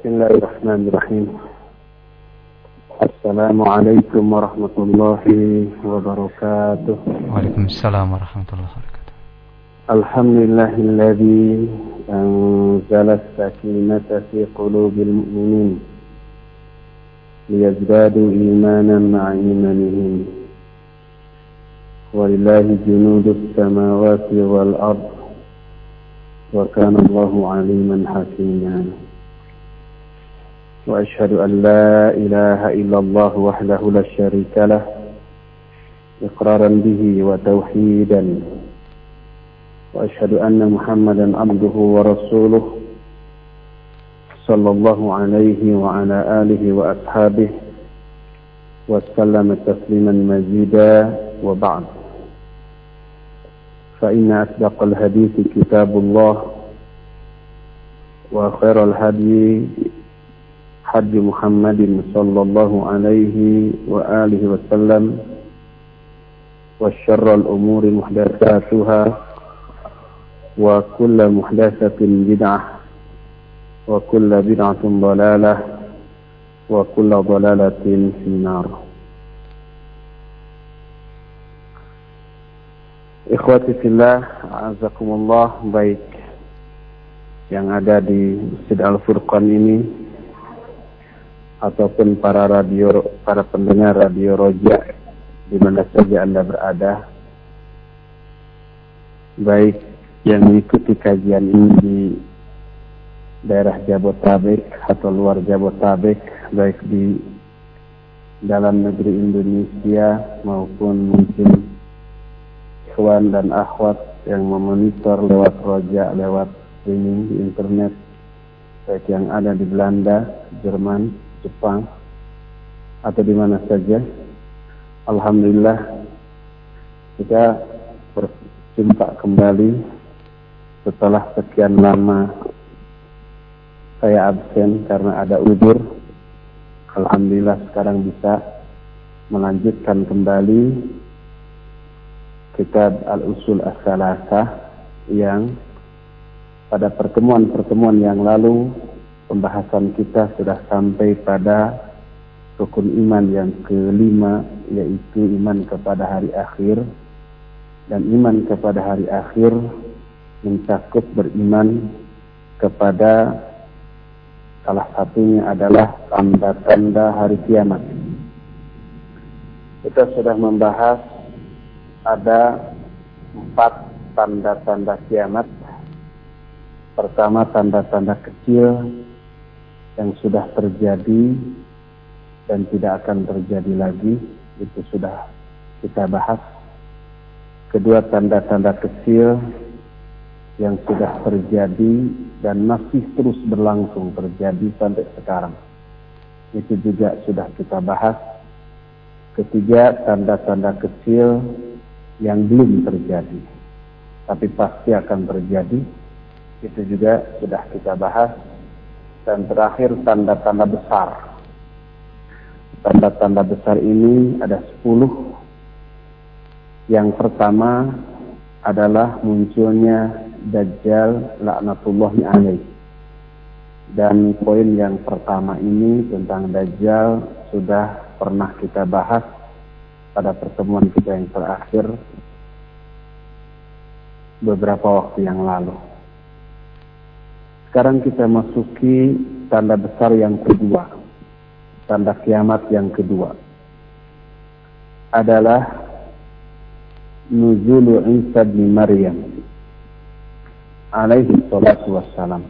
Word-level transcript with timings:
بسم 0.00 0.16
الله 0.16 0.32
الرحمن 0.40 0.88
الرحيم. 0.88 1.26
السلام 3.04 3.58
عليكم 3.62 4.32
ورحمة 4.32 4.76
الله 4.78 5.24
وبركاته. 5.84 6.96
وعليكم 7.28 7.64
السلام 7.64 8.08
ورحمة 8.12 8.48
الله 8.52 8.70
وبركاته. 8.72 9.12
الحمد 9.90 10.36
لله 10.40 10.72
الذي 10.88 11.68
أنزل 12.08 13.08
السكينة 13.20 14.08
في 14.32 14.40
قلوب 14.56 14.94
المؤمنين 14.96 15.80
ليزدادوا 17.52 18.28
إيمانا 18.32 18.96
مع 18.98 19.32
إيمانهم. 19.32 20.24
ولله 22.16 22.66
جنود 22.88 23.26
السماوات 23.28 24.32
والأرض. 24.32 25.08
وكان 26.56 26.94
الله 26.96 27.32
عليما 27.52 27.98
حكيما. 28.08 28.84
وأشهد 30.90 31.32
أن 31.32 31.62
لا 31.62 32.10
إله 32.10 32.60
إلا 32.80 32.98
الله 32.98 33.32
وحده 33.38 33.80
لا 33.90 34.02
شريك 34.02 34.54
له 34.58 34.82
إقرارا 36.22 36.68
به 36.68 37.02
وتوحيدا. 37.22 38.22
وأشهد 39.94 40.32
أن 40.34 40.70
محمدا 40.70 41.26
عبده 41.38 41.76
ورسوله 41.94 42.64
صلى 44.46 44.70
الله 44.70 45.14
عليه 45.14 45.62
وعلى 45.76 46.18
آله 46.42 46.62
وأصحابه 46.72 47.48
وسلم 48.88 49.48
تسليما 49.66 50.12
مزيدا 50.12 50.92
وبعد. 51.44 51.84
فإن 54.00 54.32
أصدق 54.32 54.82
الحديث 54.82 55.30
كتاب 55.54 55.90
الله 55.98 56.36
وخير 58.32 58.84
الهدي 58.84 59.66
حج 60.90 61.14
محمد 61.14 61.80
صلى 62.14 62.40
الله 62.42 62.72
عليه 62.90 63.36
وآله 63.86 64.42
وسلم 64.52 65.04
وشر 66.80 67.26
الأمور 67.34 67.82
محدثاتها 67.90 69.02
وكل 70.58 71.18
محدثة 71.38 71.98
بدعة 72.00 72.60
وكل 73.88 74.30
بدعة 74.42 74.82
ضلالة 74.84 75.54
وكل 76.70 77.10
ضلالة 77.22 77.84
في 78.18 78.26
النار. 78.26 78.66
Ikhwati 83.30 83.78
fillah, 83.78 84.26
azakumullah 84.74 85.62
baik 85.70 86.02
yang 87.54 87.70
ada 87.70 88.02
di 88.02 88.34
Masjid 88.42 88.82
Al-Furqan 88.82 89.46
ini 89.46 89.78
ataupun 91.60 92.16
para 92.16 92.48
radio 92.48 93.04
para 93.22 93.44
pendengar 93.44 93.92
radio 93.96 94.34
Roja 94.34 94.96
di 95.52 95.56
mana 95.60 95.84
saja 95.92 96.24
Anda 96.24 96.40
berada. 96.40 97.04
Baik 99.40 99.76
yang 100.24 100.48
mengikuti 100.48 100.96
kajian 100.96 101.48
ini 101.48 101.68
di 101.80 101.98
daerah 103.44 103.80
Jabotabek 103.88 104.68
atau 104.88 105.08
luar 105.08 105.40
Jabotabek 105.44 106.20
baik 106.52 106.80
di 106.88 107.16
dalam 108.40 108.84
negeri 108.84 109.12
Indonesia 109.12 110.40
maupun 110.44 111.12
mungkin 111.12 111.48
ikhwan 112.88 113.32
dan 113.32 113.52
akhwat 113.52 113.96
yang 114.28 114.44
memonitor 114.44 115.20
lewat 115.24 115.56
roja, 115.64 116.12
lewat 116.12 116.48
streaming 116.80 117.28
di 117.32 117.34
internet, 117.48 117.92
baik 118.84 119.04
yang 119.08 119.28
ada 119.32 119.56
di 119.56 119.64
Belanda, 119.64 120.24
Jerman, 120.60 121.12
Jepang, 121.40 121.88
atau 123.00 123.22
di 123.24 123.34
mana 123.34 123.60
saja. 123.64 124.00
Alhamdulillah 125.08 125.78
kita 127.16 127.58
berjumpa 128.16 129.20
kembali 129.20 129.70
setelah 130.84 131.32
sekian 131.36 131.76
lama 131.80 132.32
saya 134.00 134.32
absen 134.32 134.88
karena 134.88 135.20
ada 135.20 135.36
udur. 135.40 135.76
Alhamdulillah 136.96 137.60
sekarang 137.70 138.02
bisa 138.08 138.40
melanjutkan 139.30 140.08
kembali 140.08 140.62
kitab 142.58 143.04
Al-Usul 143.06 143.62
As-Salasah 143.62 144.46
yang 145.12 145.54
pada 146.66 146.90
pertemuan-pertemuan 146.90 148.00
yang 148.02 148.20
lalu 148.20 148.74
pembahasan 149.30 149.94
kita 149.94 150.26
sudah 150.34 150.58
sampai 150.66 151.14
pada 151.22 151.78
rukun 152.58 152.90
iman 153.06 153.24
yang 153.30 153.54
kelima 153.62 154.42
yaitu 154.66 155.22
iman 155.38 155.62
kepada 155.70 156.02
hari 156.02 156.34
akhir 156.34 156.82
dan 157.86 158.02
iman 158.10 158.42
kepada 158.50 158.82
hari 158.82 159.06
akhir 159.06 159.54
mencakup 160.42 161.06
beriman 161.14 161.94
kepada 162.58 163.38
salah 164.66 164.90
satunya 164.98 165.46
adalah 165.46 165.94
tanda-tanda 166.10 167.14
hari 167.14 167.38
kiamat. 167.46 167.80
Kita 169.86 170.10
sudah 170.12 170.36
membahas 170.36 171.00
ada 172.02 172.60
empat 173.32 173.72
tanda-tanda 174.18 174.98
kiamat. 175.06 175.46
Pertama 176.98 177.48
tanda-tanda 177.48 178.12
kecil 178.20 178.84
yang 179.98 180.14
sudah 180.22 180.46
terjadi 180.54 181.34
dan 182.46 182.66
tidak 182.70 183.02
akan 183.02 183.26
terjadi 183.26 183.72
lagi 183.78 184.14
itu 184.60 184.80
sudah 184.90 185.26
kita 185.80 186.04
bahas. 186.06 186.38
Kedua 187.70 188.02
tanda-tanda 188.10 188.74
kecil 188.82 189.38
yang 190.60 190.76
sudah 190.84 191.22
terjadi 191.24 191.94
dan 192.44 192.68
masih 192.68 193.00
terus 193.16 193.38
berlangsung 193.48 194.12
terjadi 194.12 194.68
sampai 194.76 195.06
sekarang. 195.16 195.54
Itu 196.52 196.76
juga 196.82 197.16
sudah 197.24 197.46
kita 197.56 197.78
bahas. 197.80 198.18
Ketiga, 199.38 199.94
tanda-tanda 200.04 200.74
kecil 200.82 201.38
yang 202.18 202.44
belum 202.50 202.84
terjadi, 202.84 203.40
tapi 204.26 204.50
pasti 204.52 204.90
akan 204.92 205.30
terjadi. 205.30 205.80
Itu 206.60 206.80
juga 206.84 207.24
sudah 207.40 207.62
kita 207.72 207.94
bahas. 207.96 208.34
Dan 209.30 209.46
terakhir 209.46 209.94
tanda-tanda 210.02 210.66
besar. 210.66 211.38
Tanda-tanda 212.82 213.46
besar 213.46 213.78
ini 213.78 214.42
ada 214.42 214.58
sepuluh. 214.58 215.38
Yang 216.90 217.14
pertama 217.14 217.94
adalah 218.66 219.22
munculnya 219.22 220.26
Dajjal 220.50 221.38
laknatullahi 221.46 222.26
alaih. 222.26 222.62
Dan 223.94 224.34
poin 224.42 224.66
yang 224.74 224.98
pertama 225.06 225.54
ini 225.62 226.10
tentang 226.10 226.50
Dajjal 226.50 227.22
sudah 227.54 228.02
pernah 228.18 228.50
kita 228.58 228.82
bahas 228.82 229.22
pada 230.10 230.34
pertemuan 230.34 230.90
kita 230.90 231.14
yang 231.14 231.30
terakhir 231.30 231.86
beberapa 234.42 235.06
waktu 235.06 235.22
yang 235.22 235.46
lalu. 235.46 235.89
Sekarang 237.70 238.02
kita 238.02 238.26
masuki 238.26 239.14
tanda 239.46 239.78
besar 239.78 240.10
yang 240.18 240.42
kedua, 240.42 240.90
tanda 241.86 242.18
kiamat 242.26 242.66
yang 242.66 242.90
kedua 242.90 243.30
adalah 245.14 245.86
nuzulu 247.30 248.02
Isa 248.10 248.42
bin 248.42 248.74
Maryam 248.74 249.22
alaihi 250.90 251.30
salatu 251.46 251.94
wassalam. 251.94 252.42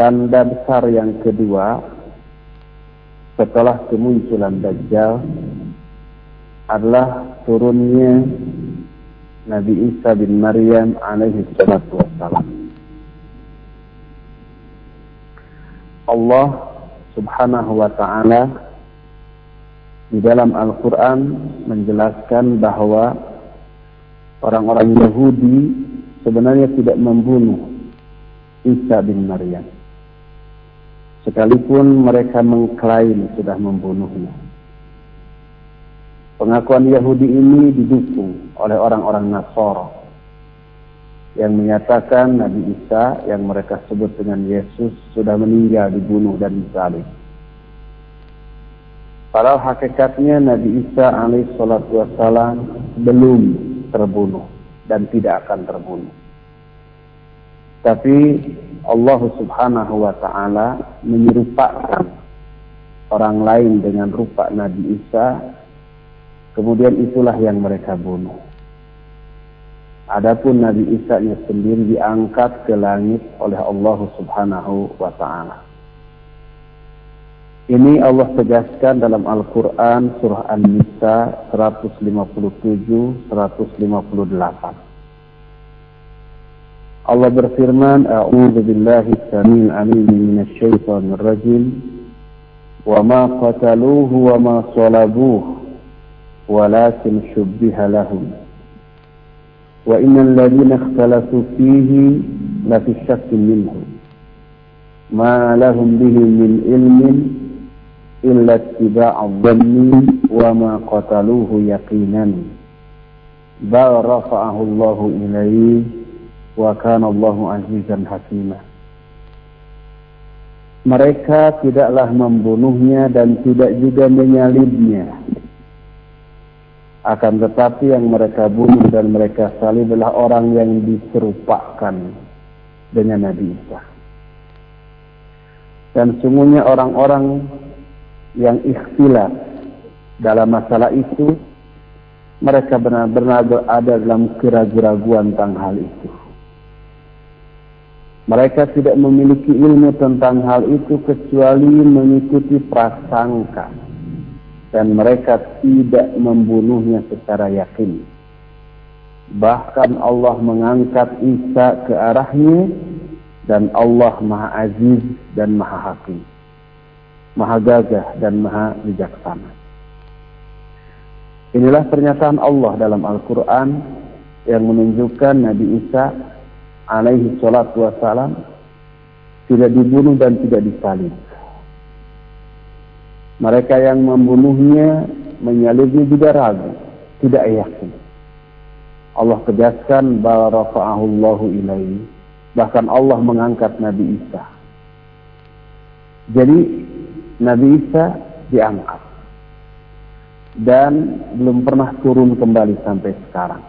Tanda 0.00 0.40
besar 0.48 0.88
yang 0.88 1.20
kedua 1.20 1.76
setelah 3.36 3.84
kemunculan 3.92 4.64
Dajjal 4.64 5.20
adalah 6.72 7.36
turunnya 7.44 8.24
Nabi 9.44 9.92
Isa 9.92 10.16
bin 10.16 10.40
Maryam 10.40 10.96
alaihi 11.04 11.44
salatu 11.60 12.00
wassalam. 12.00 12.59
Allah 16.10 16.46
subhanahu 17.14 17.72
wa 17.78 17.90
ta'ala 17.94 18.42
di 20.10 20.18
dalam 20.18 20.50
Al-Quran 20.58 21.18
menjelaskan 21.70 22.58
bahwa 22.58 23.14
orang-orang 24.42 24.98
Yahudi 24.98 25.58
sebenarnya 26.26 26.66
tidak 26.74 26.98
membunuh 26.98 27.70
Isa 28.66 28.98
bin 29.06 29.30
Maryam. 29.30 29.62
Sekalipun 31.22 32.02
mereka 32.02 32.42
mengklaim 32.42 33.30
sudah 33.38 33.54
membunuhnya. 33.54 34.32
Pengakuan 36.40 36.88
Yahudi 36.88 37.28
ini 37.28 37.70
didukung 37.76 38.56
oleh 38.56 38.74
orang-orang 38.80 39.28
Nasoro 39.28 39.99
yang 41.38 41.54
menyatakan 41.54 42.42
Nabi 42.42 42.74
Isa 42.74 43.22
yang 43.30 43.46
mereka 43.46 43.78
sebut 43.86 44.10
dengan 44.18 44.42
Yesus 44.50 44.90
sudah 45.14 45.38
meninggal 45.38 45.94
dibunuh 45.94 46.34
dan 46.40 46.66
disalib. 46.66 47.06
Padahal 49.30 49.62
hakikatnya 49.62 50.42
Nabi 50.42 50.82
Isa 50.82 51.06
alaihissalatu 51.06 52.02
wassalam 52.02 52.56
belum 52.98 53.42
terbunuh 53.94 54.42
dan 54.90 55.06
tidak 55.14 55.46
akan 55.46 55.70
terbunuh. 55.70 56.14
Tapi 57.86 58.16
Allah 58.84 59.20
subhanahu 59.38 59.94
wa 60.02 60.14
ta'ala 60.18 60.68
menyerupakan 61.06 62.04
orang 63.14 63.36
lain 63.46 63.72
dengan 63.86 64.10
rupa 64.10 64.50
Nabi 64.50 64.98
Isa, 64.98 65.38
kemudian 66.58 66.98
itulah 66.98 67.38
yang 67.38 67.62
mereka 67.62 67.94
bunuh. 67.94 68.49
Adapun 70.10 70.58
Nabi 70.58 70.90
Isa 70.98 71.22
nya 71.22 71.38
sendiri 71.46 71.86
diangkat 71.94 72.66
ke 72.66 72.74
langit 72.74 73.22
oleh 73.38 73.62
Allah 73.62 74.10
subhanahu 74.18 74.98
wa 74.98 75.14
ta'ala. 75.14 75.62
Ini 77.70 78.02
Allah 78.02 78.26
tegaskan 78.34 78.98
dalam 78.98 79.30
Al-Quran 79.30 80.18
surah 80.18 80.50
An-Nisa 80.50 81.46
157-158. 81.54 83.30
Allah 87.06 87.30
berfirman, 87.30 88.10
A'udhu 88.10 88.66
billahi 88.66 89.14
samil 89.30 89.70
alim 89.70 90.10
minasyaitanir 90.10 91.22
rajim. 91.22 91.78
Wa 92.82 93.06
ma 93.06 93.30
qataluhu 93.30 94.34
wa 94.34 94.36
ma 94.42 94.56
salabuhu 94.74 95.62
walakin 96.50 97.30
syubbiha 97.30 97.86
lahum. 97.86 98.39
Wa 99.88 99.96
innal 99.96 100.36
ladhina 100.36 100.76
ikhtalafu 100.76 101.44
fihi 101.56 102.02
lafi 102.68 102.92
syakkin 103.08 103.40
minhu. 103.40 103.80
Ma 105.10 105.56
lahum 105.56 105.96
bihi 105.96 106.20
min 106.20 106.52
ilmin 106.68 107.16
illa 108.20 108.60
ittiba'ad 108.60 109.40
dhanni 109.40 110.28
wa 110.28 110.52
ma 110.52 110.72
qataluhu 110.84 111.64
yaqinan 111.64 112.44
bal 113.64 114.04
rafa'ahu 114.04 114.60
Allahu 114.68 115.04
ilaihi 115.24 115.84
wa 116.56 116.76
kana 116.76 117.08
Allahu 117.08 117.48
azizan 117.48 118.04
hakima 118.04 118.60
mereka 120.84 121.60
tidaklah 121.60 122.08
membunuhnya 122.08 123.08
dan 123.12 123.40
tidak 123.44 123.76
juga 123.80 124.08
menyalibnya 124.08 125.12
akan 127.00 127.40
tetapi 127.40 127.96
yang 127.96 128.12
mereka 128.12 128.52
bunuh 128.52 128.84
dan 128.92 129.08
mereka 129.08 129.52
salib 129.56 129.88
adalah 129.88 130.12
orang 130.12 130.52
yang 130.52 130.84
diserupakan 130.84 131.96
dengan 132.92 133.18
Nabi 133.24 133.56
Isa 133.56 133.80
dan 135.90 136.22
sungguhnya 136.22 136.62
orang-orang 136.62 137.42
yang 138.38 138.62
ikhtilaf 138.62 139.32
dalam 140.22 140.54
masalah 140.54 140.94
itu 140.94 141.34
mereka 142.40 142.78
benar-benar 142.78 143.42
berada 143.44 143.94
dalam 143.98 144.32
keraguan-keraguan 144.38 145.34
tentang 145.34 145.52
hal 145.60 145.74
itu. 145.76 146.08
Mereka 148.30 148.62
tidak 148.78 148.94
memiliki 148.94 149.50
ilmu 149.50 149.90
tentang 149.98 150.46
hal 150.46 150.62
itu 150.70 151.02
kecuali 151.02 151.66
mengikuti 151.66 152.62
prasangka 152.70 153.89
dan 154.70 154.94
mereka 154.94 155.38
tidak 155.62 156.14
membunuhnya 156.14 157.02
secara 157.10 157.50
yakin. 157.50 158.02
Bahkan 159.38 159.98
Allah 159.98 160.34
mengangkat 160.42 161.18
Isa 161.22 161.86
ke 161.86 161.94
arahnya 161.94 162.70
dan 163.46 163.70
Allah 163.74 164.18
Maha 164.22 164.48
Aziz 164.66 165.02
dan 165.38 165.54
Maha 165.58 165.94
Hakim 165.94 166.22
maha 167.38 167.56
gagah 167.62 168.06
dan 168.18 168.42
maha 168.42 168.74
bijaksana. 168.82 169.50
Inilah 171.54 171.88
pernyataan 171.90 172.38
Allah 172.38 172.78
dalam 172.78 173.02
Al-Quran 173.02 173.68
yang 174.46 174.62
menunjukkan 174.66 175.34
Nabi 175.34 175.66
Isa 175.82 176.14
alaihi 176.86 177.38
salatu 177.42 177.86
wassalam 177.86 178.38
tidak 179.50 179.74
dibunuh 179.74 180.14
dan 180.14 180.38
tidak 180.46 180.62
disalib. 180.62 181.10
Mereka 183.40 183.74
yang 183.80 184.04
membunuhnya, 184.04 185.08
menyalibnya 185.40 186.04
juga 186.04 186.28
ragu, 186.36 186.76
tidak 187.24 187.44
yakin. 187.48 187.90
Allah 189.16 189.40
tegaskan 189.48 190.20
bahwa 190.20 190.64
rafa'ahu 190.64 191.02
Allahu 191.08 191.46
ilaihi. 191.52 192.04
Bahkan 192.54 192.86
Allah 192.86 193.18
mengangkat 193.20 193.80
Nabi 193.80 194.20
Isa. 194.20 194.42
Jadi 196.30 196.58
Nabi 197.40 197.68
Isa 197.80 198.04
diangkat 198.50 199.00
dan 200.58 201.22
belum 201.38 201.62
pernah 201.62 201.94
turun 202.02 202.34
kembali 202.34 202.82
sampai 202.82 203.14
sekarang. 203.28 203.62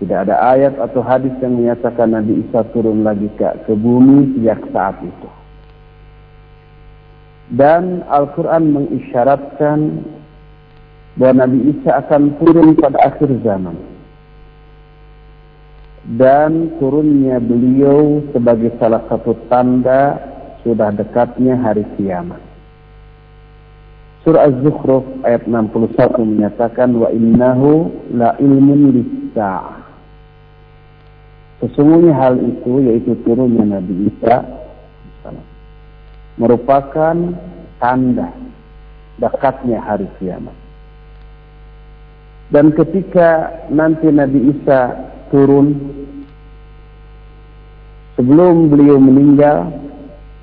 Tidak 0.00 0.18
ada 0.28 0.34
ayat 0.56 0.74
atau 0.82 0.98
hadis 1.04 1.30
yang 1.38 1.54
menyatakan 1.54 2.10
Nabi 2.10 2.42
Isa 2.42 2.66
turun 2.74 3.06
lagi 3.06 3.30
ke, 3.38 3.46
ke 3.68 3.72
bumi 3.76 4.34
sejak 4.34 4.58
saat 4.74 4.98
itu. 5.04 5.28
Dan 7.50 8.06
Al-Quran 8.06 8.70
mengisyaratkan 8.70 10.06
bahwa 11.18 11.44
Nabi 11.44 11.74
Isa 11.74 12.06
akan 12.06 12.38
turun 12.38 12.78
pada 12.78 12.98
akhir 13.02 13.28
zaman. 13.42 13.76
Dan 16.18 16.78
turunnya 16.82 17.38
beliau 17.38 18.26
sebagai 18.34 18.74
salah 18.78 19.02
satu 19.06 19.38
tanda 19.46 20.18
sudah 20.62 20.90
dekatnya 20.94 21.58
hari 21.58 21.86
kiamat. 21.98 22.42
Surah 24.22 24.46
Az-Zukhruf 24.46 25.02
ayat 25.26 25.50
61 25.50 25.98
menyatakan 26.22 26.94
wa 26.94 27.10
innahu 27.10 27.90
la 28.14 28.38
ilmun 28.38 28.94
lis-sa'ah. 28.94 29.82
Sesungguhnya 31.62 32.14
hal 32.14 32.38
itu 32.38 32.82
yaitu 32.86 33.18
turunnya 33.22 33.78
Nabi 33.78 34.10
Isa 34.10 34.61
merupakan 36.36 37.16
tanda 37.80 38.28
dekatnya 39.20 39.78
hari 39.82 40.08
kiamat. 40.18 40.54
Dan 42.52 42.76
ketika 42.76 43.48
nanti 43.72 44.12
Nabi 44.12 44.52
Isa 44.52 44.92
turun 45.32 45.72
sebelum 48.16 48.68
beliau 48.68 49.00
meninggal 49.00 49.72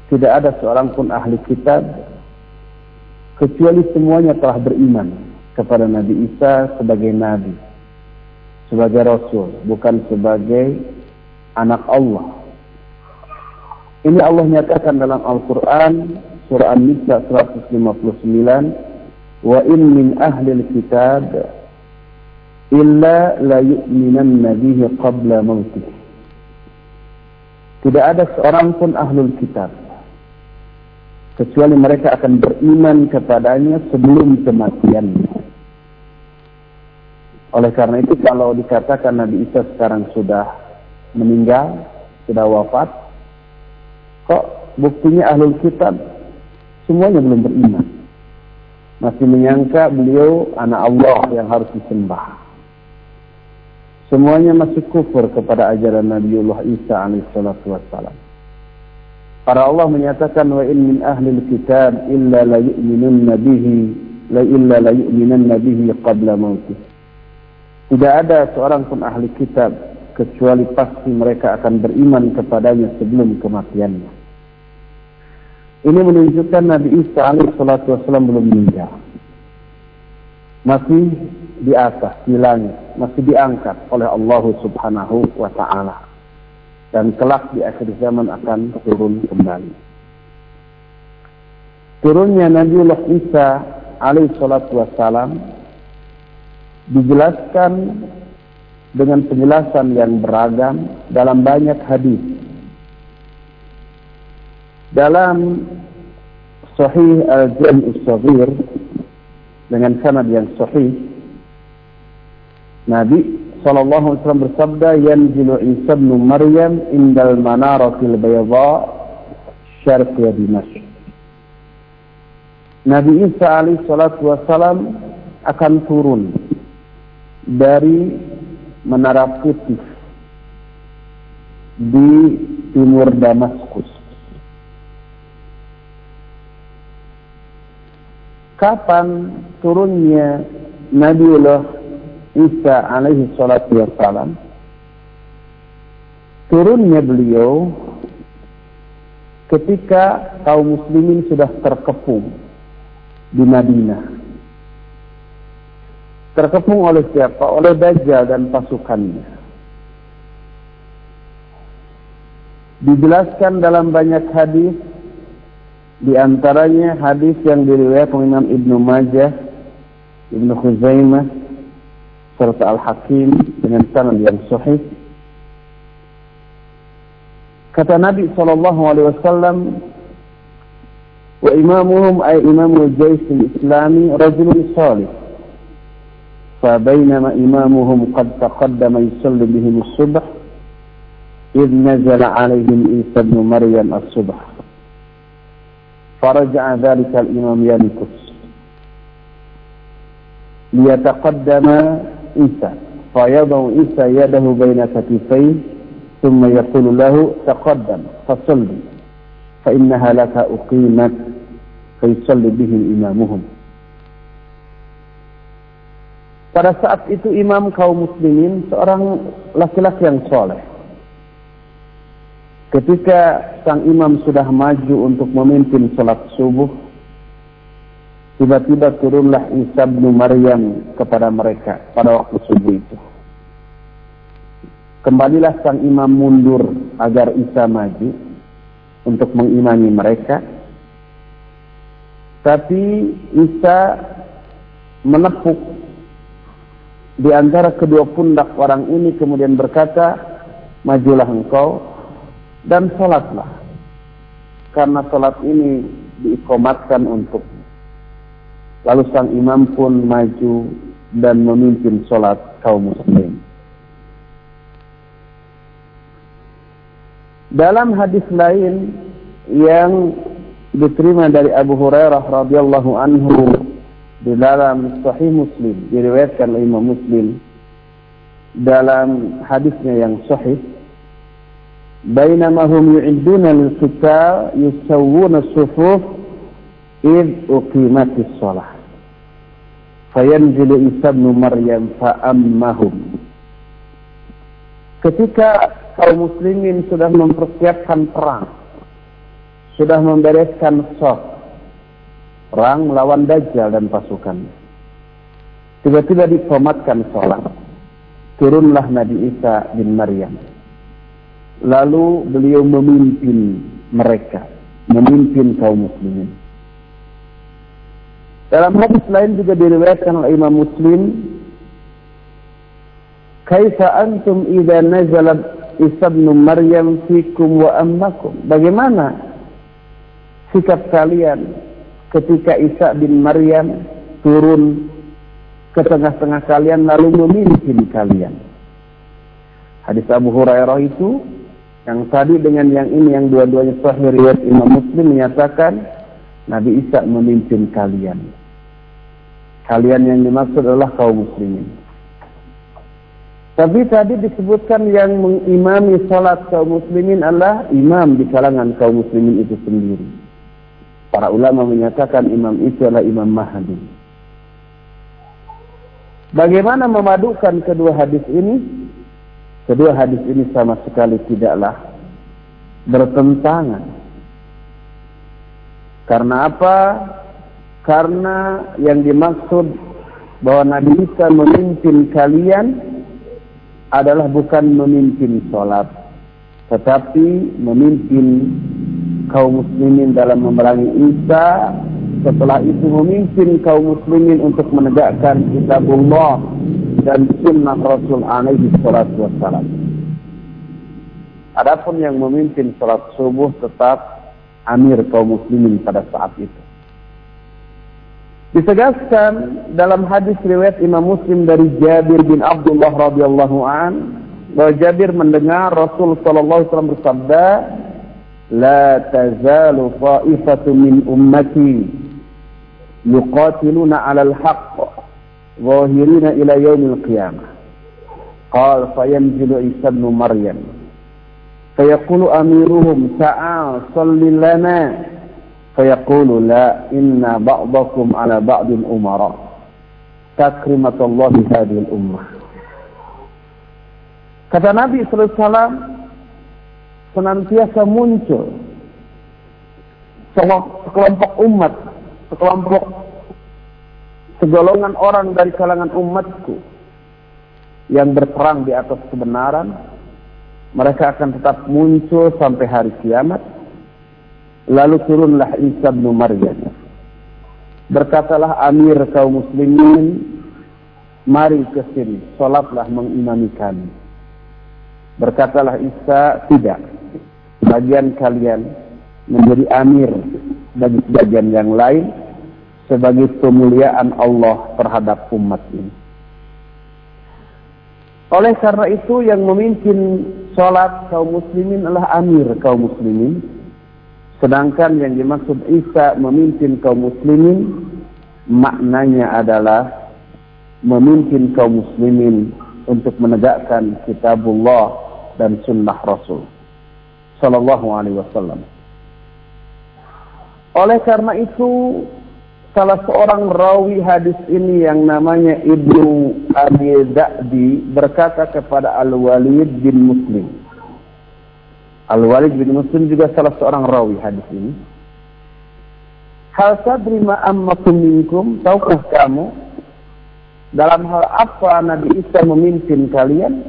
tidak 0.10 0.42
ada 0.42 0.52
seorang 0.58 0.90
pun 0.98 1.14
ahli 1.14 1.38
kitab 1.46 1.86
kecuali 3.38 3.86
semuanya 3.94 4.34
telah 4.36 4.58
beriman 4.58 5.14
kepada 5.54 5.86
Nabi 5.86 6.28
Isa 6.28 6.74
sebagai 6.82 7.12
nabi, 7.12 7.54
sebagai 8.74 9.06
rasul, 9.06 9.54
bukan 9.68 10.02
sebagai 10.08 10.80
anak 11.60 11.84
Allah. 11.92 12.39
Ini 14.00 14.20
Allah 14.24 14.46
nyatakan 14.48 14.96
dalam 14.96 15.20
Al-Qur'an 15.28 16.16
surah 16.48 16.72
An-Nisa 16.72 17.20
159, 17.28 18.72
"Wa 19.44 19.60
in 19.68 19.82
min 19.92 20.08
ahli 20.24 20.56
al-kitab 20.56 21.36
illa 22.72 23.36
la 23.44 23.60
yu'minanna 23.60 24.56
bihi 24.56 24.88
qabla 25.04 25.44
mautih." 25.44 25.84
Tidak 27.84 28.04
ada 28.04 28.24
seorang 28.40 28.76
pun 28.80 28.96
ahlul 28.96 29.36
kitab 29.40 29.72
kecuali 31.40 31.76
mereka 31.76 32.16
akan 32.20 32.40
beriman 32.40 33.08
kepadanya 33.08 33.80
sebelum 33.92 34.44
kematiannya. 34.44 35.32
Oleh 37.56 37.72
karena 37.72 38.04
itu 38.04 38.20
kalau 38.20 38.52
dikatakan 38.52 39.24
Nabi 39.24 39.48
Isa 39.48 39.64
sekarang 39.74 40.12
sudah 40.12 40.44
meninggal, 41.16 41.88
sudah 42.28 42.44
wafat, 42.44 43.09
kok 44.30 44.78
buktinya 44.78 45.34
ahlul 45.34 45.58
kitab 45.66 45.98
semuanya 46.86 47.18
belum 47.18 47.42
beriman. 47.42 47.86
Masih 49.00 49.26
menyangka 49.26 49.90
beliau 49.90 50.54
anak 50.60 50.82
Allah 50.86 51.20
yang 51.34 51.48
harus 51.50 51.72
disembah. 51.74 52.36
Semuanya 54.12 54.54
masih 54.54 54.84
kufur 54.90 55.30
kepada 55.34 55.72
ajaran 55.72 56.10
Nabiullah 56.12 56.62
Isa 56.68 57.08
alaihissalatu 57.08 57.74
wassalam. 57.74 58.14
Para 59.48 59.66
Allah 59.66 59.88
menyatakan 59.88 60.46
wa 60.52 60.62
in 60.62 60.78
min 60.78 60.98
ahli 61.00 61.32
kitab 61.48 62.10
illa 62.12 62.44
la 62.44 62.60
yu'minunna 62.60 63.34
bihi 63.40 63.78
la 64.30 64.42
illa 64.46 64.78
la 64.84 64.92
yu'minunna 64.94 65.56
bihi 65.58 65.90
qabla 66.04 66.36
mautih. 66.36 66.78
Tidak 67.90 68.14
ada 68.26 68.52
seorang 68.54 68.86
pun 68.86 69.02
ahli 69.02 69.32
kitab 69.40 69.74
kecuali 70.14 70.68
pasti 70.76 71.10
mereka 71.10 71.56
akan 71.62 71.80
beriman 71.80 72.36
kepadanya 72.36 72.92
sebelum 73.00 73.40
kematiannya. 73.40 74.19
Ini 75.80 75.96
menunjukkan 75.96 76.64
Nabi 76.68 76.90
Isa 76.92 77.22
alaihi 77.32 77.56
salatu 77.56 77.96
wasallam 77.96 78.28
belum 78.28 78.46
meninggal. 78.52 78.92
Masih 80.68 81.16
di 81.64 81.72
atas 81.76 82.16
di 82.28 82.36
langit 82.36 82.76
masih 83.00 83.24
diangkat 83.24 83.76
oleh 83.92 84.08
Allah 84.08 84.44
Subhanahu 84.60 85.28
wa 85.36 85.52
taala 85.56 86.04
dan 86.92 87.16
kelak 87.16 87.52
di 87.56 87.64
akhir 87.64 87.88
zaman 88.00 88.28
akan 88.28 88.76
turun 88.84 89.24
kembali. 89.28 89.72
Turunnya 92.00 92.48
Nabiullah 92.48 93.02
Isa 93.12 93.48
alaihi 94.00 94.36
salatu 94.40 94.84
wassalam 94.84 95.36
dijelaskan 96.92 97.72
dengan 98.96 99.20
penjelasan 99.28 99.94
yang 99.94 100.24
beragam 100.24 100.90
dalam 101.12 101.44
banyak 101.44 101.78
hadis. 101.86 102.20
Dalam 104.94 105.68
Sahih 106.74 107.28
Al-Jami' 107.28 107.94
Al-Saghir 107.94 108.50
dengan 109.70 110.02
sanad 110.02 110.26
yang 110.34 110.50
sahih 110.58 110.90
Nabi 112.90 113.22
sallallahu 113.62 114.18
alaihi 114.18 114.20
wasallam 114.26 114.46
bersabda 114.50 114.90
yanzilu 114.98 115.56
Isa 115.62 115.94
bin 115.94 116.10
Maryam 116.26 116.82
indal 116.90 117.38
manaratil 117.38 118.18
bayda 118.18 118.72
syarq 119.86 120.16
Dimashq 120.18 120.82
Nabi 122.90 123.30
Isa 123.30 123.48
alaihi 123.62 123.84
salatu 123.86 124.34
wasallam 124.34 124.98
akan 125.46 125.74
turun 125.86 126.34
dari 127.46 128.10
menara 128.88 129.44
putih 129.44 129.78
di 131.80 132.12
timur 132.72 133.12
Damaskus. 133.14 133.89
Kapan 138.60 139.32
turunnya 139.64 140.44
Nabiullah 140.92 141.64
Isa 142.36 142.76
alaihi 142.92 143.32
salatu 143.40 143.80
wassalam? 143.80 144.36
Turunnya 146.52 147.00
beliau 147.00 147.72
ketika 149.48 150.36
kaum 150.44 150.76
muslimin 150.76 151.24
sudah 151.32 151.48
terkepung 151.64 152.36
di 153.32 153.46
Madinah 153.48 154.20
terkepung 156.40 156.88
oleh 156.88 157.04
siapa? 157.12 157.44
Oleh 157.44 157.76
Dajjal 157.76 158.32
dan 158.32 158.48
pasukannya. 158.48 159.28
Dijelaskan 162.80 163.60
dalam 163.60 163.92
banyak 163.92 164.32
hadis, 164.32 164.72
di 166.00 166.16
antaranya 166.16 166.96
hadis 166.96 167.36
yang 167.44 167.68
diriwayatkan 167.68 168.24
Imam 168.24 168.46
Ibnu 168.48 168.76
Majah, 168.80 169.36
Ibnu 170.32 170.54
Khuzaimah, 170.56 171.26
serta 172.40 172.64
Al-Hakim 172.72 173.36
dengan 173.60 173.84
sanad 173.92 174.24
yang 174.24 174.40
sahih. 174.48 174.80
Kata 177.76 178.00
Nabi 178.00 178.32
sallallahu 178.32 178.82
alaihi 178.88 179.08
wasallam, 179.12 179.58
wa 181.44 181.52
imamuhum 181.52 182.24
ay 182.24 182.40
imamul 182.44 182.92
jaysh 182.96 183.24
al-islami 183.28 184.12
rajulun 184.16 184.72
salih 184.76 185.12
فبينما 186.60 187.40
إمامهم 187.40 188.12
قد 188.12 188.28
تقدم 188.44 188.94
يصلي 189.08 189.46
بهم 189.48 189.76
الصبح 189.80 190.24
إذ 191.56 191.70
نزل 191.72 192.24
عليهم 192.24 192.80
عيسى 192.92 193.20
بن 193.32 193.38
مريم 193.48 193.94
الصبح 193.94 194.49
فرجع 196.22 196.76
ذلك 196.76 197.12
الإمام 197.16 197.60
ينكس 197.64 198.14
ليتقدم 200.74 201.68
عيسى. 202.38 202.72
فيضع 203.14 203.60
عيسى 203.68 204.06
يده 204.20 204.46
بين 204.60 204.80
كتفيه 204.86 205.54
ثم 206.22 206.42
يقول 206.46 206.86
له 206.98 207.16
تقدم 207.48 208.02
فصلي. 208.28 208.80
فإنها 209.66 210.10
لك 210.14 210.36
أقيمت 210.38 211.16
فيصلي 212.02 212.50
به 212.50 212.72
إمامهم. 212.96 213.42
Pada 216.50 216.74
saat 216.82 217.06
itu 217.14 217.30
imam 217.30 217.70
kaum 217.72 218.10
muslimin 218.10 218.66
seorang 218.68 219.22
laki-laki 219.54 220.02
yang 220.02 220.20
soleh. 220.28 220.60
Ketika 222.70 223.42
sang 223.66 223.82
imam 223.90 224.22
sudah 224.22 224.46
maju 224.46 225.10
untuk 225.10 225.26
memimpin 225.34 225.90
sholat 225.98 226.22
subuh, 226.38 226.70
tiba-tiba 228.38 228.94
turunlah 229.02 229.50
Isa 229.58 229.90
bin 229.90 230.14
Maryam 230.14 230.94
kepada 230.94 231.34
mereka 231.34 231.82
pada 231.98 232.22
waktu 232.22 232.38
subuh 232.46 232.74
itu. 232.78 232.96
Kembalilah 235.02 235.58
sang 235.66 235.82
imam 235.82 236.14
mundur 236.14 236.62
agar 237.02 237.34
Isa 237.34 237.66
maju 237.66 238.14
untuk 239.10 239.34
mengimani 239.34 239.90
mereka. 239.90 240.38
Tapi 242.46 242.84
Isa 243.34 243.98
menepuk 245.02 245.58
di 247.18 247.34
antara 247.34 247.74
kedua 247.74 248.06
pundak 248.14 248.54
orang 248.62 248.86
ini 248.94 249.18
kemudian 249.18 249.58
berkata, 249.58 250.22
majulah 250.86 251.26
engkau 251.26 251.89
dan 252.68 252.92
sholatlah. 253.00 253.48
Karena 254.76 255.06
sholat 255.08 255.40
ini 255.46 255.86
diikomatkan 256.24 257.08
untuk. 257.08 257.42
Lalu 258.88 259.04
sang 259.12 259.32
imam 259.36 259.70
pun 259.76 260.08
maju 260.08 260.68
dan 261.20 261.44
memimpin 261.44 262.04
sholat 262.08 262.40
kaum 262.64 262.92
muslim. 262.92 263.40
Dalam 267.50 267.98
hadis 267.98 268.24
lain 268.30 268.94
yang 269.50 270.14
diterima 270.78 271.34
dari 271.34 271.50
Abu 271.50 271.74
Hurairah 271.74 272.22
radhiyallahu 272.30 272.92
anhu 272.94 273.58
di 274.22 274.38
dalam 274.38 275.02
Sahih 275.02 275.34
Muslim 275.34 275.90
diriwayatkan 275.90 276.46
oleh 276.46 276.62
Imam 276.62 276.94
Muslim 276.94 277.42
dalam 278.62 279.42
hadisnya 279.50 280.06
yang 280.06 280.22
sahih 280.30 280.62
bainama 282.04 282.68
hum 282.68 282.96
yu'idduna 283.00 283.52
lil 283.52 283.72
qital 283.80 284.56
yusawwuna 284.56 285.44
sufuf 285.52 286.02
id 287.04 287.50
uqimatis 287.52 288.30
shalah 288.40 288.76
fayanzilu 290.16 290.94
Isa 290.96 291.12
bin 291.12 291.36
Maryam 291.36 291.92
fa 292.00 292.20
ammahum 292.24 293.20
ketika 295.04 295.76
kaum 296.00 296.28
muslimin 296.28 296.88
sudah 296.88 297.12
mempersiapkan 297.12 298.08
perang 298.16 298.48
sudah 299.76 300.00
membereskan 300.00 300.84
saf 301.00 301.40
perang 302.50 302.90
melawan 302.90 303.30
Dajjal 303.30 303.70
dan 303.74 303.88
pasukannya. 303.88 304.52
Tiba-tiba 305.86 306.28
dikomatkan 306.28 307.08
sholat. 307.14 307.46
Turunlah 308.36 308.86
Nabi 308.92 309.32
Isa 309.32 309.72
bin 309.78 309.96
Maryam. 309.96 310.36
Lalu 311.60 312.30
beliau 312.32 312.64
memimpin 312.64 313.60
mereka. 313.92 314.48
Memimpin 314.90 315.60
kaum 315.60 315.86
muslimin. 315.86 316.30
Dalam 318.50 318.74
hadis 318.82 319.06
lain 319.06 319.38
juga 319.38 319.54
diriwayatkan 319.54 320.26
oleh 320.26 320.34
Imam 320.34 320.66
Muslim. 320.66 321.02
Kaifa 323.46 323.94
antum 323.98 324.46
idza 324.50 324.82
nazala 324.82 325.34
Isa 325.78 326.10
Maryam 326.10 327.06
fikum 327.06 327.62
wa 327.62 327.78
ammakum. 327.78 328.34
Bagaimana 328.50 329.14
sikap 330.50 330.90
kalian 330.90 331.54
ketika 332.10 332.58
Isa 332.58 332.98
bin 332.98 333.22
Maryam 333.22 333.86
turun 334.26 334.90
ke 335.78 335.86
tengah-tengah 335.86 336.42
kalian 336.50 336.90
lalu 336.90 337.14
memimpin 337.14 337.86
kalian. 337.94 338.34
Hadis 339.86 340.06
Abu 340.10 340.34
Hurairah 340.34 340.82
itu 340.82 341.22
yang 341.90 342.06
tadi 342.14 342.38
dengan 342.38 342.70
yang 342.70 342.86
ini 342.86 343.18
yang 343.18 343.34
dua-duanya 343.34 343.74
sahih 343.82 344.14
riwayat 344.14 344.38
Imam 344.46 344.70
Muslim 344.78 345.18
menyatakan 345.18 345.82
Nabi 346.46 346.86
Isa 346.86 347.02
memimpin 347.02 347.66
kalian. 347.74 348.30
Kalian 349.66 350.06
yang 350.06 350.22
dimaksud 350.22 350.62
adalah 350.62 350.94
kaum 350.94 351.26
muslimin. 351.26 351.66
Tapi 353.58 353.90
tadi 353.90 354.22
disebutkan 354.22 354.86
yang 354.94 355.18
mengimami 355.18 355.98
salat 356.06 356.46
kaum 356.54 356.78
muslimin 356.78 357.26
adalah 357.26 357.66
imam 357.74 358.22
di 358.22 358.30
kalangan 358.30 358.78
kaum 358.78 359.02
muslimin 359.02 359.42
itu 359.42 359.58
sendiri. 359.66 360.06
Para 361.10 361.34
ulama 361.34 361.66
menyatakan 361.66 362.30
imam 362.30 362.70
itu 362.70 362.86
adalah 362.86 363.02
imam 363.02 363.30
Mahdi. 363.34 363.78
Bagaimana 366.38 366.86
memadukan 366.86 367.66
kedua 367.66 367.98
hadis 367.98 368.22
ini? 368.30 368.62
Kedua 369.70 369.94
hadis 369.94 370.18
ini 370.26 370.50
sama 370.50 370.82
sekali 370.82 371.22
tidaklah 371.30 371.78
bertentangan. 372.90 373.86
Karena 376.10 376.50
apa? 376.50 376.78
Karena 377.86 378.66
yang 378.82 379.06
dimaksud 379.06 379.70
bahwa 380.42 380.74
Nabi 380.74 381.06
Isa 381.06 381.30
memimpin 381.30 382.10
kalian 382.10 382.82
adalah 383.94 384.26
bukan 384.26 384.74
memimpin 384.74 385.38
sholat, 385.54 385.86
tetapi 386.74 387.54
memimpin 387.62 388.50
kaum 389.30 389.62
muslimin 389.62 390.18
dalam 390.18 390.50
memerangi 390.50 390.90
Isa, 391.14 391.78
setelah 392.26 392.58
itu 392.66 392.90
memimpin 392.90 393.62
kaum 393.62 393.94
muslimin 393.94 394.42
untuk 394.42 394.66
menegakkan 394.74 395.46
kitabullah 395.54 396.42
dan 397.04 397.30
sunnah 397.44 397.78
Rasul 397.80 398.22
alaihi 398.24 398.72
salatu 398.82 399.28
wassalam. 399.28 399.66
Adapun 401.60 402.00
yang 402.00 402.16
memimpin 402.16 402.72
sholat 402.80 403.04
subuh 403.20 403.52
tetap 403.60 404.32
amir 404.64 405.04
kaum 405.12 405.36
muslimin 405.36 405.82
pada 405.84 406.08
saat 406.08 406.32
itu. 406.40 406.62
Ditegaskan 408.50 409.34
dalam 409.78 410.10
hadis 410.10 410.34
riwayat 410.42 410.82
Imam 410.82 411.06
Muslim 411.06 411.46
dari 411.46 411.70
Jabir 411.78 412.26
bin 412.26 412.42
Abdullah 412.42 412.90
radhiyallahu 412.90 413.58
an 413.62 413.94
bahwa 414.58 414.74
Jabir 414.82 415.14
mendengar 415.14 415.70
Rasul 415.70 416.18
sallallahu 416.26 416.58
alaihi 416.58 416.70
wasallam 416.74 416.92
bersabda, 416.98 417.46
"La 418.50 419.06
tazalu 419.14 419.94
ta'ifatu 420.02 420.74
min 420.74 421.06
ummati 421.06 421.94
yuqatiluna 423.06 424.02
'ala 424.02 424.26
al-haqq 424.26 424.89
ظاهرين 425.64 426.26
إلى 426.28 426.54
يوم 426.64 426.82
القيامة 426.94 427.44
قال 428.52 428.88
فينزل 428.96 429.52
عيسى 429.56 429.88
بن 429.92 430.06
مريم 430.06 430.58
فيقول 431.78 432.22
أميرهم 432.30 433.00
amiruhum 433.20 433.96
صل 433.96 434.20
لنا 434.20 434.80
فيقول 435.76 436.48
لا 436.48 436.92
إن 436.92 437.24
بعضكم 437.40 438.16
على 438.16 438.40
بعض 438.42 438.68
ba'din 438.68 439.34
تكرمة 440.38 441.00
الله 441.02 441.34
هذه 441.52 441.78
الأمة 441.88 442.20
Kata 444.50 444.74
Nabi 444.74 445.06
SAW, 445.14 445.38
senantiasa 447.14 447.86
muncul 447.86 448.50
sekelompok 450.34 451.38
umat, 451.38 451.70
sekelompok 452.34 453.09
segolongan 454.40 454.96
orang 454.96 455.36
dari 455.36 455.52
kalangan 455.56 455.92
umatku 455.94 456.58
yang 457.92 458.16
berperang 458.16 458.64
di 458.66 458.74
atas 458.76 459.00
kebenaran, 459.12 459.76
mereka 460.74 461.16
akan 461.16 461.40
tetap 461.40 461.66
muncul 461.68 462.32
sampai 462.38 462.66
hari 462.70 462.92
kiamat 463.04 463.42
Lalu 464.70 465.02
turunlah 465.10 465.58
Isa 465.58 465.90
bin 465.90 466.14
Maryam. 466.14 466.70
Berkatalah 467.90 468.62
Amir 468.70 469.02
kaum 469.10 469.42
muslimin, 469.42 470.22
mari 471.26 471.66
ke 471.74 471.82
sini, 471.98 472.22
salatlah 472.38 472.86
mengimami 472.86 473.50
kami. 473.58 473.90
Berkatalah 475.18 475.74
Isa, 475.82 476.46
tidak. 476.54 476.78
Bagian 477.66 478.14
kalian 478.22 478.62
menjadi 479.26 479.66
amir 479.74 480.14
bagi 480.78 481.02
bagian 481.18 481.50
yang 481.50 481.74
lain 481.74 482.14
sebagai 482.90 483.30
pemuliaan 483.40 484.12
Allah 484.18 484.74
terhadap 484.76 485.30
umat 485.32 485.62
ini. 485.72 485.94
Oleh 488.34 488.54
karena 488.58 488.86
itu 488.90 489.26
yang 489.26 489.42
memimpin 489.46 490.26
sholat 490.54 491.10
kaum 491.14 491.38
muslimin 491.38 491.86
adalah 491.86 492.18
amir 492.18 492.46
kaum 492.62 492.86
muslimin 492.90 493.42
Sedangkan 494.40 495.04
yang 495.04 495.20
dimaksud 495.20 495.60
Isa 495.68 496.16
memimpin 496.16 496.80
kaum 496.80 497.12
muslimin 497.12 497.76
maknanya 498.48 499.44
adalah 499.44 500.16
memimpin 500.80 501.52
kaum 501.52 501.84
muslimin 501.84 502.56
untuk 502.88 503.12
menegakkan 503.20 504.00
kitabullah 504.08 504.96
dan 505.36 505.60
sunnah 505.68 506.00
Rasul 506.08 506.48
sallallahu 507.44 507.88
alaihi 507.92 508.16
wasallam. 508.16 508.64
Oleh 510.72 511.04
karena 511.04 511.36
itu 511.36 512.04
salah 512.76 513.02
seorang 513.06 513.50
rawi 513.50 514.02
hadis 514.02 514.38
ini 514.48 514.86
yang 514.86 515.06
namanya 515.06 515.58
Ibnu 515.66 516.48
Abi 516.54 517.14
Da'di 517.14 517.84
berkata 517.92 518.50
kepada 518.50 518.98
Al-Walid 519.02 519.82
bin 519.82 519.98
Muslim 520.06 520.60
Al-Walid 522.10 522.58
bin 522.58 522.74
Muslim 522.74 523.06
juga 523.06 523.30
salah 523.38 523.54
seorang 523.62 523.86
rawi 523.86 524.18
hadis 524.18 524.42
ini. 524.50 524.74
Hal 526.58 526.82
sadri 526.82 527.22
ma'ammakum 527.22 527.94
minkum, 527.94 528.46
tahukah 528.66 529.06
kamu 529.14 529.54
dalam 530.74 531.06
hal 531.06 531.24
apa 531.30 531.86
Nabi 531.86 532.18
Isa 532.18 532.42
memimpin 532.42 533.14
kalian? 533.14 533.62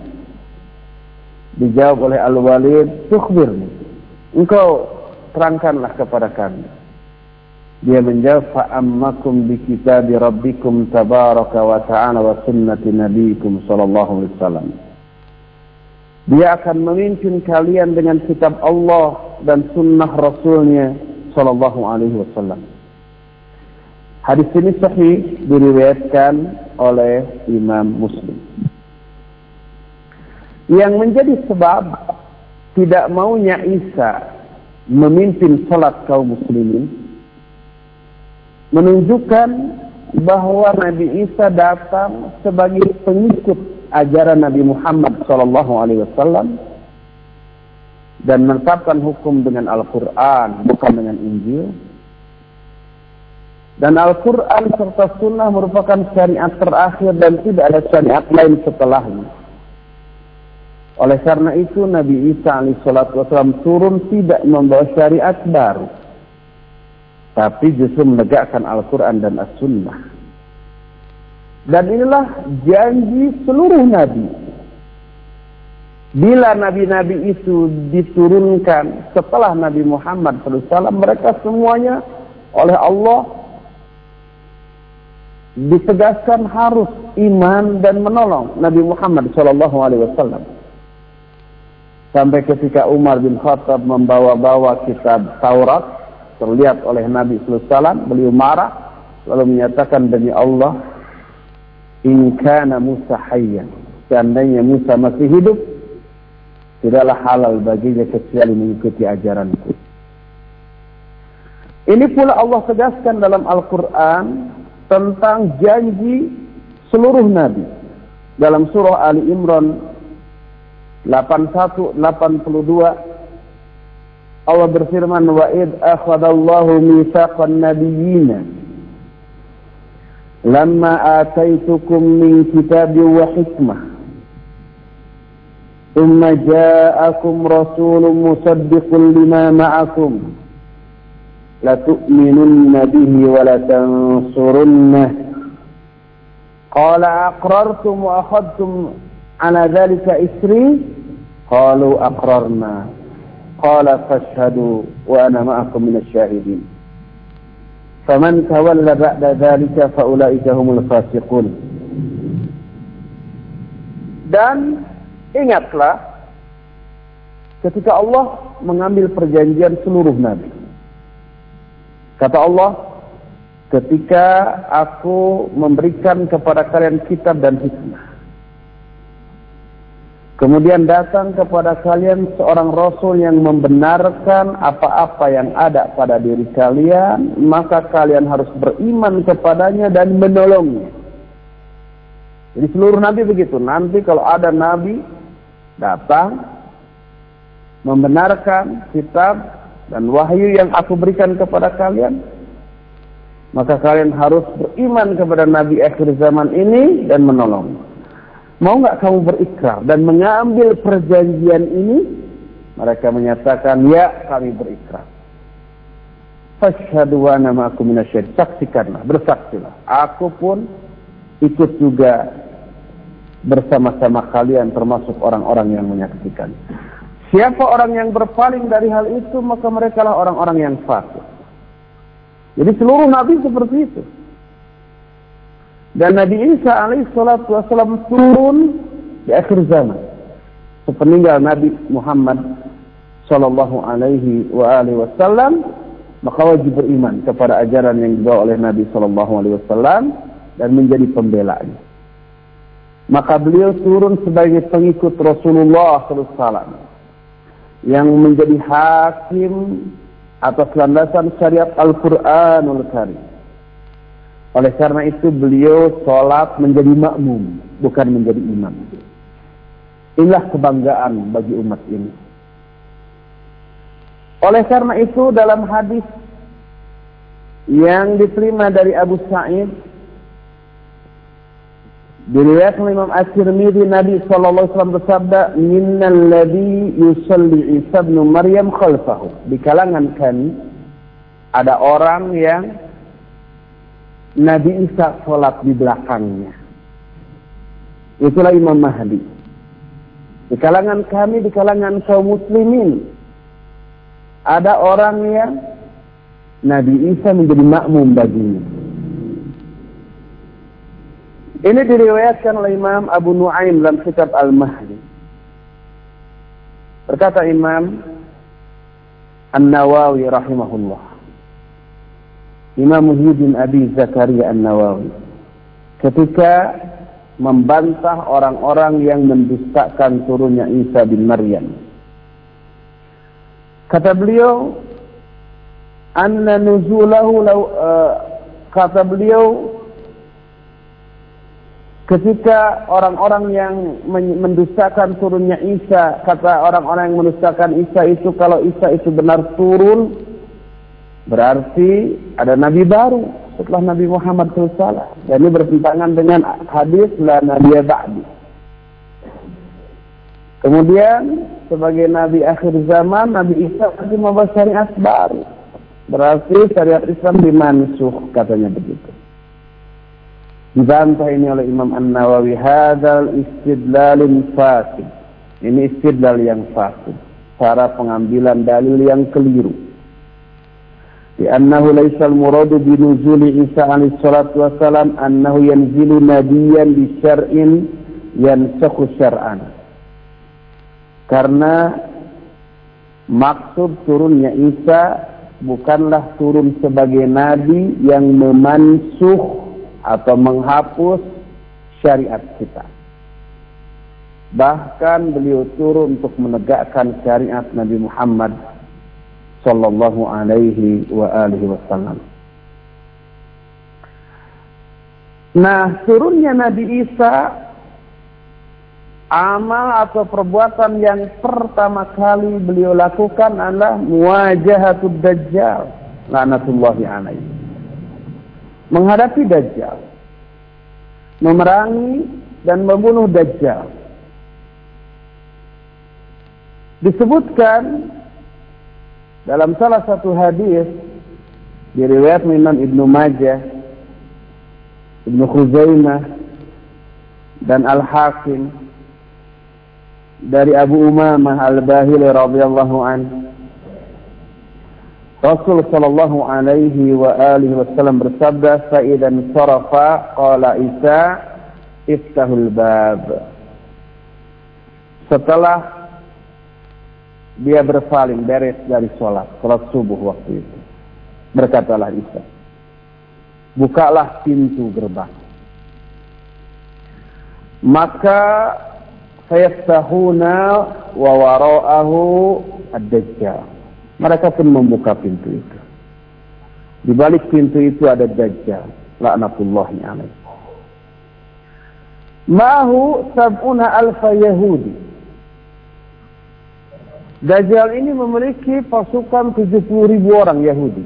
Dijawab 1.61 2.09
oleh 2.09 2.17
Al-Walid, 2.17 3.13
tukhbirni. 3.13 3.69
Engkau 4.33 4.89
terangkanlah 5.37 5.93
kepada 6.01 6.33
kami. 6.33 6.65
Dia 7.81 8.05
menjawab, 8.05 8.53
fa'ammakum 8.53 9.49
bi 9.49 9.57
kitabi 9.65 10.13
rabbikum 10.13 10.93
tabaraka 10.93 11.65
wa 11.65 11.81
ta'ala 11.89 12.21
wa 12.21 12.37
sunnati 12.45 12.93
nabiikum 12.93 13.65
sallallahu 13.65 14.21
alaihi 14.21 14.33
wasallam. 14.37 14.69
Dia 16.29 16.61
akan 16.61 16.85
memimpin 16.85 17.41
kalian 17.43 17.97
dengan 17.97 18.21
kitab 18.29 18.61
Allah 18.61 19.41
dan 19.49 19.67
sunnah 19.73 20.13
Rasulnya 20.13 20.93
Sallallahu 21.33 21.81
Alaihi 21.81 22.23
Wasallam. 22.23 22.61
Hadis 24.21 24.47
ini 24.53 24.77
sahih 24.79 25.17
diriwayatkan 25.49 26.35
oleh 26.77 27.25
Imam 27.49 27.97
Muslim. 27.97 28.37
Yang 30.69 30.93
menjadi 31.01 31.35
sebab 31.49 31.83
tidak 32.77 33.11
maunya 33.11 33.59
Isa 33.65 34.31
memimpin 34.87 35.67
salat 35.67 36.05
kaum 36.07 36.37
muslimin 36.37 37.00
menunjukkan 38.71 39.49
bahwa 40.27 40.75
Nabi 40.75 41.27
Isa 41.27 41.51
datang 41.51 42.35
sebagai 42.43 42.87
pengikut 43.07 43.59
ajaran 43.95 44.43
Nabi 44.43 44.63
Muhammad 44.63 45.23
sallallahu 45.27 45.73
alaihi 45.79 46.03
wasallam 46.07 46.59
dan 48.27 48.47
menetapkan 48.47 49.01
hukum 49.01 49.43
dengan 49.47 49.71
Al-Qur'an 49.71 50.67
bukan 50.67 50.93
dengan 50.93 51.17
Injil. 51.19 51.71
Dan 53.81 53.97
Al-Quran 53.97 54.77
serta 54.77 55.17
Sunnah 55.17 55.49
merupakan 55.49 56.13
syariat 56.13 56.53
terakhir 56.61 57.17
dan 57.17 57.41
tidak 57.41 57.65
ada 57.73 57.81
syariat 57.89 58.25
lain 58.29 58.61
setelahnya. 58.61 59.25
Oleh 61.01 61.17
karena 61.25 61.57
itu 61.57 61.89
Nabi 61.89 62.37
Isa 62.37 62.61
alaihissalam 62.61 63.65
turun 63.65 64.05
tidak 64.13 64.45
membawa 64.45 64.85
syariat 64.93 65.33
baru. 65.49 65.89
Tapi 67.41 67.73
justru 67.73 68.05
menegakkan 68.05 68.69
Al-Quran 68.69 69.25
dan 69.25 69.41
As-Sunnah. 69.41 69.97
Dan 71.65 71.89
inilah 71.89 72.45
janji 72.69 73.33
seluruh 73.49 73.81
nabi. 73.89 74.29
Bila 76.13 76.53
nabi-nabi 76.53 77.33
itu 77.33 77.71
diturunkan 77.95 79.15
setelah 79.17 79.57
Nabi 79.57 79.81
Muhammad 79.87 80.43
SAW, 80.45 80.93
mereka 80.93 81.39
semuanya 81.41 82.05
oleh 82.53 82.77
Allah 82.77 83.25
ditegaskan 85.57 86.45
harus 86.45 86.91
iman 87.15 87.81
dan 87.81 88.05
menolong 88.05 88.59
Nabi 88.61 88.85
Muhammad 88.85 89.33
SAW. 89.33 90.45
Sampai 92.11 92.43
ketika 92.45 92.85
Umar 92.85 93.23
bin 93.23 93.41
Khattab 93.41 93.81
membawa-bawa 93.87 94.83
kitab 94.91 95.39
Taurat, 95.39 96.00
terlihat 96.41 96.83
oleh 96.89 97.05
Nabi 97.05 97.37
SAW, 97.45 98.09
beliau 98.09 98.33
marah, 98.33 98.97
lalu 99.29 99.55
menyatakan 99.55 100.09
demi 100.09 100.33
Allah, 100.33 100.81
in 102.03 102.35
kana 102.41 102.81
Musa 102.81 103.21
hayyan. 103.29 103.69
Seandainya 104.09 104.65
Musa 104.65 104.97
masih 104.97 105.29
hidup 105.29 105.59
tidaklah 106.81 107.17
halal 107.23 107.61
baginya 107.61 108.09
kecuali 108.09 108.53
mengikuti 108.57 109.05
ajaranku. 109.05 109.71
Ini 111.89 112.07
pula 112.13 112.37
Allah 112.37 112.61
tegaskan 112.65 113.21
dalam 113.21 113.45
Al-Quran 113.45 114.25
tentang 114.89 115.59
janji 115.61 116.29
seluruh 116.91 117.25
nabi. 117.25 117.65
Dalam 118.41 118.73
surah 118.73 119.13
Ali 119.13 119.21
Imran 119.29 119.77
81 121.05 121.97
82 121.99 123.10
Allah 124.51 124.67
berfirman 124.67 125.31
wa 125.31 125.47
id 125.55 125.79
akhadallahu 125.79 126.83
mitsaqan 126.83 127.63
nabiyyin 127.63 128.51
lamma 130.43 131.23
ataitukum 131.23 132.03
min 132.03 132.51
kitabi 132.51 132.99
wa 132.99 133.31
hikmah 133.39 133.81
thumma 135.95 136.35
ja'akum 136.35 137.47
rasulun 137.47 138.17
musaddiqun 138.27 139.15
lima 139.23 139.55
ma'akum 139.55 140.35
la 141.63 141.79
tu'minunna 141.87 142.91
bihi 142.91 143.23
wa 143.31 143.47
la 143.47 143.57
tansurunna 143.71 145.05
qala 146.75 147.37
aqrartum 147.39 148.03
wa 148.03 148.19
akhadtum 148.27 148.99
ala 149.39 149.71
dhalika 149.71 150.19
isri 150.19 150.83
qalu 151.47 152.03
aqrarna 152.03 153.00
wa 153.63 155.19
ana 155.25 155.41
ma'akum 155.45 155.85
minasy 155.85 156.11
syahidin. 156.13 156.61
Faman 158.09 158.49
tawalla 158.49 158.97
ba'da 158.97 159.37
dhalika 159.37 159.93
fa 159.95 160.03
ulaika 160.09 160.57
humul 160.57 160.83
fasiqun. 160.89 161.53
Dan 164.31 164.87
ingatlah 165.37 166.01
ketika 167.63 167.99
Allah 168.01 168.57
mengambil 168.65 169.11
perjanjian 169.13 169.77
seluruh 169.85 170.17
nabi. 170.17 170.49
Kata 172.21 172.37
Allah, 172.37 172.77
ketika 173.73 174.59
aku 174.69 175.49
memberikan 175.57 176.27
kepada 176.27 176.69
kalian 176.69 177.01
kitab 177.09 177.41
dan 177.41 177.57
hikmah. 177.63 178.10
Kemudian 180.41 180.89
datang 180.89 181.37
kepada 181.37 181.85
kalian 181.85 182.25
seorang 182.41 182.73
rasul 182.73 183.21
yang 183.21 183.45
membenarkan 183.45 184.57
apa-apa 184.57 185.29
yang 185.29 185.53
ada 185.53 185.93
pada 185.93 186.17
diri 186.17 186.49
kalian, 186.57 187.37
maka 187.45 187.85
kalian 187.93 188.25
harus 188.25 188.49
beriman 188.57 189.21
kepadanya 189.21 189.93
dan 189.93 190.17
menolongnya. 190.17 190.89
Jadi 192.57 192.67
seluruh 192.73 193.05
nabi 193.05 193.29
begitu. 193.29 193.61
Nanti 193.61 194.01
kalau 194.01 194.25
ada 194.25 194.49
nabi 194.49 195.05
datang 195.77 196.41
membenarkan 197.85 198.89
kitab 198.97 199.45
dan 199.93 200.09
wahyu 200.09 200.57
yang 200.57 200.73
aku 200.73 200.97
berikan 200.97 201.37
kepada 201.37 201.69
kalian, 201.77 202.25
maka 203.53 203.77
kalian 203.77 204.15
harus 204.17 204.47
beriman 204.57 205.21
kepada 205.21 205.45
Nabi 205.45 205.83
akhir 205.83 206.17
zaman 206.17 206.55
ini 206.55 207.11
dan 207.11 207.27
menolong. 207.27 207.90
Mau 208.61 208.77
nggak 208.77 209.01
kamu 209.01 209.19
berikrar 209.25 209.81
dan 209.89 210.05
mengambil 210.05 210.77
perjanjian 210.77 211.65
ini? 211.65 211.99
Mereka 212.77 213.09
menyatakan, 213.09 213.89
ya 213.89 214.29
kami 214.29 214.53
berikrar. 214.53 215.05
Fashhadu 216.61 217.25
wa 217.25 217.41
nama 217.41 217.73
aku 217.73 217.85
minasyid. 217.89 218.37
Saksikanlah, 218.37 219.01
bersaksilah. 219.09 219.73
Aku 219.89 220.29
pun 220.37 220.69
ikut 221.41 221.81
juga 221.81 222.29
bersama-sama 223.49 224.29
kalian 224.29 224.69
termasuk 224.77 225.17
orang-orang 225.25 225.81
yang 225.81 225.89
menyaksikan. 225.89 226.53
Siapa 227.33 227.65
orang 227.65 227.97
yang 227.97 228.09
berpaling 228.13 228.69
dari 228.69 228.93
hal 228.93 229.09
itu, 229.09 229.41
maka 229.41 229.73
mereka 229.73 230.05
lah 230.05 230.21
orang-orang 230.21 230.57
yang 230.61 230.75
fasik. 230.85 231.25
Jadi 232.61 232.77
seluruh 232.77 233.09
nabi 233.09 233.41
seperti 233.41 233.77
itu. 233.89 234.03
Dan 235.91 236.15
Nabi 236.15 236.39
Isa 236.55 236.71
alaihissalatu 236.71 237.51
wassalam 237.51 238.07
turun 238.07 238.79
di 239.27 239.35
akhir 239.35 239.67
zaman. 239.67 239.99
Sepeninggal 240.87 241.43
Nabi 241.43 241.75
Muhammad 241.91 242.39
sallallahu 243.27 243.83
alaihi 243.83 244.47
wa 244.55 244.83
alihi 244.83 245.03
wasallam, 245.07 245.67
maka 246.23 246.41
wajib 246.43 246.79
beriman 246.79 247.23
kepada 247.27 247.59
ajaran 247.63 247.99
yang 247.99 248.23
dibawa 248.23 248.47
oleh 248.47 248.57
Nabi 248.59 248.87
sallallahu 248.95 249.33
alaihi 249.39 249.55
wasallam 249.63 250.03
dan 250.59 250.69
menjadi 250.75 251.07
pembelanya. 251.11 251.79
Maka 253.11 253.43
beliau 253.43 253.75
turun 253.83 254.15
sebagai 254.23 254.71
pengikut 254.71 255.19
Rasulullah 255.19 256.07
sallallahu 256.07 256.31
alaihi 256.31 256.39
wasallam 256.39 256.71
yang 257.81 258.07
menjadi 258.07 258.57
hakim 258.63 259.53
atas 260.45 260.69
landasan 260.77 261.33
syariat 261.41 261.73
Al-Quranul 261.77 262.85
Karim. 262.93 263.30
Oleh 264.51 264.73
karena 264.75 265.07
itu 265.07 265.31
beliau 265.31 266.03
sholat 266.03 266.59
menjadi 266.59 266.91
makmum, 266.91 267.63
bukan 267.79 268.07
menjadi 268.11 268.41
imam. 268.43 268.75
Inilah 270.19 270.45
kebanggaan 270.51 271.31
bagi 271.31 271.55
umat 271.55 271.81
ini. 271.87 272.11
Oleh 274.43 274.65
karena 274.67 274.99
itu 274.99 275.31
dalam 275.31 275.69
hadis 275.71 276.03
yang 277.71 278.19
diterima 278.19 278.73
dari 278.73 278.97
Abu 278.97 279.21
Sa'id 279.31 279.71
Diriwayatkan 282.31 282.87
Imam 282.95 283.11
At-Tirmidzi 283.11 283.91
Nabi 283.91 284.23
sallallahu 284.31 284.71
alaihi 284.71 284.73
wasallam 284.77 284.97
bersabda, 285.03 285.41
"Minnal 285.59 286.21
ladzi 286.31 286.95
yusalli 286.95 287.83
Isa 287.83 288.07
bin 288.07 288.23
Maryam 288.31 288.71
khalfahu." 288.71 289.51
Di 289.51 289.59
kalangan 289.59 290.15
kami 290.15 290.55
ada 291.51 291.75
orang 291.83 292.31
yang 292.39 292.71
Nabi 294.39 294.87
Isa 294.87 295.19
sholat 295.27 295.59
di 295.67 295.75
belakangnya. 295.75 296.55
Itulah 298.21 298.55
Imam 298.55 298.79
Mahdi. 298.79 299.19
Di 300.51 300.57
kalangan 300.59 301.03
kami, 301.09 301.43
di 301.43 301.51
kalangan 301.51 302.03
kaum 302.07 302.37
muslimin, 302.39 303.07
ada 304.47 304.79
orang 304.79 305.17
yang 305.31 305.53
Nabi 306.61 307.17
Isa 307.17 307.33
menjadi 307.33 307.65
makmum 307.65 308.13
baginya. 308.13 308.63
Ini 311.61 311.81
diriwayatkan 311.85 312.57
oleh 312.57 312.73
Imam 312.73 313.13
Abu 313.13 313.37
Nuaim 313.37 313.85
dalam 313.85 314.01
kitab 314.01 314.33
Al-Mahdi. 314.33 314.97
Berkata 317.05 317.45
Imam 317.45 318.01
An-Nawawi 319.53 320.25
rahimahullah. 320.31 321.10
Imam 322.79 323.11
Muhyiddin 323.11 323.59
Abi 323.59 323.91
Zakaria 323.99 324.51
An-Nawawi. 324.53 325.11
Ketika 325.99 326.77
membantah 327.41 328.29
orang-orang 328.29 329.01
yang 329.01 329.25
mendustakan 329.25 330.29
turunnya 330.29 330.69
Isa 330.69 331.09
bin 331.09 331.25
Maryam. 331.25 331.73
Kata 333.89 334.13
beliau, 334.13 334.77
anna 336.15 336.61
nuzulahu 336.61 337.33
law, 337.43 337.61
uh, 337.75 338.13
kata 338.71 339.03
beliau 339.03 339.77
Ketika 342.11 342.91
orang-orang 342.91 343.55
yang 343.55 343.75
mendustakan 344.43 345.15
turunnya 345.23 345.63
Isa, 345.63 346.19
kata 346.27 346.59
orang-orang 346.59 347.15
yang 347.15 347.19
mendustakan 347.23 347.71
Isa 347.79 348.03
itu 348.03 348.35
kalau 348.35 348.67
Isa 348.67 348.99
itu 348.99 349.15
benar 349.15 349.55
turun, 349.55 350.19
berarti 351.31 352.19
ada 352.35 352.59
nabi 352.59 352.83
baru 352.83 353.31
setelah 353.61 353.93
Nabi 353.93 354.09
Muhammad 354.09 354.57
SAW. 354.57 355.29
Dan 355.29 355.45
ini 355.45 355.51
bertentangan 355.53 356.11
dengan 356.17 356.41
hadis 356.73 357.13
la 357.21 357.45
nabi 357.45 357.77
ba'di. 357.85 358.25
Kemudian 360.65 361.45
sebagai 361.69 362.09
nabi 362.09 362.41
akhir 362.41 362.73
zaman, 362.89 363.37
Nabi 363.37 363.69
Isa 363.69 363.93
masih 363.97 364.17
membawa 364.17 364.49
syariat 364.57 364.89
baru. 364.97 365.45
Berarti 366.09 366.73
syariat 366.73 367.05
Islam 367.05 367.41
dimansuh 367.45 368.33
katanya 368.33 368.73
begitu. 368.73 369.09
Dibantah 370.77 371.29
ini 371.29 371.51
oleh 371.51 371.65
Imam 371.67 371.93
An-Nawawi. 371.93 372.55
Hadal 372.57 373.45
istidlalun 373.45 374.55
fasid. 374.55 375.07
Ini 375.61 375.91
istidlal 375.93 376.39
yang 376.41 376.63
fasid. 376.77 377.17
Cara 377.59 377.93
pengambilan 377.97 378.65
dalil 378.65 379.01
yang 379.01 379.29
keliru. 379.35 379.90
Laisal 381.41 382.37
muradu 382.37 382.77
binuzuli 382.77 383.65
Isa 383.65 383.89
alaihi 383.89 384.13
salatu 384.21 384.61
wassalam 384.61 385.17
annahu 385.17 385.65
yanzilu 385.65 386.21
nabiyan 386.21 386.93
bi 386.93 387.17
syar'in 387.25 387.89
yansakhu 388.37 389.09
syar'an. 389.17 389.73
Karena 391.33 391.97
maksud 393.25 394.05
turunnya 394.05 394.53
Isa 394.53 395.25
bukanlah 395.65 396.37
turun 396.37 396.77
sebagai 396.85 397.25
nabi 397.25 397.97
yang 398.05 398.37
memansuh 398.37 399.65
atau 400.05 400.37
menghapus 400.37 401.25
syariat 402.05 402.41
kita. 402.61 402.85
Bahkan 404.51 405.33
beliau 405.33 405.63
turun 405.79 406.19
untuk 406.19 406.35
menegakkan 406.37 407.17
syariat 407.23 407.63
Nabi 407.71 408.03
Muhammad 408.03 408.51
sallallahu 409.67 410.25
alaihi 410.27 411.05
wa 411.13 411.29
alihi 411.45 411.67
wasallam. 411.69 412.19
Nah, 415.51 416.07
turunnya 416.07 416.55
Nabi 416.55 417.03
Isa 417.05 417.51
amal 419.31 420.07
atau 420.07 420.23
perbuatan 420.27 421.03
yang 421.03 421.27
pertama 421.43 422.07
kali 422.15 422.59
beliau 422.63 422.95
lakukan 422.95 423.59
adalah 423.59 423.99
muwajahatud 423.99 425.19
dajjal 425.23 425.91
laknatullahi 426.31 427.03
alaihi 427.03 427.61
menghadapi 428.91 429.47
Dajjal, 429.47 429.97
memerangi 431.41 432.27
dan 432.67 432.85
membunuh 432.85 433.31
Dajjal. 433.31 433.87
Disebutkan 437.01 438.13
dalam 439.49 439.73
salah 439.81 440.05
satu 440.05 440.37
hadis 440.37 440.85
di 441.97 442.03
riwayat 442.05 442.45
Imam 442.45 442.77
Ibnu 442.77 443.05
Majah, 443.09 443.59
Ibnu 445.27 445.45
Khuzaimah 445.49 446.21
dan 447.65 447.85
Al-Hakim 447.89 448.69
dari 450.49 450.73
Abu 450.73 451.09
Umamah 451.09 451.69
Al-Bahili 451.69 452.25
radhiyallahu 452.29 452.97
an. 453.05 453.21
Rasul 455.41 455.81
sallallahu 455.89 456.45
alaihi 456.45 457.17
wa 457.17 457.33
alihi 457.57 457.73
wasallam 457.73 458.21
bersabda 458.21 458.93
fa 458.93 459.01
sarafa 459.57 460.37
qala 460.37 460.77
Isa 460.77 461.21
iftahul 462.05 462.69
bab. 462.69 463.25
Setelah 465.33 466.00
dia 467.61 467.85
berpaling 467.85 468.43
beres 468.49 468.77
dari 468.89 469.13
sholat, 469.21 469.47
sholat 469.61 469.85
subuh 469.93 470.17
waktu 470.33 470.65
itu. 470.65 470.79
Berkatalah 471.53 472.09
Isa, 472.15 472.43
bukalah 473.77 474.41
pintu 474.47 474.89
gerbang. 474.97 475.31
Maka 477.81 478.41
fayaftahuna 479.49 480.57
wa 481.17 481.33
wara'ahu 481.37 482.21
ad-dajjal. 482.93 483.65
Mereka 484.21 484.53
pun 484.53 484.69
membuka 484.69 485.17
pintu 485.17 485.49
itu. 485.49 485.79
Di 487.01 487.13
balik 487.17 487.49
pintu 487.49 487.81
itu 487.81 488.05
ada 488.05 488.29
Dajjal. 488.29 488.85
Laknatullahi 489.21 489.99
alaih. 490.05 490.33
Mahu 492.49 493.33
sab'una 493.33 493.89
alfa 493.97 494.37
Yahudi. 494.37 495.10
Dajjal 497.46 497.94
ini 498.00 498.16
memiliki 498.16 498.82
pasukan 498.88 499.54
70 499.54 500.12
ribu 500.12 500.30
orang 500.34 500.64
Yahudi. 500.66 501.06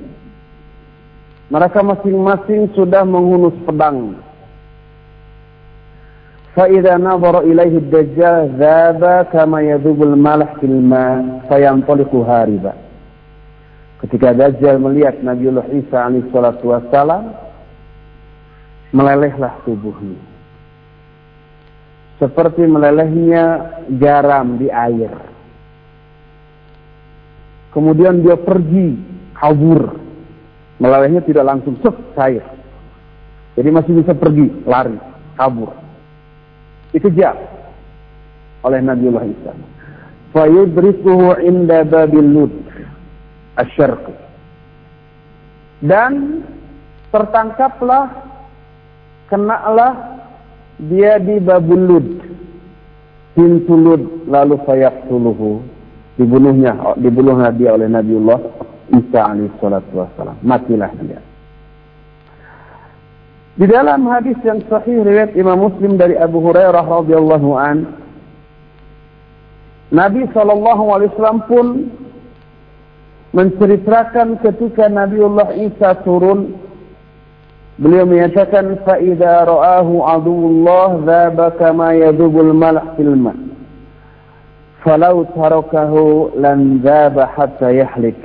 Mereka 1.49 1.81
masing-masing 1.81 2.69
sudah 2.77 3.01
menghunus 3.01 3.57
pedang 3.65 4.13
فإذا 6.59 6.97
نظر 6.97 7.39
إليه 7.39 7.77
الدجال 7.77 8.59
ذاب 8.59 9.27
كما 9.31 9.61
يذوب 9.61 10.03
الملح 10.03 10.53
في 10.59 10.65
الماء 10.65 11.45
فينطلق 11.49 12.15
هاربا 12.15 12.73
Ketika 13.99 14.31
Dajjal 14.31 14.79
melihat 14.79 15.19
Nabiullah 15.19 15.67
Isa 15.75 16.07
alaihi 16.07 16.23
salatu 16.31 16.71
wassalam, 16.71 17.35
melelehlah 18.95 19.59
tubuhnya. 19.67 20.15
Seperti 22.15 22.63
melelehnya 22.63 23.75
garam 23.99 24.55
di 24.55 24.71
air. 24.71 25.11
Kemudian 27.74 28.22
dia 28.22 28.38
pergi 28.38 28.94
kabur. 29.34 29.98
Melelehnya 30.78 31.22
tidak 31.26 31.44
langsung 31.46 31.74
sep 31.82 31.94
cair. 32.14 32.42
Jadi 33.54 33.68
masih 33.70 33.92
bisa 34.02 34.14
pergi, 34.14 34.50
lari, 34.66 34.98
kabur 35.38 35.84
dikejar 36.94 37.34
oleh 38.62 38.78
Nabiullah 38.78 39.26
Isa. 39.26 39.52
Fayudrikuhu 40.30 41.42
inda 41.42 41.82
babil 41.82 42.22
lud 42.22 42.54
asyarqi. 43.58 44.14
Dan 45.82 46.46
tertangkaplah 47.10 48.08
kenalah 49.26 50.22
dia 50.78 51.18
di 51.18 51.42
babul 51.42 51.82
lud 51.82 52.08
pintu 53.34 53.74
lud 53.74 54.02
lalu 54.30 54.54
fayaqtuluhu 54.64 55.60
dibunuhnya 56.16 56.94
dibunuhnya 56.98 57.50
dia 57.54 57.74
oleh 57.74 57.90
Nabiullah 57.90 58.40
Isa 58.92 59.20
alaihi 59.24 59.50
salatu 59.58 60.04
wassalam. 60.04 60.36
Matilah 60.44 60.92
dia. 61.00 61.18
Di 63.54 63.70
dalam 63.70 64.02
hadis 64.10 64.34
yang 64.42 64.58
sahih 64.66 65.06
riwayat 65.06 65.38
Imam 65.38 65.70
Muslim 65.70 65.94
dari 65.94 66.18
Abu 66.18 66.42
Hurairah 66.42 66.82
radhiyallahu 66.82 67.50
an 67.54 67.86
Nabi 69.94 70.26
sallallahu 70.34 70.84
alaihi 70.90 71.10
wasallam 71.14 71.40
pun 71.46 71.66
menceritakan 73.30 74.42
ketika 74.42 74.90
Nabiullah 74.90 75.54
Isa 75.54 76.02
turun 76.02 76.58
beliau 77.78 78.02
menyatakan 78.06 78.78
fa 78.82 78.98
idza 78.98 79.46
ra'ahu 79.46 80.02
aduwullah 80.02 80.90
dhaba 81.02 81.54
kama 81.54 81.94
yadhubul 81.94 82.50
malh 82.54 82.94
fil 82.98 83.14
ma 83.14 83.34
falau 84.84 85.24
tarakahu 85.32 86.36
lan 86.36 86.84
dhaba 86.84 87.26
hatta 87.32 87.72
yahlik 87.72 88.20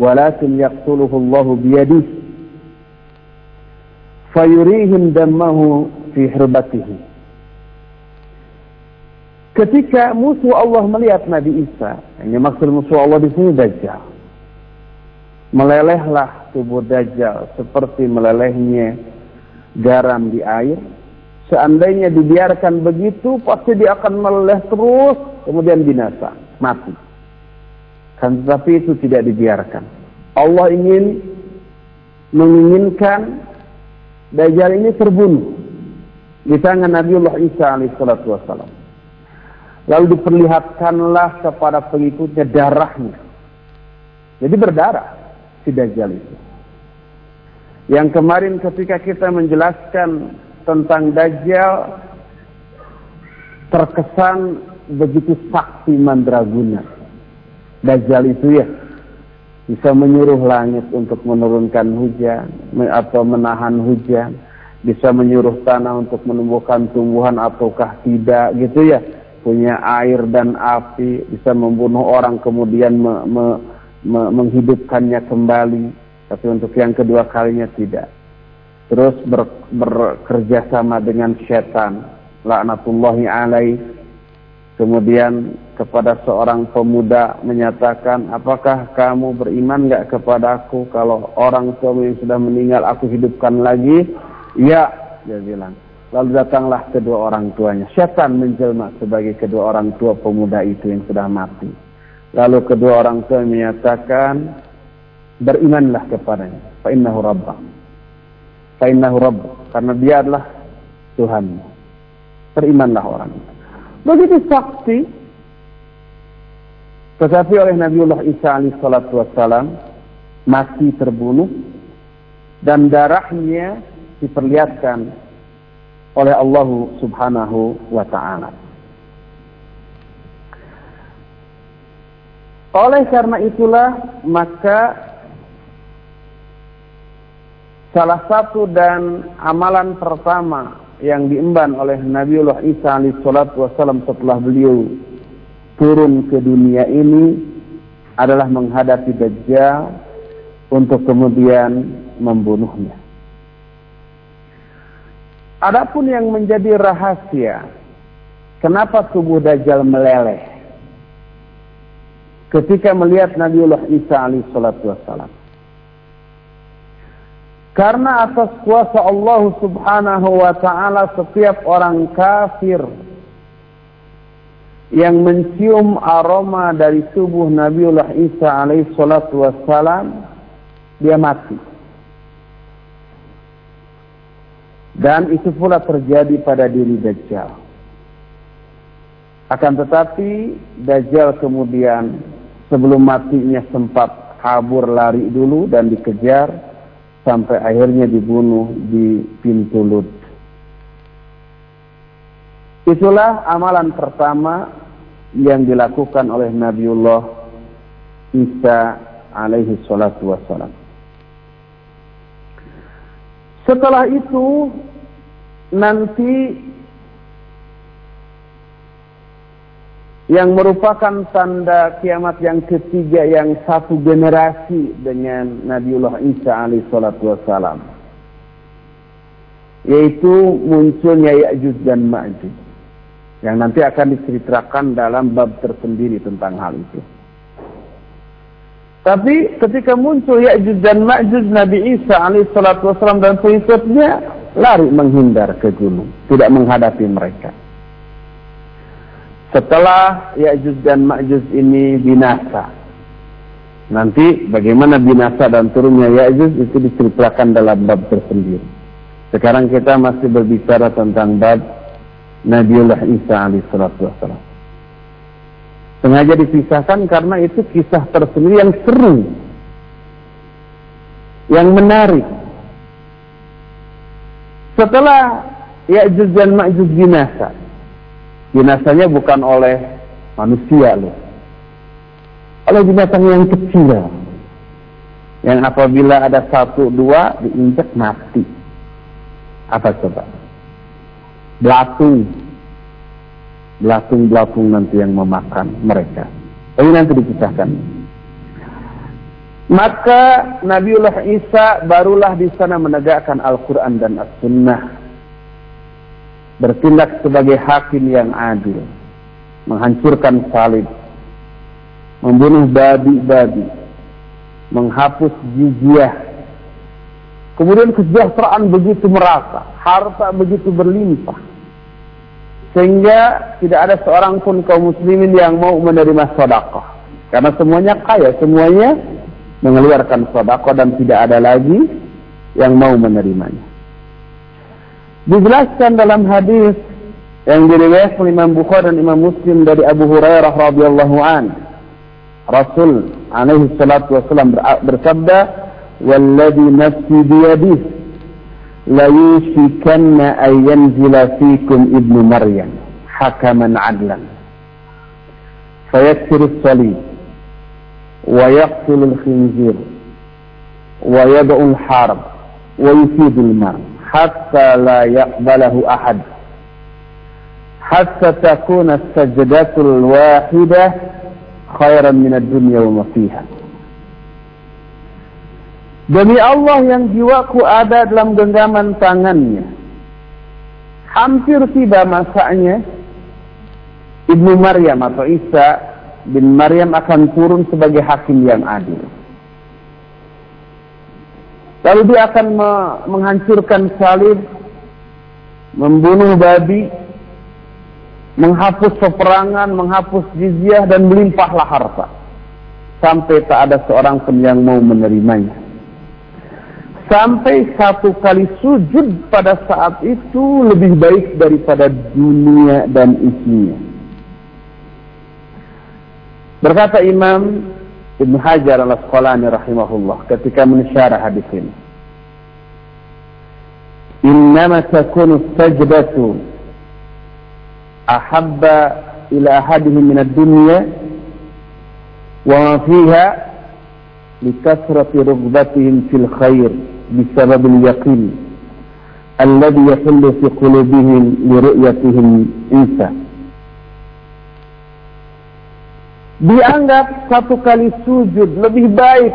walakin 0.00 0.56
yaqtuluhu 0.56 1.14
Allah 1.28 1.46
biyadihi 1.60 2.18
fayurihim 4.32 5.12
dammahu 5.12 5.88
fi 6.12 6.28
hirbatihi. 6.28 6.96
Ketika 9.58 10.14
musuh 10.14 10.54
Allah 10.54 10.86
melihat 10.86 11.26
Nabi 11.26 11.66
Isa, 11.66 11.98
ini 12.22 12.38
maksud 12.38 12.70
musuh 12.70 13.02
Allah 13.02 13.18
di 13.18 13.30
sini 13.34 13.50
Dajjal. 13.50 13.98
Melelehlah 15.50 16.54
tubuh 16.54 16.78
Dajjal 16.86 17.50
seperti 17.58 18.06
melelehnya 18.06 18.94
garam 19.82 20.30
di 20.30 20.46
air. 20.46 20.78
Seandainya 21.48 22.12
dibiarkan 22.12 22.84
begitu, 22.84 23.40
pasti 23.40 23.72
dia 23.72 23.96
akan 23.96 24.20
meleleh 24.20 24.60
terus, 24.68 25.16
kemudian 25.48 25.80
binasa, 25.80 26.36
mati. 26.60 26.92
Kan 28.20 28.44
tetapi 28.44 28.84
itu 28.84 28.92
tidak 29.00 29.24
dibiarkan. 29.24 29.84
Allah 30.36 30.68
ingin 30.70 31.24
menginginkan 32.36 33.48
Dajjal 34.28 34.76
ini 34.76 34.92
terbunuh 34.92 35.56
di 36.44 36.60
tangan 36.60 36.92
Nabiullah 36.92 37.40
Isa 37.40 37.80
alaihissalatu 37.80 38.28
wassalam. 38.28 38.68
Lalu 39.88 40.20
diperlihatkanlah 40.20 41.40
kepada 41.40 41.80
pengikutnya 41.88 42.44
darahnya. 42.44 43.16
Jadi 44.44 44.52
berdarah 44.52 45.16
si 45.64 45.72
Dajjal 45.72 46.12
itu. 46.12 46.34
Yang 47.88 48.20
kemarin 48.20 48.60
ketika 48.60 49.00
kita 49.00 49.32
menjelaskan 49.32 50.36
tentang 50.68 51.16
Dajjal 51.16 51.96
terkesan 53.72 54.60
begitu 55.00 55.32
sakti 55.48 55.96
mandraguna. 55.96 56.84
Dajjal 57.80 58.28
itu 58.28 58.60
ya 58.60 58.66
bisa 59.68 59.92
menyuruh 59.92 60.40
langit 60.44 60.84
untuk 60.92 61.20
menurunkan 61.24 61.92
hujan 61.96 62.48
atau 62.88 63.24
menahan 63.24 63.80
hujan, 63.80 64.36
bisa 64.84 65.12
menyuruh 65.12 65.60
tanah 65.64 66.04
untuk 66.04 66.24
menumbuhkan 66.24 66.88
tumbuhan 66.92 67.40
ataukah 67.40 67.96
tidak 68.04 68.52
gitu 68.60 68.92
ya. 68.92 69.00
Punya 69.44 69.80
air 70.02 70.28
dan 70.28 70.58
api, 70.58 71.24
bisa 71.32 71.56
membunuh 71.56 72.04
orang 72.04 72.36
kemudian 72.42 73.00
me, 73.00 73.24
me, 73.24 73.46
me, 74.04 74.20
menghidupkannya 74.34 75.24
kembali, 75.30 75.84
tapi 76.28 76.44
untuk 76.52 76.74
yang 76.76 76.92
kedua 76.92 77.24
kalinya 77.30 77.70
tidak. 77.78 78.17
Terus 78.88 79.14
ber, 79.28 79.44
bekerja 79.68 80.64
sama 80.72 80.96
dengan 81.04 81.36
setan, 81.44 82.08
laknatullahi 82.44 83.28
alaih. 83.28 83.76
Kemudian 84.80 85.58
kepada 85.74 86.16
seorang 86.22 86.70
pemuda 86.70 87.36
menyatakan, 87.42 88.30
apakah 88.30 88.88
kamu 88.94 89.34
beriman 89.34 89.90
nggak 89.90 90.08
kepada 90.08 90.64
aku 90.64 90.86
kalau 90.94 91.34
orang 91.34 91.74
tuamu 91.82 92.06
yang 92.08 92.16
sudah 92.22 92.38
meninggal 92.38 92.82
aku 92.86 93.10
hidupkan 93.10 93.60
lagi? 93.60 94.06
Ya, 94.54 94.88
dia 95.26 95.42
bilang. 95.42 95.74
Lalu 96.08 96.40
datanglah 96.40 96.88
kedua 96.88 97.28
orang 97.28 97.52
tuanya. 97.52 97.84
Syaitan 97.92 98.40
menjelma 98.40 98.88
sebagai 98.96 99.36
kedua 99.36 99.76
orang 99.76 99.92
tua 100.00 100.16
pemuda 100.16 100.64
itu 100.64 100.88
yang 100.88 101.04
sudah 101.04 101.28
mati. 101.28 101.68
Lalu 102.32 102.64
kedua 102.64 103.04
orang 103.04 103.28
tua 103.28 103.44
menyatakan, 103.44 104.56
berimanlah 105.44 106.08
kepadanya. 106.08 106.60
Fa'innahu 106.80 107.18
rabbah. 107.20 107.77
Fa'innahu 108.78 109.16
rabbah. 109.18 109.52
Karena 109.74 109.92
dia 109.98 110.14
adalah 110.22 110.44
Tuhanmu. 111.18 111.62
Berimanlah 112.54 113.04
orang 113.04 113.30
itu. 113.34 113.52
Begitu 114.06 114.36
sakti 114.48 114.98
tetapi 117.18 117.54
oleh 117.58 117.74
Nabiullah 117.74 118.22
Isa 118.22 118.62
alaihissalatu 118.62 119.18
wassalam 119.18 119.74
mati 120.46 120.94
terbunuh 120.94 121.50
dan 122.62 122.86
darahnya 122.86 123.82
diperlihatkan 124.22 125.10
oleh 126.14 126.34
Allah 126.34 126.68
subhanahu 127.02 127.74
wa 127.90 128.06
ta'ala. 128.06 128.50
Oleh 132.78 133.02
karena 133.10 133.42
itulah 133.42 133.98
maka 134.22 135.07
salah 137.92 138.20
satu 138.28 138.68
dan 138.68 139.24
amalan 139.40 139.96
pertama 139.96 140.76
yang 141.00 141.30
diemban 141.30 141.78
oleh 141.78 141.96
Nabiullah 142.02 142.60
Isa 142.66 142.98
alaihissalatu 142.98 143.54
wassalam 143.64 144.02
setelah 144.04 144.36
beliau 144.42 144.84
turun 145.78 146.26
ke 146.26 146.42
dunia 146.42 146.84
ini 146.90 147.38
adalah 148.18 148.50
menghadapi 148.50 149.14
Dajjal 149.14 149.94
untuk 150.74 151.06
kemudian 151.06 151.86
membunuhnya. 152.18 152.98
Adapun 155.62 156.10
yang 156.10 156.30
menjadi 156.34 156.74
rahasia 156.74 157.62
kenapa 158.58 159.06
tubuh 159.14 159.38
Dajjal 159.38 159.86
meleleh 159.86 160.42
ketika 162.50 162.90
melihat 162.90 163.38
Nabiullah 163.38 163.86
Isa 163.86 164.28
alaihissalatu 164.28 164.82
wassalam. 164.82 165.37
Karena 167.78 168.26
atas 168.26 168.50
kuasa 168.66 168.98
Allah 168.98 169.54
subhanahu 169.62 170.42
wa 170.42 170.50
ta'ala 170.58 171.14
setiap 171.14 171.62
orang 171.62 172.10
kafir 172.10 172.82
yang 174.90 175.22
mencium 175.22 175.94
aroma 176.02 176.74
dari 176.74 177.06
tubuh 177.14 177.46
Nabiullah 177.46 178.18
Isa 178.18 178.66
alaihissalatu 178.66 179.46
wassalam, 179.46 180.26
dia 180.98 181.14
mati. 181.14 181.54
Dan 184.98 185.30
itu 185.30 185.54
pula 185.54 185.78
terjadi 185.78 186.34
pada 186.42 186.66
diri 186.66 186.98
Dajjal. 186.98 187.54
Akan 189.54 189.78
tetapi 189.78 190.58
Dajjal 190.82 191.38
kemudian 191.38 192.18
sebelum 192.66 193.06
matinya 193.06 193.62
sempat 193.70 194.10
kabur 194.42 194.90
lari 194.90 195.30
dulu 195.30 195.70
dan 195.70 195.94
dikejar 195.94 196.67
sampai 197.28 197.60
akhirnya 197.60 198.08
dibunuh 198.08 198.72
di 198.88 199.20
pintu 199.44 199.84
Lut. 199.84 200.08
Itulah 202.88 203.44
amalan 203.44 203.92
pertama 203.92 204.72
yang 205.36 205.68
dilakukan 205.68 206.24
oleh 206.32 206.48
Nabiullah 206.48 207.20
Isa 208.32 208.96
alaihi 209.36 209.76
salatu 209.84 210.32
wassalam. 210.32 210.72
Setelah 213.68 214.08
itu 214.08 214.72
nanti 215.76 216.56
yang 220.28 220.52
merupakan 220.52 221.24
tanda 221.32 221.96
kiamat 222.04 222.36
yang 222.44 222.60
ketiga 222.68 223.24
yang 223.24 223.56
satu 223.64 223.96
generasi 224.04 224.92
dengan 225.00 225.64
Nabiullah 225.64 226.20
Isa 226.20 226.68
alaihissalatu 226.68 227.32
wassalam 227.32 227.80
yaitu 229.88 230.32
munculnya 230.68 231.32
Ya'juj 231.32 231.80
dan 231.80 232.12
Ma'juj 232.12 232.52
yang 233.40 233.56
nanti 233.56 233.80
akan 233.80 234.20
diceritakan 234.20 234.92
dalam 234.92 235.32
bab 235.32 235.64
tersendiri 235.64 236.20
tentang 236.20 236.60
hal 236.60 236.76
itu. 236.76 237.00
Tapi 239.00 239.56
ketika 239.56 239.96
muncul 239.96 240.44
Ya'juj 240.44 240.84
dan 240.84 241.08
Ma'juj 241.08 241.48
Nabi 241.48 241.96
Isa 241.96 242.20
alaihissalatu 242.20 242.84
wassalam 242.92 243.24
dan 243.24 243.40
pengikutnya 243.40 244.20
lari 244.60 244.92
menghindar 244.92 245.56
ke 245.56 245.72
gunung, 245.72 246.12
tidak 246.28 246.52
menghadapi 246.52 247.08
mereka. 247.08 247.48
Setelah 249.58 250.38
Ya'juj 250.38 250.86
dan 250.86 251.02
Ma'juj 251.02 251.50
ini 251.50 251.98
binasa, 251.98 252.70
nanti 253.90 254.46
bagaimana 254.46 255.02
binasa 255.02 255.50
dan 255.50 255.74
turunnya 255.74 256.06
Ya'juj 256.14 256.62
itu 256.62 256.78
diceritakan 256.78 257.58
dalam 257.58 257.82
bab 257.82 258.06
tersendiri. 258.06 258.62
Sekarang 259.34 259.66
kita 259.66 259.98
masih 259.98 260.30
berbicara 260.30 260.94
tentang 260.94 261.42
bab 261.42 261.58
Nabiullah 262.46 263.02
Isa 263.02 263.50
alaihissalatu 263.50 264.06
wassalam. 264.06 264.38
Sengaja 266.06 266.38
dipisahkan 266.38 267.10
karena 267.10 267.42
itu 267.42 267.58
kisah 267.74 268.06
tersendiri 268.14 268.62
yang 268.62 268.70
seru, 268.86 269.26
yang 271.50 271.74
menarik, 271.74 272.22
setelah 274.78 275.42
Ya'juj 275.90 276.30
dan 276.30 276.54
Ma'juj 276.54 276.90
binasa, 276.94 277.50
binasanya 278.52 279.06
bukan 279.08 279.40
oleh 279.44 279.76
manusia 280.38 280.94
loh. 280.96 281.14
Oleh 282.68 282.82
binatang 282.84 283.24
yang 283.24 283.44
kecil. 283.48 284.12
Yang 285.46 285.58
apabila 285.64 286.26
ada 286.26 286.44
satu 286.50 286.90
dua 286.92 287.38
diinjak 287.40 287.88
mati. 287.94 288.42
Apa 289.70 289.94
coba? 290.02 290.26
Belatung. 291.62 292.26
Belatung-belatung 293.78 294.74
nanti 294.74 294.98
yang 294.98 295.14
memakan 295.14 295.70
mereka. 295.86 296.26
Tapi 296.74 296.88
nanti 296.90 297.14
dipisahkan. 297.14 297.70
Maka 299.68 300.22
Nabiullah 300.64 301.22
Isa 301.28 301.84
barulah 301.84 302.32
di 302.34 302.48
sana 302.56 302.80
menegakkan 302.80 303.38
Al-Quran 303.38 304.00
dan 304.00 304.16
As-Sunnah. 304.16 304.97
Bertindak 306.58 307.22
sebagai 307.22 307.54
hakim 307.54 308.10
yang 308.10 308.34
adil. 308.34 308.82
Menghancurkan 309.70 310.42
salib. 310.50 310.86
Membunuh 312.18 312.66
babi-babi. 312.66 313.66
Menghapus 314.74 315.30
jizyah. 315.54 316.14
Kemudian 317.54 317.94
kesejahteraan 317.94 318.70
begitu 318.70 319.06
merata. 319.06 319.66
Harta 319.82 320.34
begitu 320.34 320.70
berlimpah. 320.70 321.38
Sehingga 322.74 323.18
tidak 323.62 323.80
ada 323.90 323.96
seorang 324.02 324.38
pun 324.42 324.60
kaum 324.66 324.92
muslimin 324.92 325.34
yang 325.34 325.56
mau 325.58 325.78
menerima 325.78 326.36
sedekah. 326.36 326.86
Karena 327.28 327.50
semuanya 327.56 327.94
kaya, 328.04 328.32
semuanya 328.40 328.98
mengeluarkan 329.60 330.28
sedekah 330.30 330.74
dan 330.74 330.88
tidak 330.96 331.18
ada 331.28 331.38
lagi 331.42 331.86
yang 332.56 332.74
mau 332.76 332.94
menerimanya. 332.96 333.67
Dijelaskan 335.28 336.00
dalam 336.00 336.24
hadis 336.24 336.72
yang 337.44 337.68
diriwayatkan 337.68 338.24
Imam 338.32 338.56
Bukhari 338.56 338.88
dan 338.88 338.96
Imam 338.96 339.28
Muslim 339.28 339.68
dari 339.68 339.84
Abu 339.84 340.08
Hurairah 340.08 340.56
radhiyallahu 340.56 341.16
an. 341.20 341.52
Rasul 342.48 343.12
alaihi 343.28 343.68
salatu 343.76 344.16
wasallam 344.16 344.56
bersabda, 344.88 345.38
"Walladhi 346.00 346.64
nafsi 346.72 347.18
biyadihi 347.28 347.84
la 348.88 349.04
yushikanna 349.12 350.40
an 350.40 350.64
yanzila 350.64 351.36
fikum 351.36 351.92
ibnu 351.92 352.24
Maryam 352.24 352.72
hakaman 353.06 353.76
adlan." 353.76 354.24
فيكسر 355.88 356.40
الصليب 356.44 357.00
ويقتل 358.28 359.00
الخنزير 359.08 359.74
ويدع 361.02 361.56
الحرب 361.56 362.20
ويفيد 362.78 363.36
الماء 363.38 363.80
hatta 364.08 364.76
la 364.80 365.04
yaqbalahu 365.04 365.84
ahad 365.84 366.18
hatta 367.80 368.32
takuna 368.40 369.00
sajdatul 369.12 370.08
wahidah 370.08 370.92
khairan 371.76 372.16
minad 372.16 372.44
dunya 372.48 372.80
wa 372.80 373.04
fiha 373.12 373.42
Demi 376.08 376.40
Allah 376.40 376.80
yang 376.88 377.12
jiwaku 377.12 377.68
ada 377.68 378.08
dalam 378.08 378.32
genggaman 378.32 378.96
tangannya 378.96 379.60
hampir 381.12 381.60
tiba 381.76 382.08
masanya 382.08 382.80
Ibnu 384.28 384.56
Maryam 384.56 385.04
atau 385.04 385.28
Isa 385.28 385.80
bin 386.28 386.56
Maryam 386.56 386.92
akan 386.92 387.32
turun 387.32 387.62
sebagai 387.72 388.04
hakim 388.04 388.44
yang 388.44 388.60
adil. 388.64 389.00
Lalu 391.88 392.12
dia 392.12 392.28
akan 392.28 392.46
menghancurkan 393.08 393.88
salib, 393.96 394.36
membunuh 395.72 396.36
babi, 396.36 396.84
menghapus 398.36 398.92
peperangan, 399.00 399.72
menghapus 399.72 400.28
jizyah 400.36 400.84
dan 400.84 401.08
melimpahlah 401.08 401.64
harta. 401.64 402.12
Sampai 403.00 403.40
tak 403.48 403.72
ada 403.72 403.80
seorang 403.88 404.20
pun 404.20 404.36
yang 404.36 404.60
mau 404.60 404.76
menerimanya. 404.84 405.56
Sampai 407.08 407.72
satu 407.80 408.12
kali 408.20 408.44
sujud 408.60 409.32
pada 409.32 409.56
saat 409.64 410.04
itu 410.04 410.68
lebih 410.68 410.92
baik 410.92 411.40
daripada 411.40 411.88
dunia 411.88 412.84
dan 412.92 413.16
isinya. 413.16 413.80
Berkata 416.60 417.00
Imam 417.00 417.64
Ibn 418.18 418.34
Hajar 418.38 418.82
al-Asqalani 418.82 419.46
rahimahullah 419.46 420.26
ketika 420.26 420.66
mensyarah 420.66 421.22
hadis 421.22 421.46
ini. 421.54 421.70
Innama 424.26 424.82
takunu 424.90 425.54
sajdatu 425.54 426.34
ahabba 428.10 428.78
ila 429.30 429.62
ahadihim 429.62 430.02
min 430.02 430.18
ad-dunya 430.18 430.78
wa 432.46 432.56
ma 432.58 432.74
fiha 432.82 433.48
لكثرة 434.42 435.10
رغبتهم 435.14 435.94
في 436.10 436.16
الخير 436.16 436.70
بسبب 437.18 437.66
اليقين 437.66 438.30
الذي 439.40 439.80
يحل 439.86 440.22
في 440.40 440.46
قلوبهم 440.62 441.34
لرؤيتهم 441.50 442.46
إنسان 442.72 443.14
dianggap 446.38 447.26
satu 447.26 447.58
kali 447.58 447.90
sujud 448.06 448.62
lebih 448.62 448.94
baik, 448.94 449.34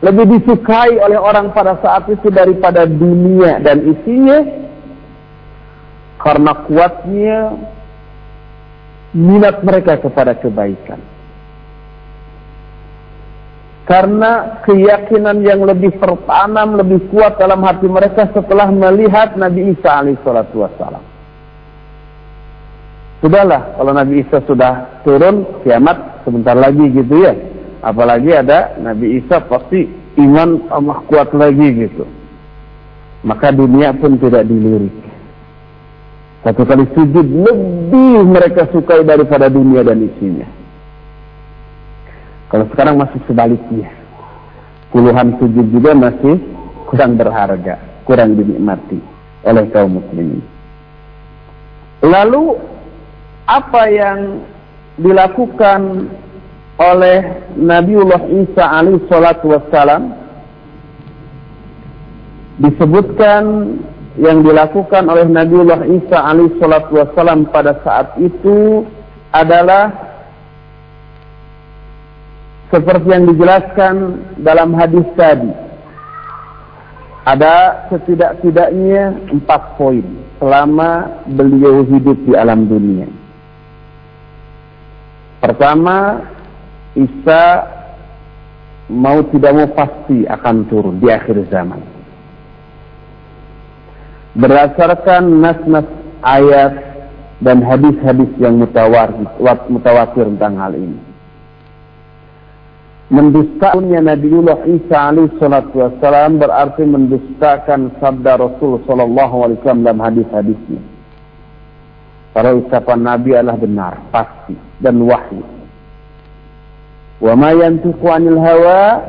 lebih 0.00 0.24
disukai 0.36 0.96
oleh 0.96 1.20
orang 1.20 1.52
pada 1.52 1.76
saat 1.84 2.08
itu 2.08 2.32
daripada 2.32 2.88
dunia 2.88 3.60
dan 3.60 3.84
isinya, 3.84 4.40
karena 6.20 6.52
kuatnya 6.64 7.38
minat 9.12 9.60
mereka 9.60 10.00
kepada 10.00 10.34
kebaikan. 10.40 11.00
Karena 13.84 14.64
keyakinan 14.64 15.44
yang 15.44 15.60
lebih 15.60 15.92
tertanam, 16.00 16.80
lebih 16.80 17.04
kuat 17.12 17.36
dalam 17.36 17.60
hati 17.60 17.84
mereka 17.84 18.32
setelah 18.32 18.72
melihat 18.72 19.36
Nabi 19.36 19.76
Isa 19.76 20.00
alaihissalatu 20.00 20.64
wassalam. 20.64 21.04
Sudahlah, 23.24 23.80
kalau 23.80 23.96
Nabi 23.96 24.20
Isa 24.20 24.44
sudah 24.44 25.00
turun, 25.00 25.48
kiamat 25.64 26.20
sebentar 26.28 26.52
lagi 26.52 26.92
gitu 26.92 27.24
ya. 27.24 27.32
Apalagi 27.80 28.36
ada 28.36 28.76
Nabi 28.76 29.16
Isa 29.16 29.40
pasti 29.48 29.88
iman 30.20 30.68
tambah 30.68 31.08
kuat 31.08 31.32
lagi 31.32 31.88
gitu. 31.88 32.04
Maka 33.24 33.48
dunia 33.48 33.96
pun 33.96 34.20
tidak 34.20 34.44
dilirik. 34.44 34.92
Satu 36.44 36.68
kali 36.68 36.84
sujud 36.92 37.24
lebih 37.24 38.28
mereka 38.28 38.68
sukai 38.68 39.00
daripada 39.08 39.48
dunia 39.48 39.80
dan 39.80 40.04
isinya. 40.04 40.44
Kalau 42.52 42.68
sekarang 42.76 43.00
masih 43.00 43.24
sebaliknya. 43.24 43.88
Puluhan 44.92 45.40
sujud 45.40 45.72
juga 45.72 45.96
masih 45.96 46.44
kurang 46.92 47.16
berharga, 47.16 47.80
kurang 48.04 48.36
dinikmati 48.36 49.00
oleh 49.48 49.64
kaum 49.72 49.96
muslimin. 49.96 50.44
Lalu 52.04 52.73
apa 53.44 53.82
yang 53.92 54.40
dilakukan 54.96 56.08
oleh 56.80 57.18
Nabiullah 57.54 58.22
Isa 58.30 58.64
alaihi 58.66 59.04
salatu 59.06 59.54
wassalam 59.54 60.14
disebutkan 62.58 63.42
yang 64.18 64.46
dilakukan 64.46 65.10
oleh 65.10 65.26
Nabiullah 65.26 65.86
Isa 65.86 66.18
alaihi 66.18 66.54
salatu 66.62 66.98
wassalam 67.02 67.46
pada 67.50 67.78
saat 67.82 68.14
itu 68.22 68.86
adalah 69.34 69.90
seperti 72.70 73.06
yang 73.06 73.24
dijelaskan 73.30 73.94
dalam 74.42 74.74
hadis 74.74 75.06
tadi. 75.14 75.50
Ada 77.24 77.88
setidak-tidaknya 77.88 79.32
empat 79.32 79.78
poin 79.80 80.04
selama 80.38 81.22
beliau 81.34 81.86
hidup 81.86 82.18
di 82.26 82.36
alam 82.36 82.68
dunia. 82.68 83.23
Pertama, 85.44 86.24
Isa 86.96 87.42
mau 88.88 89.20
tidak 89.28 89.52
mau 89.52 89.68
pasti 89.76 90.24
akan 90.24 90.56
turun 90.72 90.96
di 91.04 91.12
akhir 91.12 91.44
zaman. 91.52 91.84
Berdasarkan 94.40 95.44
nas-nas 95.44 95.84
ayat 96.24 96.72
dan 97.44 97.60
hadis-hadis 97.60 98.32
yang 98.40 98.56
mutawatir, 98.56 99.28
mutawatir 99.68 100.24
tentang 100.32 100.56
hal 100.56 100.72
ini 100.72 101.14
mendustakannya 103.12 104.00
Nabiullah 104.00 104.64
Isa 104.64 105.12
alaihi 105.12 105.30
wassalam 105.38 106.40
berarti 106.40 106.82
mendustakan 106.82 107.92
sabda 108.00 108.40
Rasul 108.40 108.80
sallallahu 108.88 109.36
alaihi 109.44 109.58
wasallam 109.60 109.84
dalam 109.84 110.00
hadis-hadisnya. 110.00 110.80
Para 112.34 112.50
ucapan 112.50 112.98
Nabi 113.06 113.30
adalah 113.38 113.54
benar, 113.54 113.94
pasti 114.10 114.58
dan 114.84 115.00
wahyu. 115.00 115.40
Wa 117.24 117.32
ma 117.32 117.56
yantiqu 117.56 118.04
'anil 118.04 118.36
hawa 118.36 119.00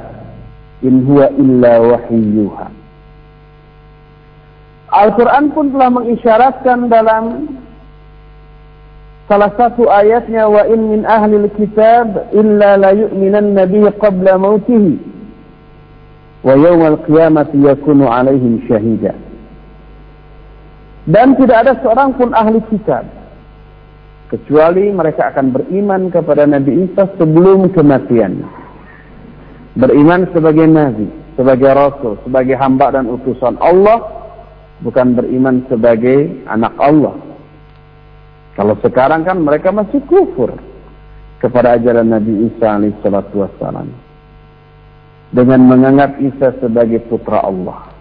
in 0.80 1.04
huwa 1.04 1.28
illa 1.36 1.74
wahyuha. 1.84 2.68
Al-Quran 4.96 5.52
pun 5.52 5.76
telah 5.76 5.90
mengisyaratkan 5.92 6.88
dalam 6.88 7.52
Salah 9.26 9.50
satu 9.58 9.90
ayatnya 9.90 10.46
wa 10.46 10.70
in 10.70 10.86
min 10.86 11.02
ahli 11.02 11.50
kitab 11.58 12.30
illa 12.30 12.78
la 12.78 12.94
yu'minan 12.94 13.58
nabiy 13.58 13.90
qabla 13.98 14.38
mautihi 14.38 15.02
wa 16.46 16.54
yawmal 16.54 17.02
qiyamati 17.10 17.58
yakunu 17.58 18.06
alaihim 18.06 18.62
syahida. 18.70 19.18
Dan 21.10 21.34
tidak 21.42 21.58
ada 21.66 21.74
seorang 21.82 22.14
pun 22.14 22.38
ahli 22.38 22.62
kitab 22.70 23.10
kecuali 24.32 24.90
mereka 24.90 25.34
akan 25.34 25.54
beriman 25.54 26.10
kepada 26.10 26.50
Nabi 26.50 26.90
Isa 26.90 27.10
sebelum 27.18 27.70
kematian. 27.72 28.42
Beriman 29.76 30.24
sebagai 30.32 30.72
nabi, 30.72 31.04
sebagai 31.36 31.68
rasul, 31.76 32.16
sebagai 32.24 32.56
hamba 32.56 32.96
dan 32.96 33.12
utusan 33.12 33.60
Allah, 33.60 34.00
bukan 34.80 35.20
beriman 35.20 35.68
sebagai 35.68 36.32
anak 36.48 36.72
Allah 36.80 37.26
kalau 38.56 38.80
sekarang 38.80 39.28
kan 39.28 39.44
mereka 39.44 39.76
masih 39.76 40.00
kufur 40.08 40.56
kepada 41.44 41.76
ajaran 41.76 42.08
Nabi 42.08 42.48
Isa 42.48 42.80
alaihissalatu 42.80 43.44
wassalam. 43.44 43.92
Dengan 45.36 45.68
menganggap 45.68 46.16
Isa 46.24 46.56
sebagai 46.64 47.04
putra 47.12 47.44
Allah. 47.44 47.92